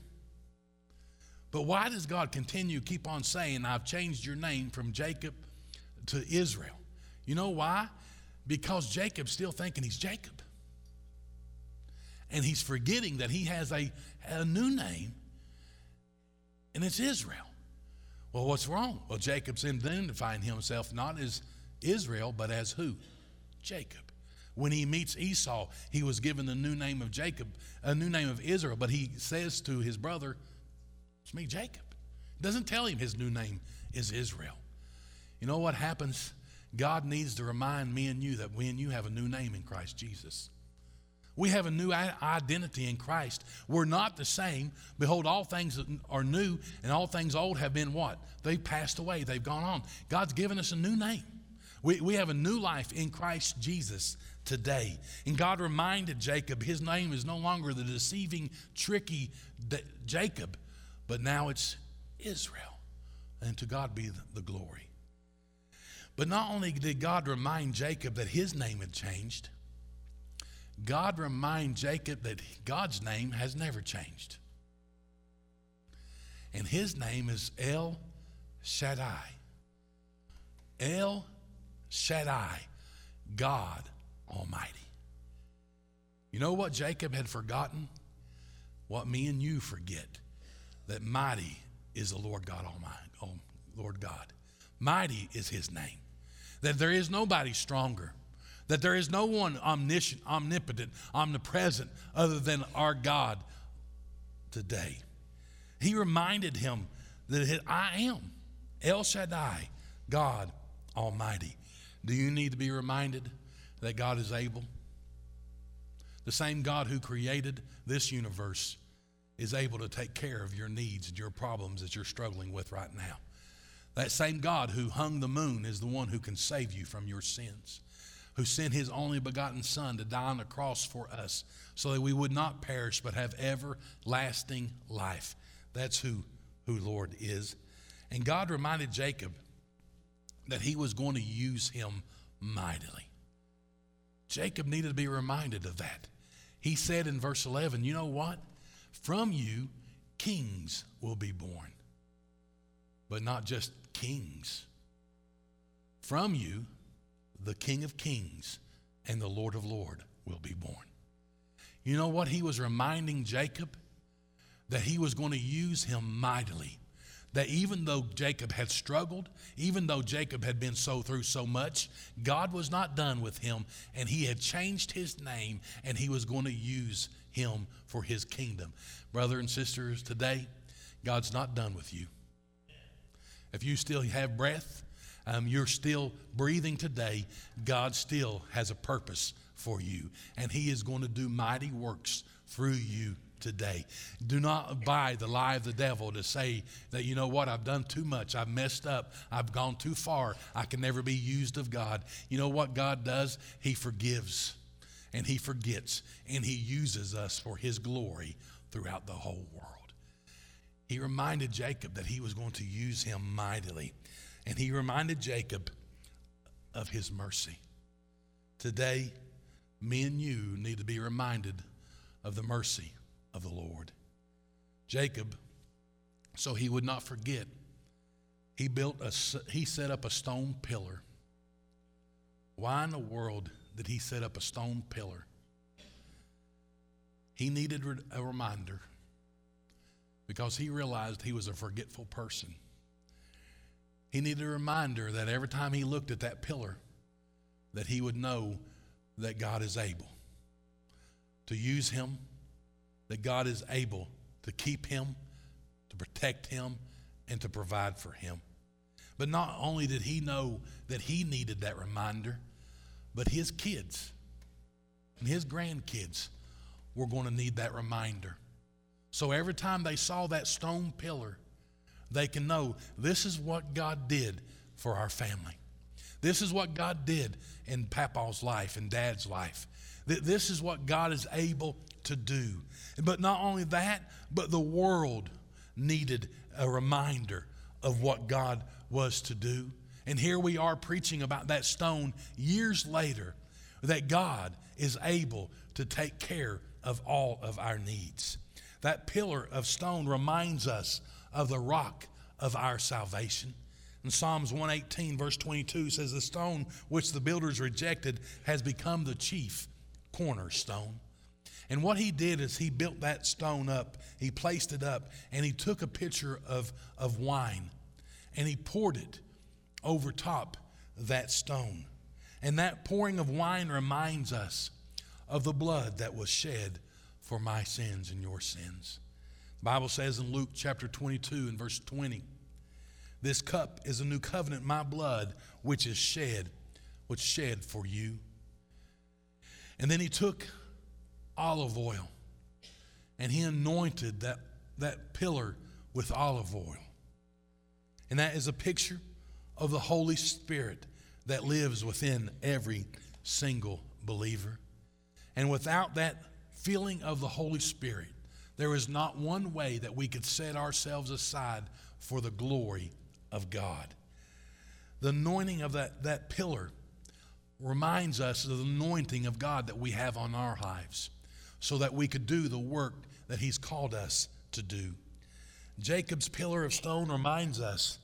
But 1.52 1.64
why 1.64 1.90
does 1.90 2.06
God 2.06 2.32
continue 2.32 2.82
keep 2.82 3.08
on 3.08 3.24
saying, 3.24 3.66
I've 3.66 3.86
changed 3.86 4.26
your 4.26 4.36
name 4.36 4.70
from 4.70 4.92
Jacob 4.92 5.34
to 6.08 6.24
Israel? 6.30 6.78
You 7.26 7.36
know 7.36 7.50
why? 7.50 7.88
Because 8.48 8.90
Jacob's 8.90 9.32
still 9.32 9.52
thinking 9.52 9.84
he's 9.84 9.98
Jacob. 9.98 10.42
And 12.32 12.44
he's 12.44 12.62
forgetting 12.62 13.18
that 13.18 13.30
he 13.30 13.46
has 13.46 13.72
a, 13.72 13.92
a 14.28 14.46
new 14.46 14.76
name, 14.76 15.14
and 16.74 16.84
it's 16.84 17.00
Israel. 17.00 17.46
Well, 18.34 18.46
what's 18.46 18.68
wrong? 18.68 19.02
Well, 19.08 19.18
Jacob's 19.18 19.64
identifying 19.64 20.42
himself 20.42 20.94
not 20.94 21.20
as 21.20 21.42
Israel, 21.82 22.34
but 22.36 22.52
as 22.52 22.72
who? 22.72 22.96
Jacob. 23.62 24.02
When 24.56 24.72
he 24.72 24.86
meets 24.86 25.18
Esau, 25.18 25.70
he 25.92 26.04
was 26.04 26.20
given 26.20 26.46
the 26.46 26.56
new 26.56 26.76
name 26.76 27.02
of 27.02 27.12
Jacob, 27.12 27.48
a 27.84 27.96
new 27.96 28.10
name 28.10 28.30
of 28.30 28.42
Israel, 28.42 28.76
but 28.78 28.90
he 28.90 29.12
says 29.18 29.62
to 29.62 29.80
his 29.80 29.96
brother, 29.96 30.36
It's 31.24 31.34
me, 31.34 31.46
Jacob. 31.46 31.82
Doesn't 32.42 32.66
tell 32.66 32.86
him 32.86 32.98
his 32.98 33.18
new 33.18 33.30
name 33.30 33.62
is 33.94 34.12
Israel. 34.12 34.56
You 35.40 35.48
know 35.48 35.60
what 35.60 35.76
happens? 35.76 36.34
God 36.78 37.06
needs 37.06 37.36
to 37.36 37.44
remind 37.44 37.94
me 37.94 38.08
and 38.08 38.24
you 38.24 38.38
that 38.38 38.54
we 38.54 38.70
and 38.70 38.80
you 38.80 38.90
have 38.90 39.06
a 39.06 39.10
new 39.10 39.28
name 39.28 39.56
in 39.56 39.64
Christ 39.64 39.98
Jesus. 39.98 40.50
We 41.38 41.50
have 41.50 41.66
a 41.66 41.72
new 41.72 41.92
identity 41.92 42.90
in 42.90 42.96
Christ. 42.96 43.44
We're 43.68 43.86
not 43.86 44.16
the 44.16 44.26
same. 44.26 44.72
Behold, 44.98 45.26
all 45.26 45.44
things 45.44 45.80
are 46.10 46.24
new, 46.24 46.58
and 46.82 46.92
all 46.92 47.08
things 47.08 47.36
old 47.36 47.58
have 47.58 47.74
been 47.74 47.94
what? 47.94 48.20
They've 48.44 48.64
passed 48.64 49.00
away, 49.00 49.24
they've 49.24 49.44
gone 49.44 49.64
on. 49.64 49.84
God's 50.08 50.34
given 50.34 50.58
us 50.60 50.72
a 50.72 50.78
new 50.78 50.96
name. 50.96 51.24
We, 51.84 52.02
we 52.02 52.16
have 52.16 52.30
a 52.30 52.34
new 52.34 52.60
life 52.60 52.92
in 52.94 53.10
Christ 53.10 53.60
Jesus 53.60 54.18
today. 54.46 54.98
And 55.28 55.38
God 55.38 55.60
reminded 55.60 56.20
Jacob 56.20 56.64
his 56.64 56.82
name 56.82 57.14
is 57.14 57.26
no 57.26 57.38
longer 57.38 57.74
the 57.74 57.84
deceiving, 57.84 58.50
tricky 58.74 59.32
Jacob, 60.06 60.58
but 61.08 61.22
now 61.22 61.50
it's 61.50 61.76
Israel. 62.18 62.80
And 63.42 63.58
to 63.58 63.66
God 63.66 63.94
be 63.94 64.10
the 64.34 64.42
glory. 64.42 64.85
But 66.16 66.28
not 66.28 66.52
only 66.52 66.72
did 66.72 67.00
God 67.00 67.28
remind 67.28 67.74
Jacob 67.74 68.16
that 68.16 68.28
his 68.28 68.56
name 68.56 68.80
had 68.80 68.94
changed, 68.94 69.50
God 70.84 71.20
reminded 71.20 71.76
Jacob 71.76 72.24
that 72.24 72.42
God's 72.64 73.04
name 73.04 73.32
has 73.32 73.56
never 73.56 73.82
changed. 73.82 74.38
And 76.54 76.68
his 76.68 76.98
name 76.98 77.30
is 77.30 77.52
El 77.60 78.00
Shaddai. 78.62 79.30
El 80.80 81.26
Shaddai, 81.90 82.62
God 83.36 83.84
Almighty. 84.30 84.72
You 86.32 86.40
know 86.40 86.54
what 86.54 86.74
Jacob 86.74 87.14
had 87.14 87.30
forgotten? 87.30 87.88
What 88.88 89.08
me 89.08 89.28
and 89.28 89.42
you 89.42 89.60
forget 89.60 90.08
that 90.88 91.02
mighty 91.02 91.58
is 91.94 92.12
the 92.12 92.18
Lord 92.18 92.46
God 92.46 92.66
Almighty, 92.66 93.10
oh, 93.22 93.30
Lord 93.76 94.00
God. 94.00 94.34
Mighty 94.80 95.30
is 95.34 95.50
his 95.50 95.72
name. 95.72 95.98
That 96.66 96.78
there 96.78 96.92
is 96.92 97.10
nobody 97.10 97.54
stronger 97.54 98.14
that 98.68 98.82
there 98.82 98.96
is 98.96 99.12
no 99.12 99.26
one 99.26 99.58
omniscient, 99.64 100.22
omnipotent, 100.28 100.92
omnipresent 101.14 101.90
other 102.16 102.40
than 102.40 102.64
our 102.74 102.94
God 102.94 103.40
today. 104.52 104.98
He 105.80 105.96
reminded 105.96 106.58
him 106.58 106.88
that 107.30 107.60
I 107.68 108.02
am 108.02 108.32
El 108.82 109.04
Shaddai, 109.04 109.70
God 110.10 110.52
Almighty. 110.96 111.56
Do 112.04 112.14
you 112.14 112.32
need 112.32 112.52
to 112.52 112.58
be 112.58 112.72
reminded 112.72 113.30
that 113.82 113.96
God 113.96 114.18
is 114.18 114.32
able? 114.32 114.64
The 116.26 116.32
same 116.32 116.64
God 116.64 116.88
who 116.88 117.00
created 117.00 117.62
this 117.86 118.12
universe 118.12 118.78
is 119.38 119.54
able 119.54 119.80
to 119.80 119.90
take 119.90 120.14
care 120.16 120.42
of 120.44 120.56
your 120.56 120.70
needs 120.70 121.10
and 121.10 121.20
your 121.20 121.30
problems 121.30 121.82
that 121.82 121.96
you're 121.96 122.06
struggling 122.06 122.52
with 122.52 122.72
right 122.72 122.94
now. 122.96 123.18
That 123.96 124.12
same 124.12 124.40
God 124.40 124.72
who 124.72 124.90
hung 124.90 125.20
the 125.20 125.28
moon 125.28 125.66
is 125.66 125.80
the 125.80 125.88
one 125.88 126.10
who 126.10 126.20
can 126.20 126.36
save 126.36 126.74
you 126.74 126.86
from 126.86 127.08
your 127.08 127.22
sins, 127.22 127.82
who 128.34 128.44
sent 128.44 128.74
his 128.74 128.90
only 128.90 129.20
begotten 129.20 129.64
Son 129.64 129.98
to 129.98 130.04
die 130.04 130.24
on 130.24 130.38
the 130.38 130.44
cross 130.44 130.86
for 130.86 131.08
us 131.12 131.46
so 131.76 131.94
that 131.94 132.02
we 132.02 132.14
would 132.14 132.32
not 132.32 132.62
perish 132.62 133.02
but 133.02 133.14
have 133.14 133.34
everlasting 133.40 134.72
life. 134.90 135.36
That's 135.74 136.00
who, 136.00 136.24
who 136.66 136.78
Lord 136.80 137.16
is. 137.20 137.56
And 138.12 138.26
God 138.26 138.50
reminded 138.50 138.92
Jacob 138.92 139.32
that 140.50 140.62
he 140.62 140.76
was 140.76 140.94
going 140.94 141.16
to 141.16 141.22
use 141.22 141.70
him 141.70 142.04
mightily. 142.40 143.08
Jacob 144.28 144.68
needed 144.68 144.90
to 144.90 144.94
be 144.94 145.08
reminded 145.08 145.66
of 145.66 145.78
that. 145.78 146.08
He 146.60 146.76
said 146.76 147.08
in 147.08 147.20
verse 147.20 147.46
11, 147.46 147.84
You 147.84 147.94
know 147.94 148.06
what? 148.06 148.40
From 148.92 149.32
you, 149.32 149.70
kings 150.18 150.84
will 151.00 151.16
be 151.16 151.32
born. 151.32 151.72
But 153.10 153.22
not 153.22 153.46
just 153.46 153.72
kings. 153.94 154.66
From 156.02 156.36
you, 156.36 156.66
the 157.44 157.56
King 157.56 157.84
of 157.84 157.98
kings 157.98 158.60
and 159.08 159.22
the 159.22 159.28
Lord 159.28 159.56
of 159.56 159.64
lords 159.66 160.04
will 160.26 160.40
be 160.40 160.54
born. 160.54 160.86
You 161.84 161.98
know 161.98 162.08
what? 162.08 162.28
He 162.28 162.42
was 162.42 162.60
reminding 162.60 163.26
Jacob 163.26 163.78
that 164.70 164.82
he 164.82 164.98
was 164.98 165.14
going 165.14 165.32
to 165.32 165.38
use 165.38 165.84
him 165.84 166.20
mightily 166.20 166.80
that 167.36 167.48
even 167.48 167.84
though 167.84 168.06
Jacob 168.16 168.54
had 168.54 168.72
struggled, 168.72 169.28
even 169.58 169.88
though 169.88 170.02
Jacob 170.02 170.44
had 170.46 170.58
been 170.58 170.74
so 170.74 171.02
through 171.02 171.24
so 171.24 171.46
much, 171.46 171.90
God 172.24 172.54
was 172.54 172.72
not 172.72 172.96
done 172.96 173.20
with 173.20 173.40
him, 173.40 173.66
and 173.94 174.08
he 174.08 174.24
had 174.24 174.40
changed 174.40 174.94
his 174.94 175.22
name, 175.22 175.60
and 175.84 175.98
he 175.98 176.08
was 176.08 176.24
going 176.24 176.46
to 176.46 176.54
use 176.54 177.10
him 177.32 177.68
for 177.88 178.02
his 178.04 178.24
kingdom. 178.24 178.72
Brother 179.12 179.38
and 179.38 179.50
sisters, 179.50 180.02
today, 180.02 180.48
God's 181.04 181.34
not 181.34 181.56
done 181.56 181.74
with 181.74 181.94
you. 181.94 182.08
If 183.56 183.64
you 183.64 183.78
still 183.78 184.02
have 184.02 184.36
breath, 184.36 184.84
um, 185.26 185.48
you're 185.48 185.66
still 185.66 186.12
breathing 186.36 186.76
today, 186.76 187.26
God 187.64 187.96
still 187.96 188.44
has 188.52 188.70
a 188.70 188.76
purpose 188.76 189.34
for 189.56 189.80
you, 189.82 190.10
and 190.38 190.52
He 190.52 190.70
is 190.70 190.84
going 190.84 191.04
to 191.04 191.08
do 191.08 191.30
mighty 191.30 191.72
works 191.72 192.26
through 192.48 192.74
you 192.74 193.16
today. 193.40 193.86
Do 194.28 194.42
not 194.42 194.84
buy 194.84 195.16
the 195.18 195.28
lie 195.28 195.56
of 195.56 195.64
the 195.64 195.72
devil 195.72 196.12
to 196.12 196.22
say 196.22 196.64
that, 196.92 197.06
you 197.06 197.16
know 197.16 197.28
what, 197.28 197.48
I've 197.48 197.64
done 197.64 197.86
too 197.86 198.04
much. 198.04 198.36
I've 198.36 198.50
messed 198.50 198.86
up. 198.86 199.14
I've 199.32 199.54
gone 199.54 199.78
too 199.78 199.96
far. 199.96 200.36
I 200.54 200.66
can 200.66 200.82
never 200.82 201.02
be 201.02 201.14
used 201.14 201.58
of 201.58 201.70
God. 201.70 202.04
You 202.28 202.38
know 202.38 202.50
what 202.50 202.74
God 202.74 203.06
does? 203.06 203.38
He 203.62 203.74
forgives 203.74 204.56
and 205.14 205.26
He 205.26 205.38
forgets 205.38 206.02
and 206.30 206.44
He 206.44 206.56
uses 206.56 207.16
us 207.16 207.40
for 207.40 207.56
His 207.56 207.80
glory 207.80 208.36
throughout 208.72 209.08
the 209.08 209.14
whole 209.14 209.46
world. 209.54 209.75
He 210.88 211.00
reminded 211.00 211.52
Jacob 211.52 211.96
that 211.96 212.06
He 212.06 212.22
was 212.22 212.34
going 212.34 212.52
to 212.52 212.64
use 212.64 213.04
him 213.04 213.36
mightily. 213.36 213.94
And 214.46 214.58
He 214.58 214.72
reminded 214.72 215.20
Jacob 215.20 215.72
of 216.74 216.90
His 216.90 217.12
mercy. 217.12 217.60
Today, 218.60 219.12
me 219.82 220.04
and 220.04 220.22
you 220.22 220.56
need 220.58 220.78
to 220.78 220.86
be 220.86 221.00
reminded 221.00 221.62
of 222.24 222.36
the 222.36 222.44
mercy 222.44 222.94
of 223.34 223.44
the 223.44 223.54
Lord. 223.54 223.92
Jacob, 224.88 225.36
so 226.36 226.54
he 226.54 226.70
would 226.70 226.84
not 226.84 227.04
forget, 227.04 227.46
he 228.56 228.68
built 228.68 228.98
a 229.02 229.12
he 229.52 229.66
set 229.66 229.92
up 229.92 230.06
a 230.06 230.10
stone 230.10 230.56
pillar. 230.62 231.02
Why 232.56 232.84
in 232.86 232.92
the 232.92 233.00
world 233.00 233.52
did 233.76 233.88
he 233.88 234.00
set 234.00 234.24
up 234.24 234.38
a 234.38 234.42
stone 234.42 234.84
pillar? 234.90 235.26
He 237.34 237.50
needed 237.50 237.84
a 238.12 238.24
reminder 238.24 238.82
because 240.28 240.58
he 240.58 240.70
realized 240.70 241.22
he 241.22 241.34
was 241.34 241.48
a 241.48 241.54
forgetful 241.54 242.06
person. 242.06 242.56
He 244.12 244.22
needed 244.22 244.44
a 244.44 244.50
reminder 244.50 245.12
that 245.12 245.28
every 245.28 245.48
time 245.48 245.74
he 245.74 245.84
looked 245.84 246.12
at 246.12 246.22
that 246.22 246.42
pillar, 246.42 246.78
that 247.74 247.88
he 247.88 248.02
would 248.02 248.16
know 248.16 248.58
that 249.18 249.38
God 249.38 249.62
is 249.62 249.78
able 249.78 250.08
to 251.48 251.56
use 251.56 251.90
him 251.90 252.18
that 253.08 253.22
God 253.22 253.48
is 253.48 253.64
able 253.70 254.08
to 254.44 254.52
keep 254.52 254.86
him, 254.86 255.16
to 255.90 255.96
protect 255.96 256.48
him, 256.48 256.78
and 257.28 257.40
to 257.42 257.50
provide 257.50 257.98
for 257.98 258.12
him. 258.12 258.42
But 259.18 259.30
not 259.30 259.56
only 259.60 259.88
did 259.88 260.02
he 260.02 260.20
know 260.20 260.62
that 260.88 261.02
he 261.02 261.24
needed 261.24 261.62
that 261.62 261.78
reminder, 261.78 262.40
but 263.14 263.30
his 263.30 263.52
kids 263.52 264.12
and 265.20 265.28
his 265.28 265.46
grandkids 265.46 266.28
were 266.96 267.08
going 267.08 267.26
to 267.26 267.32
need 267.32 267.56
that 267.56 267.74
reminder. 267.74 268.36
So 269.16 269.32
every 269.32 269.54
time 269.54 269.84
they 269.84 269.96
saw 269.96 270.28
that 270.28 270.46
stone 270.46 270.92
pillar, 270.98 271.38
they 272.12 272.28
can 272.28 272.48
know 272.48 272.76
this 272.98 273.26
is 273.26 273.40
what 273.40 273.74
God 273.74 274.10
did 274.10 274.42
for 274.76 274.96
our 274.96 275.08
family. 275.08 275.54
This 276.20 276.42
is 276.42 276.52
what 276.52 276.74
God 276.74 277.06
did 277.06 277.38
in 277.66 277.86
Papa's 277.86 278.44
life 278.44 278.76
and 278.76 278.90
Dad's 278.90 279.26
life. 279.26 279.68
This 280.06 280.50
is 280.50 280.62
what 280.62 280.86
God 280.86 281.14
is 281.14 281.26
able 281.32 281.78
to 282.04 282.18
do. 282.18 282.62
But 283.02 283.22
not 283.22 283.40
only 283.40 283.64
that, 283.64 284.02
but 284.32 284.52
the 284.52 284.60
world 284.60 285.30
needed 285.78 286.28
a 286.58 286.70
reminder 286.70 287.46
of 287.84 288.02
what 288.02 288.28
God 288.28 288.64
was 288.90 289.22
to 289.22 289.34
do. 289.34 289.72
And 290.06 290.20
here 290.20 290.38
we 290.38 290.58
are 290.58 290.76
preaching 290.76 291.22
about 291.22 291.48
that 291.48 291.64
stone 291.64 292.14
years 292.36 292.86
later 292.86 293.34
that 293.82 294.10
God 294.10 294.58
is 294.76 294.98
able 295.02 295.52
to 295.76 295.86
take 295.86 296.20
care 296.20 296.60
of 296.84 297.00
all 297.06 297.40
of 297.42 297.58
our 297.60 297.78
needs. 297.78 298.40
That 298.86 299.08
pillar 299.08 299.50
of 299.52 299.66
stone 299.66 300.06
reminds 300.06 300.68
us 300.68 301.02
of 301.34 301.50
the 301.50 301.58
rock 301.58 302.06
of 302.38 302.56
our 302.56 302.78
salvation. 302.78 303.56
In 304.04 304.12
Psalms 304.12 304.54
118, 304.54 305.18
verse 305.18 305.38
22 305.38 305.90
says, 305.90 306.12
The 306.12 306.22
stone 306.22 306.68
which 306.88 307.12
the 307.12 307.20
builders 307.20 307.60
rejected 307.60 308.20
has 308.44 308.62
become 308.62 309.04
the 309.04 309.16
chief 309.16 309.68
cornerstone. 310.14 311.00
And 311.68 311.82
what 311.82 311.98
he 311.98 312.12
did 312.12 312.40
is 312.40 312.60
he 312.60 312.70
built 312.70 313.00
that 313.00 313.26
stone 313.26 313.70
up, 313.70 313.98
he 314.20 314.30
placed 314.30 314.72
it 314.72 314.84
up, 314.84 315.10
and 315.32 315.44
he 315.44 315.52
took 315.52 315.82
a 315.82 315.88
pitcher 315.88 316.40
of, 316.48 316.72
of 316.96 317.18
wine 317.18 317.72
and 318.38 318.48
he 318.48 318.56
poured 318.56 318.98
it 318.98 319.20
over 319.84 320.12
top 320.12 320.58
that 320.96 321.32
stone. 321.32 321.86
And 322.44 322.60
that 322.60 322.86
pouring 322.86 323.18
of 323.18 323.32
wine 323.32 323.70
reminds 323.70 324.32
us 324.32 324.70
of 325.28 325.44
the 325.44 325.54
blood 325.54 325.98
that 325.98 326.14
was 326.14 326.30
shed 326.30 326.78
for 327.26 327.40
my 327.40 327.64
sins 327.64 328.12
and 328.12 328.22
your 328.22 328.40
sins. 328.40 329.00
The 329.60 329.66
Bible 329.66 329.90
says 329.90 330.20
in 330.20 330.32
Luke 330.32 330.50
chapter 330.54 330.88
22 330.88 331.36
and 331.36 331.58
verse 331.58 331.80
20, 331.80 332.22
this 333.24 333.42
cup 333.42 333.80
is 333.86 334.00
a 334.00 334.06
new 334.06 334.20
covenant, 334.20 334.64
my 334.64 334.84
blood, 334.84 335.34
which 335.64 335.88
is 335.88 335.98
shed, 335.98 336.50
which 337.08 337.20
shed 337.20 337.66
for 337.66 337.88
you. 337.88 338.20
And 339.80 339.90
then 339.90 340.00
he 340.00 340.08
took 340.08 340.46
olive 341.36 341.78
oil 341.78 342.12
and 343.18 343.32
he 343.32 343.42
anointed 343.42 344.22
that, 344.22 344.38
that 344.78 345.14
pillar 345.14 345.58
with 345.96 346.12
olive 346.12 346.54
oil. 346.54 346.78
And 348.12 348.20
that 348.20 348.36
is 348.36 348.48
a 348.48 348.54
picture 348.54 349.00
of 349.58 349.72
the 349.72 349.80
Holy 349.80 350.16
Spirit 350.16 350.86
that 351.26 351.44
lives 351.44 351.84
within 351.84 352.30
every 352.44 352.86
single 353.24 353.82
believer. 354.04 354.60
And 355.36 355.50
without 355.50 355.96
that 355.96 356.22
feeling 356.66 357.04
of 357.04 357.20
the 357.20 357.28
Holy 357.28 357.60
Spirit, 357.60 358.08
there 358.58 358.74
is 358.74 358.90
not 358.90 359.20
one 359.20 359.54
way 359.54 359.78
that 359.78 359.96
we 359.96 360.08
could 360.08 360.26
set 360.26 360.56
ourselves 360.56 361.12
aside 361.12 361.62
for 362.00 362.22
the 362.22 362.32
glory 362.32 362.90
of 363.32 363.52
God. 363.52 363.94
The 365.00 365.10
anointing 365.10 365.62
of 365.62 365.74
that, 365.74 366.02
that 366.02 366.32
pillar 366.32 366.72
reminds 367.60 368.20
us 368.20 368.46
of 368.46 368.58
the 368.58 368.64
anointing 368.64 369.28
of 369.28 369.38
God 369.38 369.68
that 369.68 369.78
we 369.78 369.92
have 369.92 370.18
on 370.18 370.34
our 370.34 370.58
lives 370.60 371.12
so 371.60 371.78
that 371.78 371.94
we 371.94 372.08
could 372.08 372.26
do 372.26 372.48
the 372.48 372.58
work 372.58 372.96
that 373.28 373.38
He's 373.38 373.60
called 373.60 373.94
us 373.94 374.28
to 374.54 374.64
do. 374.64 374.96
Jacob's 375.78 376.30
pillar 376.30 376.66
of 376.66 376.74
stone 376.74 377.12
reminds 377.12 377.62
us 377.62 378.00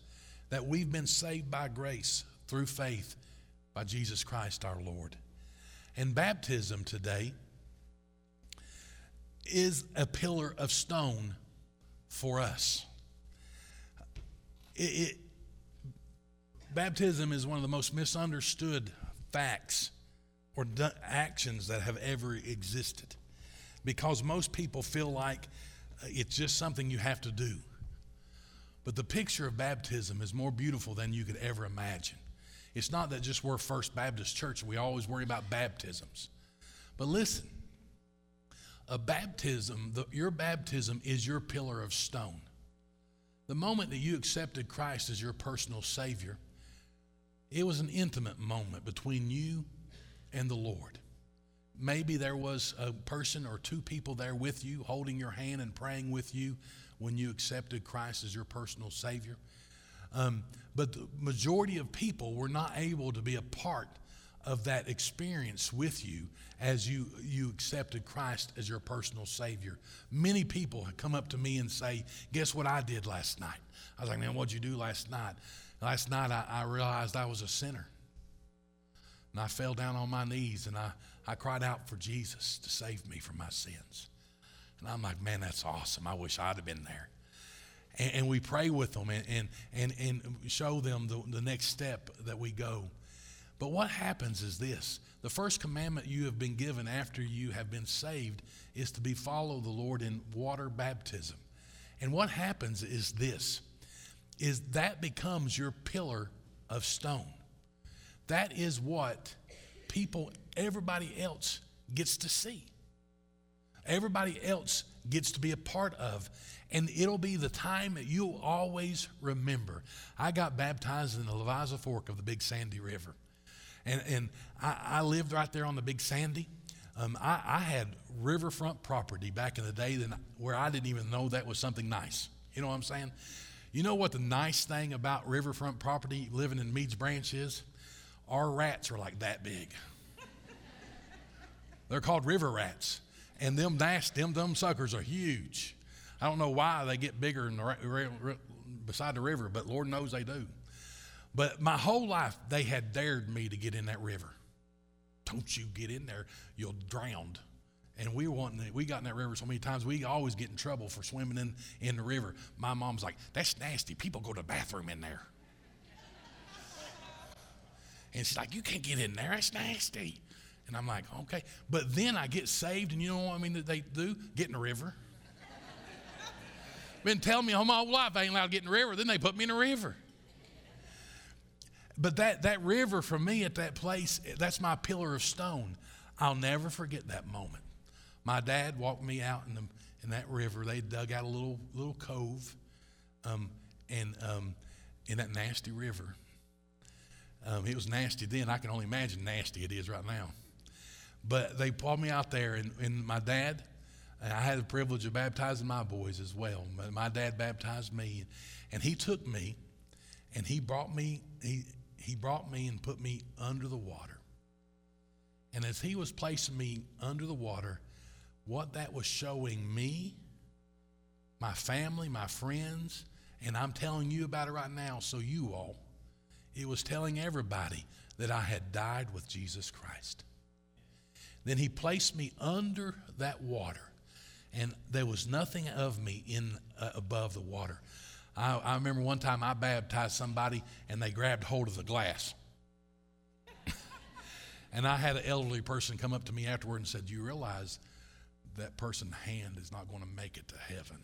that 0.52 0.68
we've 0.68 0.92
been 0.92 1.08
saved 1.08 1.50
by 1.50 1.68
grace 1.68 2.26
through 2.48 2.68
faith 2.68 3.16
by 3.74 3.86
Jesus 3.86 4.24
Christ 4.24 4.64
our 4.66 4.80
Lord. 4.86 5.16
And 5.98 6.14
baptism 6.14 6.84
today 6.84 7.34
is 9.46 9.84
a 9.96 10.06
pillar 10.06 10.54
of 10.58 10.72
stone 10.72 11.36
for 12.08 12.40
us. 12.40 12.86
It, 14.76 14.82
it, 14.82 15.18
baptism 16.74 17.32
is 17.32 17.46
one 17.46 17.58
of 17.58 17.62
the 17.62 17.68
most 17.68 17.94
misunderstood 17.94 18.92
facts 19.32 19.92
or 20.56 20.66
actions 21.04 21.68
that 21.68 21.82
have 21.82 21.98
ever 21.98 22.36
existed 22.36 23.16
because 23.86 24.24
most 24.24 24.52
people 24.52 24.84
feel 24.84 25.12
like 25.12 25.48
uh, 26.04 26.08
it's 26.10 26.36
just 26.36 26.58
something 26.58 26.90
you 26.90 26.98
have 26.98 27.22
to 27.22 27.32
do. 27.32 27.56
But 28.84 28.96
the 28.96 29.04
picture 29.04 29.48
of 29.48 29.58
baptism 29.58 30.22
is 30.22 30.34
more 30.34 30.52
beautiful 30.52 30.94
than 30.94 31.14
you 31.14 31.24
could 31.24 31.38
ever 31.38 31.66
imagine. 31.66 32.18
It's 32.74 32.92
not 32.92 33.10
that 33.12 33.22
just 33.22 33.44
we're 33.44 33.58
First 33.58 33.94
Baptist 33.96 34.36
Church, 34.36 34.64
we 34.64 34.78
always 34.78 35.08
worry 35.08 35.24
about 35.24 35.50
baptisms. 35.50 36.30
But 36.98 37.08
listen, 37.08 37.46
a 38.92 38.98
baptism, 38.98 39.92
the, 39.94 40.06
your 40.12 40.30
baptism 40.30 41.02
is 41.06 41.26
your 41.26 41.40
pillar 41.40 41.82
of 41.82 41.94
stone. 41.94 42.42
The 43.48 43.56
moment 43.56 43.90
that 43.92 43.98
you 43.98 44.18
accepted 44.18 44.68
Christ 44.68 45.10
as 45.10 45.22
your 45.22 45.32
personal 45.32 45.82
Savior, 45.82 46.38
it 47.50 47.66
was 47.66 47.80
an 47.80 47.88
intimate 47.88 48.38
moment 48.38 48.84
between 48.84 49.30
you 49.30 49.64
and 50.34 50.52
the 50.52 50.56
Lord. 50.56 51.00
Maybe 51.80 52.18
there 52.18 52.36
was 52.36 52.76
a 52.78 52.92
person 52.92 53.48
or 53.48 53.60
two 53.60 53.80
people 53.80 54.14
there 54.14 54.36
with 54.36 54.66
you, 54.66 54.84
holding 54.84 55.18
your 55.18 55.32
hand 55.32 55.62
and 55.62 55.74
praying 55.74 56.12
with 56.12 56.36
you 56.36 56.58
when 57.00 57.16
you 57.16 57.32
accepted 57.32 57.86
Christ 57.86 58.26
as 58.26 58.36
your 58.36 58.44
personal 58.44 58.92
Savior. 58.92 59.38
Um, 60.14 60.44
but 60.76 60.92
the 60.92 61.08
majority 61.18 61.78
of 61.78 61.94
people 61.94 62.36
were 62.36 62.50
not 62.50 62.74
able 62.76 63.14
to 63.14 63.22
be 63.22 63.36
a 63.36 63.42
part 63.42 63.88
of 64.46 64.66
that 64.66 64.88
experience 64.88 65.72
with 65.72 66.06
you 66.06 66.28
as 66.60 66.88
you, 66.88 67.08
you 67.24 67.50
accepted 67.50 68.06
Christ 68.06 68.54
as 68.58 68.70
your 68.70 68.80
personal 68.80 69.26
Savior. 69.26 69.80
Many 70.12 70.44
people 70.44 70.84
have 70.84 70.96
come 70.96 71.16
up 71.16 71.30
to 71.30 71.38
me 71.38 71.58
and 71.58 71.70
say, 71.70 72.06
Guess 72.32 72.54
what 72.54 72.68
I 72.68 72.82
did 72.82 73.08
last 73.08 73.40
night? 73.40 73.60
I 73.98 74.02
was 74.02 74.10
like, 74.10 74.20
Man, 74.20 74.36
what'd 74.36 74.54
you 74.54 74.60
do 74.60 74.78
last 74.78 75.10
night? 75.10 75.34
Last 75.82 76.12
night 76.12 76.30
I, 76.30 76.46
I 76.50 76.64
realized 76.64 77.16
I 77.16 77.26
was 77.26 77.42
a 77.42 77.48
sinner. 77.48 77.88
And 79.32 79.42
I 79.42 79.48
fell 79.48 79.74
down 79.74 79.96
on 79.96 80.10
my 80.10 80.24
knees 80.24 80.68
and 80.68 80.78
I, 80.78 80.92
I 81.28 81.36
cried 81.36 81.64
out 81.64 81.90
for 81.90 81.96
Jesus 81.96 82.60
to 82.60 82.70
save 82.70 83.10
me 83.10 83.18
from 83.18 83.38
my 83.38 83.50
sins. 83.50 84.10
And 84.80 84.90
I'm 84.90 85.02
like, 85.02 85.22
Man, 85.22 85.42
that's 85.42 85.66
awesome. 85.66 86.06
I 86.06 86.14
wish 86.14 86.38
I'd 86.38 86.58
have 86.58 86.66
been 86.66 86.84
there. 86.84 87.10
And, 87.98 88.12
and 88.14 88.28
we 88.28 88.40
pray 88.40 88.70
with 88.70 88.94
them 88.94 89.10
and, 89.10 89.24
and, 89.28 89.50
and, 89.74 89.94
and 90.00 90.36
show 90.48 90.80
them 90.80 91.08
the, 91.08 91.24
the 91.28 91.42
next 91.42 91.68
step 91.68 92.10
that 92.26 92.38
we 92.38 92.52
go. 92.52 92.86
But 93.62 93.72
what 93.72 93.92
happens 93.92 94.42
is 94.42 94.58
this 94.58 95.00
the 95.22 95.30
first 95.30 95.60
commandment 95.60 96.08
you 96.08 96.26
have 96.26 96.40
been 96.40 96.56
given 96.56 96.88
after 96.88 97.22
you 97.22 97.52
have 97.52 97.70
been 97.70 97.86
saved 97.86 98.42
is 98.74 98.92
to 98.94 99.02
be 99.02 99.14
follow 99.14 99.60
the 99.60 99.70
Lord 99.70 100.02
in 100.02 100.20
water 100.34 100.68
baptism. 100.68 101.38
And 102.02 102.12
what 102.12 102.32
happens 102.32 102.82
is 102.82 103.12
this 103.12 103.62
is 104.40 104.62
that 104.72 105.00
becomes 105.00 105.56
your 105.56 105.70
pillar 105.70 106.32
of 106.72 106.84
stone. 106.84 107.28
That 108.26 108.58
is 108.58 108.82
what 108.82 109.36
people 109.88 110.32
everybody 110.58 111.14
else 111.20 111.60
gets 111.94 112.18
to 112.18 112.30
see. 112.30 112.66
Everybody 113.86 114.40
else 114.44 114.86
gets 115.08 115.34
to 115.34 115.40
be 115.40 115.52
a 115.52 115.58
part 115.58 115.94
of 116.00 116.32
and 116.72 116.90
it'll 116.90 117.20
be 117.20 117.36
the 117.36 117.50
time 117.50 117.94
that 117.94 118.08
you'll 118.08 118.42
always 118.42 119.08
remember. 119.22 119.84
I 120.18 120.32
got 120.32 120.58
baptized 120.58 121.20
in 121.20 121.28
the 121.28 121.34
Levisa 121.34 121.78
Fork 121.78 122.10
of 122.10 122.18
the 122.18 122.24
Big 122.24 122.42
Sandy 122.42 122.80
River. 122.80 123.14
And, 123.86 124.02
and 124.08 124.30
I, 124.62 124.78
I 124.86 125.02
lived 125.02 125.34
right 125.34 125.52
there 125.52 125.66
on 125.66 125.76
the 125.76 125.82
Big 125.82 126.02
Sandy. 126.02 126.48
Um, 126.98 127.18
I, 127.22 127.42
I, 127.46 127.60
had 127.60 127.88
riverfront 128.20 128.84
property 128.84 129.32
back 129.32 129.58
in 129.58 129.66
the 129.66 129.72
day 129.72 129.96
that, 129.96 130.10
where 130.38 130.56
I 130.56 130.70
didn't 130.70 130.88
even 130.88 131.10
know 131.10 131.30
that 131.30 131.48
was 131.48 131.58
something 131.58 131.88
nice. 131.88 132.30
You 132.54 132.62
know 132.62 132.68
what 132.68 132.76
I'm 132.76 132.84
saying? 132.84 133.12
You 133.72 133.84
know 133.84 133.96
what 133.96 134.12
the 134.12 134.20
nice 134.20 134.66
thing 134.66 134.94
about 134.94 135.28
riverfront 135.28 135.80
property 135.80 136.28
living 136.32 136.60
in 136.60 136.74
Meads 136.74 136.96
Branch 136.96 137.34
is? 137.34 137.64
Our 138.28 138.50
rats 138.50 138.92
are 138.92 138.98
like 138.98 139.20
that 139.20 139.44
big. 139.44 139.72
They're 141.90 142.02
called 142.02 142.26
river 142.26 142.52
rats. 142.52 143.00
And 143.40 143.58
them 143.58 143.78
nasty, 143.78 144.22
them 144.22 144.34
dumb 144.34 144.56
suckers 144.56 144.94
are 144.94 145.02
huge. 145.02 145.76
I 146.22 146.28
don't 146.28 146.38
know 146.38 146.50
why 146.50 146.86
they 146.86 146.98
get 146.98 147.20
bigger 147.20 147.48
in 147.48 147.58
the, 147.58 148.38
beside 148.86 149.16
the 149.16 149.22
river, 149.22 149.50
but 149.52 149.66
Lord 149.66 149.88
knows 149.88 150.12
they 150.12 150.24
do. 150.24 150.46
But 151.34 151.62
my 151.62 151.78
whole 151.78 152.08
life, 152.08 152.38
they 152.50 152.64
had 152.64 152.92
dared 152.92 153.34
me 153.34 153.48
to 153.48 153.56
get 153.56 153.74
in 153.74 153.86
that 153.86 154.02
river. 154.02 154.30
Don't 155.26 155.56
you 155.56 155.66
get 155.74 155.90
in 155.90 156.06
there, 156.06 156.26
you'll 156.58 156.76
drown. 156.90 157.38
And 157.98 158.14
we 158.14 158.28
want 158.28 158.56
we 158.74 158.86
got 158.86 159.00
in 159.00 159.04
that 159.06 159.16
river 159.16 159.36
so 159.36 159.46
many 159.46 159.60
times, 159.60 159.86
we 159.86 160.04
always 160.04 160.36
get 160.36 160.50
in 160.50 160.56
trouble 160.56 160.90
for 160.90 161.04
swimming 161.04 161.38
in, 161.38 161.54
in 161.80 161.96
the 161.96 162.02
river. 162.02 162.34
My 162.58 162.74
mom's 162.74 163.04
like, 163.04 163.16
that's 163.34 163.60
nasty. 163.60 163.96
People 163.96 164.22
go 164.22 164.34
to 164.34 164.42
the 164.42 164.44
bathroom 164.44 164.90
in 164.90 165.02
there. 165.02 165.22
and 168.14 168.26
she's 168.26 168.38
like, 168.38 168.56
you 168.56 168.62
can't 168.62 168.82
get 168.82 169.00
in 169.00 169.14
there, 169.14 169.30
that's 169.30 169.54
nasty. 169.54 170.20
And 170.68 170.76
I'm 170.76 170.88
like, 170.88 171.04
okay. 171.22 171.44
But 171.70 171.94
then 171.94 172.18
I 172.18 172.28
get 172.28 172.48
saved, 172.48 172.92
and 172.92 173.02
you 173.02 173.10
know 173.10 173.18
what 173.18 173.36
I 173.36 173.38
mean 173.38 173.54
that 173.54 173.66
they 173.66 173.82
do? 173.82 174.16
Get 174.36 174.48
in 174.48 174.54
the 174.54 174.60
river. 174.60 174.96
Been 177.04 177.20
telling 177.20 177.46
me 177.46 177.54
all 177.54 177.66
my 177.66 177.78
whole 177.78 177.92
life 177.92 178.14
I 178.16 178.24
ain't 178.24 178.32
allowed 178.32 178.46
to 178.46 178.52
get 178.52 178.64
in 178.64 178.70
the 178.70 178.76
river. 178.76 178.96
Then 178.96 179.08
they 179.08 179.18
put 179.18 179.36
me 179.36 179.44
in 179.44 179.50
the 179.50 179.56
river. 179.56 179.96
But 182.02 182.16
that, 182.16 182.42
that 182.42 182.64
river 182.64 183.04
for 183.04 183.20
me 183.20 183.44
at 183.44 183.56
that 183.56 183.76
place, 183.76 184.20
that's 184.40 184.60
my 184.60 184.76
pillar 184.76 185.14
of 185.14 185.22
stone. 185.22 185.78
I'll 186.20 186.36
never 186.36 186.72
forget 186.72 187.08
that 187.10 187.28
moment. 187.28 187.64
My 188.24 188.40
dad 188.40 188.80
walked 188.80 189.04
me 189.04 189.22
out 189.22 189.44
in, 189.48 189.54
the, 189.54 189.64
in 190.04 190.10
that 190.10 190.28
river. 190.28 190.66
They 190.66 190.82
dug 190.82 191.12
out 191.12 191.24
a 191.24 191.28
little, 191.28 191.60
little 191.76 191.94
cove 191.94 192.56
um, 193.24 193.52
and 193.88 194.16
um, 194.28 194.56
in 195.08 195.20
that 195.20 195.32
nasty 195.32 195.70
river. 195.72 196.16
Um, 197.46 197.68
it 197.68 197.76
was 197.76 197.88
nasty 197.88 198.26
then. 198.26 198.50
I 198.50 198.58
can 198.58 198.72
only 198.72 198.86
imagine 198.86 199.24
nasty 199.24 199.64
it 199.64 199.72
is 199.72 199.88
right 199.88 200.06
now. 200.06 200.30
But 201.24 201.60
they 201.60 201.70
pulled 201.70 202.00
me 202.00 202.10
out 202.10 202.32
there, 202.32 202.56
and, 202.56 202.72
and 202.82 203.06
my 203.06 203.20
dad, 203.20 203.62
I 204.24 204.42
had 204.42 204.58
the 204.58 204.64
privilege 204.64 205.06
of 205.06 205.14
baptizing 205.14 205.68
my 205.68 205.84
boys 205.84 206.20
as 206.20 206.34
well. 206.36 206.66
My 206.92 207.10
dad 207.10 207.38
baptized 207.38 207.94
me, 207.94 208.26
and 208.72 208.82
he 208.82 208.96
took 208.96 209.28
me, 209.28 209.56
and 210.34 210.48
he 210.48 210.60
brought 210.60 210.96
me. 210.96 211.22
He 212.02 212.16
brought 212.16 212.52
me 212.52 212.68
and 212.68 212.82
put 212.82 213.00
me 213.00 213.22
under 213.40 213.68
the 213.68 213.78
water. 213.78 214.20
And 215.54 215.66
as 215.66 215.82
he 215.82 215.96
was 215.96 216.12
placing 216.12 216.58
me 216.58 216.82
under 217.02 217.26
the 217.26 217.34
water, 217.34 217.80
what 218.46 218.74
that 218.74 218.94
was 218.94 219.06
showing 219.06 219.74
me, 219.74 220.16
my 221.40 221.54
family, 221.54 222.10
my 222.10 222.28
friends, 222.28 223.06
and 223.46 223.58
I'm 223.58 223.74
telling 223.74 224.12
you 224.12 224.26
about 224.26 224.48
it 224.48 224.52
right 224.52 224.72
now, 224.72 225.00
so 225.00 225.20
you 225.20 225.54
all, 225.54 225.76
it 226.56 226.68
was 226.68 226.84
telling 226.84 227.20
everybody 227.20 227.86
that 228.18 228.32
I 228.32 228.42
had 228.42 228.72
died 228.72 229.08
with 229.14 229.28
Jesus 229.28 229.72
Christ. 229.72 230.24
Then 231.44 231.58
he 231.58 231.70
placed 231.70 232.16
me 232.16 232.34
under 232.40 232.96
that 233.18 233.42
water, 233.42 233.82
and 234.54 234.74
there 234.92 235.06
was 235.06 235.28
nothing 235.28 235.68
of 235.70 236.00
me 236.00 236.24
in 236.28 236.58
uh, 236.80 236.92
above 236.94 237.34
the 237.34 237.42
water. 237.42 237.82
I, 238.36 238.58
I 238.58 238.76
remember 238.76 239.02
one 239.02 239.20
time 239.20 239.44
I 239.44 239.54
baptized 239.54 240.14
somebody 240.14 240.64
and 240.90 241.02
they 241.02 241.12
grabbed 241.12 241.44
hold 241.44 241.68
of 241.68 241.76
the 241.76 241.84
glass. 241.84 242.34
and 244.74 244.88
I 244.88 244.96
had 244.96 245.18
an 245.18 245.24
elderly 245.26 245.62
person 245.62 245.98
come 245.98 246.14
up 246.14 246.26
to 246.26 246.34
me 246.34 246.48
afterward 246.48 246.78
and 246.78 246.88
said, 246.88 247.06
Do 247.06 247.14
you 247.14 247.24
realize 247.24 247.80
that 248.58 248.78
person's 248.78 249.16
hand 249.16 249.58
is 249.62 249.72
not 249.72 249.88
going 249.90 250.02
to 250.02 250.08
make 250.08 250.38
it 250.38 250.48
to 250.50 250.58
heaven? 250.58 250.98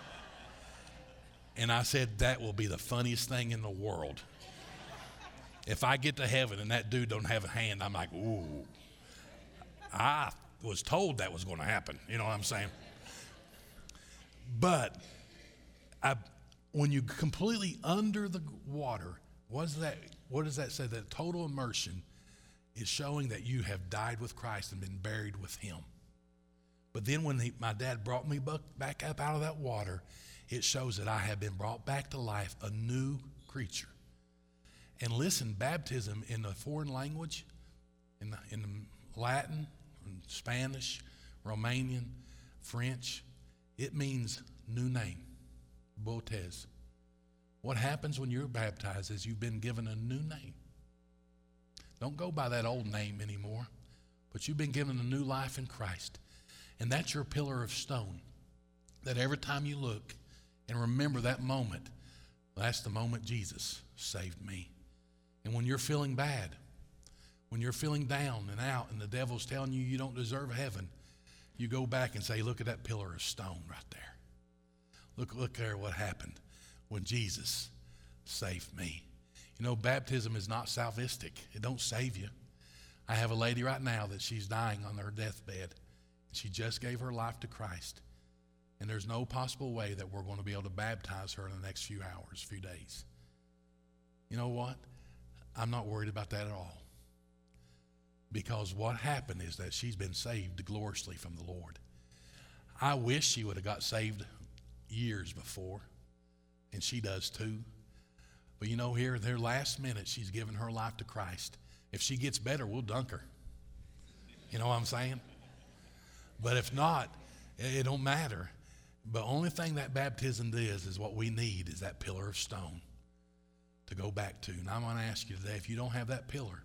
and 1.56 1.70
I 1.70 1.82
said, 1.82 2.18
That 2.18 2.40
will 2.40 2.54
be 2.54 2.66
the 2.66 2.78
funniest 2.78 3.28
thing 3.28 3.52
in 3.52 3.62
the 3.62 3.70
world. 3.70 4.20
If 5.66 5.84
I 5.84 5.98
get 5.98 6.16
to 6.16 6.26
heaven 6.26 6.58
and 6.58 6.70
that 6.70 6.88
dude 6.88 7.10
don't 7.10 7.26
have 7.26 7.44
a 7.44 7.48
hand, 7.48 7.82
I'm 7.82 7.92
like, 7.92 8.12
Ooh. 8.14 8.64
I 9.92 10.30
was 10.62 10.82
told 10.82 11.18
that 11.18 11.32
was 11.32 11.44
going 11.44 11.58
to 11.58 11.64
happen. 11.64 11.98
You 12.08 12.18
know 12.18 12.24
what 12.24 12.32
I'm 12.32 12.42
saying? 12.42 12.68
But 14.58 14.96
I, 16.02 16.16
when 16.72 16.92
you 16.92 17.02
completely 17.02 17.78
under 17.82 18.28
the 18.28 18.42
water, 18.66 19.20
what 19.48 19.62
does 19.62 19.76
that, 19.76 19.98
what 20.28 20.44
does 20.44 20.56
that 20.56 20.72
say? 20.72 20.86
That 20.86 21.10
total 21.10 21.44
immersion 21.44 22.02
is 22.76 22.88
showing 22.88 23.28
that 23.28 23.44
you 23.44 23.62
have 23.62 23.90
died 23.90 24.20
with 24.20 24.36
Christ 24.36 24.72
and 24.72 24.80
been 24.80 24.98
buried 25.02 25.40
with 25.40 25.56
Him. 25.56 25.78
But 26.92 27.04
then 27.04 27.22
when 27.22 27.38
he, 27.38 27.52
my 27.58 27.72
dad 27.72 28.04
brought 28.04 28.28
me 28.28 28.40
back 28.78 29.04
up 29.08 29.20
out 29.20 29.34
of 29.34 29.42
that 29.42 29.58
water, 29.58 30.02
it 30.48 30.64
shows 30.64 30.96
that 30.96 31.06
I 31.06 31.18
have 31.18 31.38
been 31.38 31.54
brought 31.54 31.86
back 31.86 32.10
to 32.10 32.18
life, 32.18 32.56
a 32.62 32.70
new 32.70 33.18
creature. 33.46 33.88
And 35.00 35.12
listen, 35.12 35.54
baptism 35.56 36.24
in 36.28 36.42
the 36.42 36.50
foreign 36.50 36.92
language, 36.92 37.46
in, 38.20 38.30
the, 38.30 38.38
in 38.50 38.86
Latin, 39.16 39.66
Spanish, 40.26 41.00
Romanian, 41.46 42.06
French, 42.60 43.24
it 43.78 43.94
means 43.94 44.42
new 44.68 44.88
name. 44.88 45.18
Botez. 46.04 46.66
What 47.62 47.76
happens 47.76 48.18
when 48.18 48.30
you're 48.30 48.48
baptized 48.48 49.10
is 49.10 49.26
you've 49.26 49.40
been 49.40 49.60
given 49.60 49.86
a 49.86 49.94
new 49.94 50.20
name. 50.20 50.54
Don't 52.00 52.16
go 52.16 52.32
by 52.32 52.48
that 52.48 52.64
old 52.64 52.86
name 52.86 53.20
anymore, 53.22 53.66
but 54.32 54.48
you've 54.48 54.56
been 54.56 54.70
given 54.70 54.98
a 54.98 55.02
new 55.02 55.22
life 55.22 55.58
in 55.58 55.66
Christ. 55.66 56.18
And 56.78 56.90
that's 56.90 57.12
your 57.12 57.24
pillar 57.24 57.62
of 57.62 57.70
stone. 57.70 58.20
That 59.04 59.18
every 59.18 59.36
time 59.36 59.66
you 59.66 59.76
look 59.76 60.14
and 60.68 60.80
remember 60.80 61.20
that 61.20 61.42
moment, 61.42 61.88
that's 62.56 62.80
the 62.80 62.90
moment 62.90 63.24
Jesus 63.24 63.82
saved 63.96 64.44
me. 64.44 64.70
And 65.44 65.54
when 65.54 65.66
you're 65.66 65.78
feeling 65.78 66.14
bad, 66.14 66.50
when 67.50 67.60
you're 67.60 67.72
feeling 67.72 68.06
down 68.06 68.48
and 68.50 68.60
out, 68.60 68.88
and 68.90 69.00
the 69.00 69.06
devil's 69.06 69.46
telling 69.46 69.72
you 69.72 69.82
you 69.82 69.98
don't 69.98 70.14
deserve 70.14 70.52
heaven, 70.52 70.88
you 71.56 71.68
go 71.68 71.86
back 71.86 72.14
and 72.14 72.24
say, 72.24 72.42
Look 72.42 72.60
at 72.60 72.66
that 72.66 72.84
pillar 72.84 73.12
of 73.12 73.22
stone 73.22 73.62
right 73.68 73.84
there. 73.90 74.14
Look, 75.20 75.34
look 75.34 75.52
there 75.52 75.76
what 75.76 75.92
happened 75.92 76.40
when 76.88 77.04
Jesus 77.04 77.68
saved 78.24 78.74
me. 78.74 79.04
You 79.58 79.66
know, 79.66 79.76
baptism 79.76 80.34
is 80.34 80.48
not 80.48 80.64
salvific. 80.64 81.32
It 81.52 81.60
don't 81.60 81.78
save 81.78 82.16
you. 82.16 82.28
I 83.06 83.16
have 83.16 83.30
a 83.30 83.34
lady 83.34 83.62
right 83.62 83.82
now 83.82 84.06
that 84.06 84.22
she's 84.22 84.48
dying 84.48 84.82
on 84.88 84.96
her 84.96 85.10
deathbed, 85.10 85.74
She 86.32 86.48
just 86.48 86.80
gave 86.80 87.00
her 87.00 87.12
life 87.12 87.38
to 87.40 87.46
Christ. 87.46 88.00
And 88.80 88.88
there's 88.88 89.06
no 89.06 89.26
possible 89.26 89.74
way 89.74 89.92
that 89.92 90.10
we're 90.10 90.22
going 90.22 90.38
to 90.38 90.42
be 90.42 90.52
able 90.52 90.62
to 90.62 90.70
baptize 90.70 91.34
her 91.34 91.46
in 91.46 91.60
the 91.60 91.66
next 91.66 91.84
few 91.84 92.00
hours, 92.00 92.40
few 92.40 92.60
days. 92.60 93.04
You 94.30 94.38
know 94.38 94.48
what? 94.48 94.76
I'm 95.54 95.70
not 95.70 95.86
worried 95.86 96.08
about 96.08 96.30
that 96.30 96.46
at 96.46 96.52
all. 96.52 96.78
Because 98.32 98.74
what 98.74 98.96
happened 98.96 99.42
is 99.42 99.56
that 99.56 99.74
she's 99.74 99.96
been 99.96 100.14
saved 100.14 100.64
gloriously 100.64 101.16
from 101.16 101.36
the 101.36 101.44
Lord. 101.44 101.78
I 102.80 102.94
wish 102.94 103.28
she 103.28 103.44
would 103.44 103.56
have 103.56 103.64
got 103.66 103.82
saved 103.82 104.24
years 104.90 105.32
before, 105.32 105.80
and 106.72 106.82
she 106.82 107.00
does 107.00 107.30
too. 107.30 107.58
But 108.58 108.68
you 108.68 108.76
know, 108.76 108.92
here, 108.92 109.18
their 109.18 109.38
last 109.38 109.80
minute, 109.80 110.06
she's 110.06 110.30
given 110.30 110.54
her 110.54 110.70
life 110.70 110.96
to 110.98 111.04
Christ. 111.04 111.56
If 111.92 112.02
she 112.02 112.16
gets 112.16 112.38
better, 112.38 112.66
we'll 112.66 112.82
dunk 112.82 113.10
her. 113.10 113.22
You 114.50 114.58
know 114.58 114.68
what 114.68 114.74
I'm 114.74 114.84
saying? 114.84 115.20
But 116.42 116.56
if 116.56 116.72
not, 116.74 117.14
it 117.58 117.84
don't 117.84 118.02
matter. 118.02 118.50
But 119.04 119.24
only 119.24 119.50
thing 119.50 119.76
that 119.76 119.94
baptism 119.94 120.52
is 120.54 120.86
is 120.86 120.98
what 120.98 121.14
we 121.14 121.30
need 121.30 121.68
is 121.68 121.80
that 121.80 122.00
pillar 122.00 122.28
of 122.28 122.36
stone 122.36 122.80
to 123.86 123.94
go 123.94 124.10
back 124.10 124.40
to. 124.42 124.52
And 124.52 124.68
I'm 124.68 124.82
going 124.82 124.96
to 124.96 125.02
ask 125.02 125.28
you 125.28 125.36
today, 125.36 125.54
if 125.56 125.68
you 125.68 125.76
don't 125.76 125.90
have 125.90 126.08
that 126.08 126.28
pillar, 126.28 126.62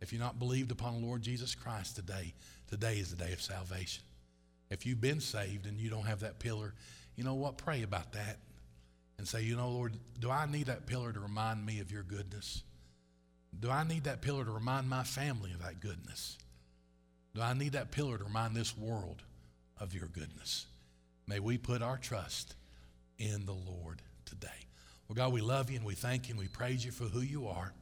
if 0.00 0.12
you're 0.12 0.22
not 0.22 0.38
believed 0.38 0.70
upon 0.70 1.00
the 1.00 1.06
Lord 1.06 1.22
Jesus 1.22 1.54
Christ 1.54 1.96
today, 1.96 2.34
today 2.68 2.94
is 2.94 3.10
the 3.10 3.24
day 3.24 3.32
of 3.32 3.40
salvation. 3.40 4.02
If 4.70 4.84
you've 4.84 5.00
been 5.00 5.20
saved 5.20 5.66
and 5.66 5.80
you 5.80 5.88
don't 5.88 6.04
have 6.04 6.20
that 6.20 6.38
pillar, 6.38 6.74
you 7.18 7.24
know 7.24 7.34
what? 7.34 7.58
Pray 7.58 7.82
about 7.82 8.12
that 8.12 8.38
and 9.18 9.26
say, 9.26 9.42
you 9.42 9.56
know, 9.56 9.68
Lord, 9.68 9.92
do 10.20 10.30
I 10.30 10.46
need 10.46 10.66
that 10.66 10.86
pillar 10.86 11.12
to 11.12 11.18
remind 11.18 11.66
me 11.66 11.80
of 11.80 11.90
your 11.90 12.04
goodness? 12.04 12.62
Do 13.58 13.72
I 13.72 13.82
need 13.82 14.04
that 14.04 14.22
pillar 14.22 14.44
to 14.44 14.52
remind 14.52 14.88
my 14.88 15.02
family 15.02 15.50
of 15.52 15.60
that 15.64 15.80
goodness? 15.80 16.38
Do 17.34 17.42
I 17.42 17.54
need 17.54 17.72
that 17.72 17.90
pillar 17.90 18.18
to 18.18 18.24
remind 18.24 18.54
this 18.54 18.78
world 18.78 19.22
of 19.80 19.94
your 19.94 20.06
goodness? 20.06 20.66
May 21.26 21.40
we 21.40 21.58
put 21.58 21.82
our 21.82 21.96
trust 21.96 22.54
in 23.18 23.46
the 23.46 23.52
Lord 23.52 24.00
today. 24.24 24.46
Well, 25.08 25.16
God, 25.16 25.32
we 25.32 25.40
love 25.40 25.70
you 25.70 25.76
and 25.76 25.84
we 25.84 25.96
thank 25.96 26.28
you 26.28 26.34
and 26.34 26.40
we 26.40 26.46
praise 26.46 26.84
you 26.84 26.92
for 26.92 27.04
who 27.04 27.20
you 27.20 27.48
are. 27.48 27.72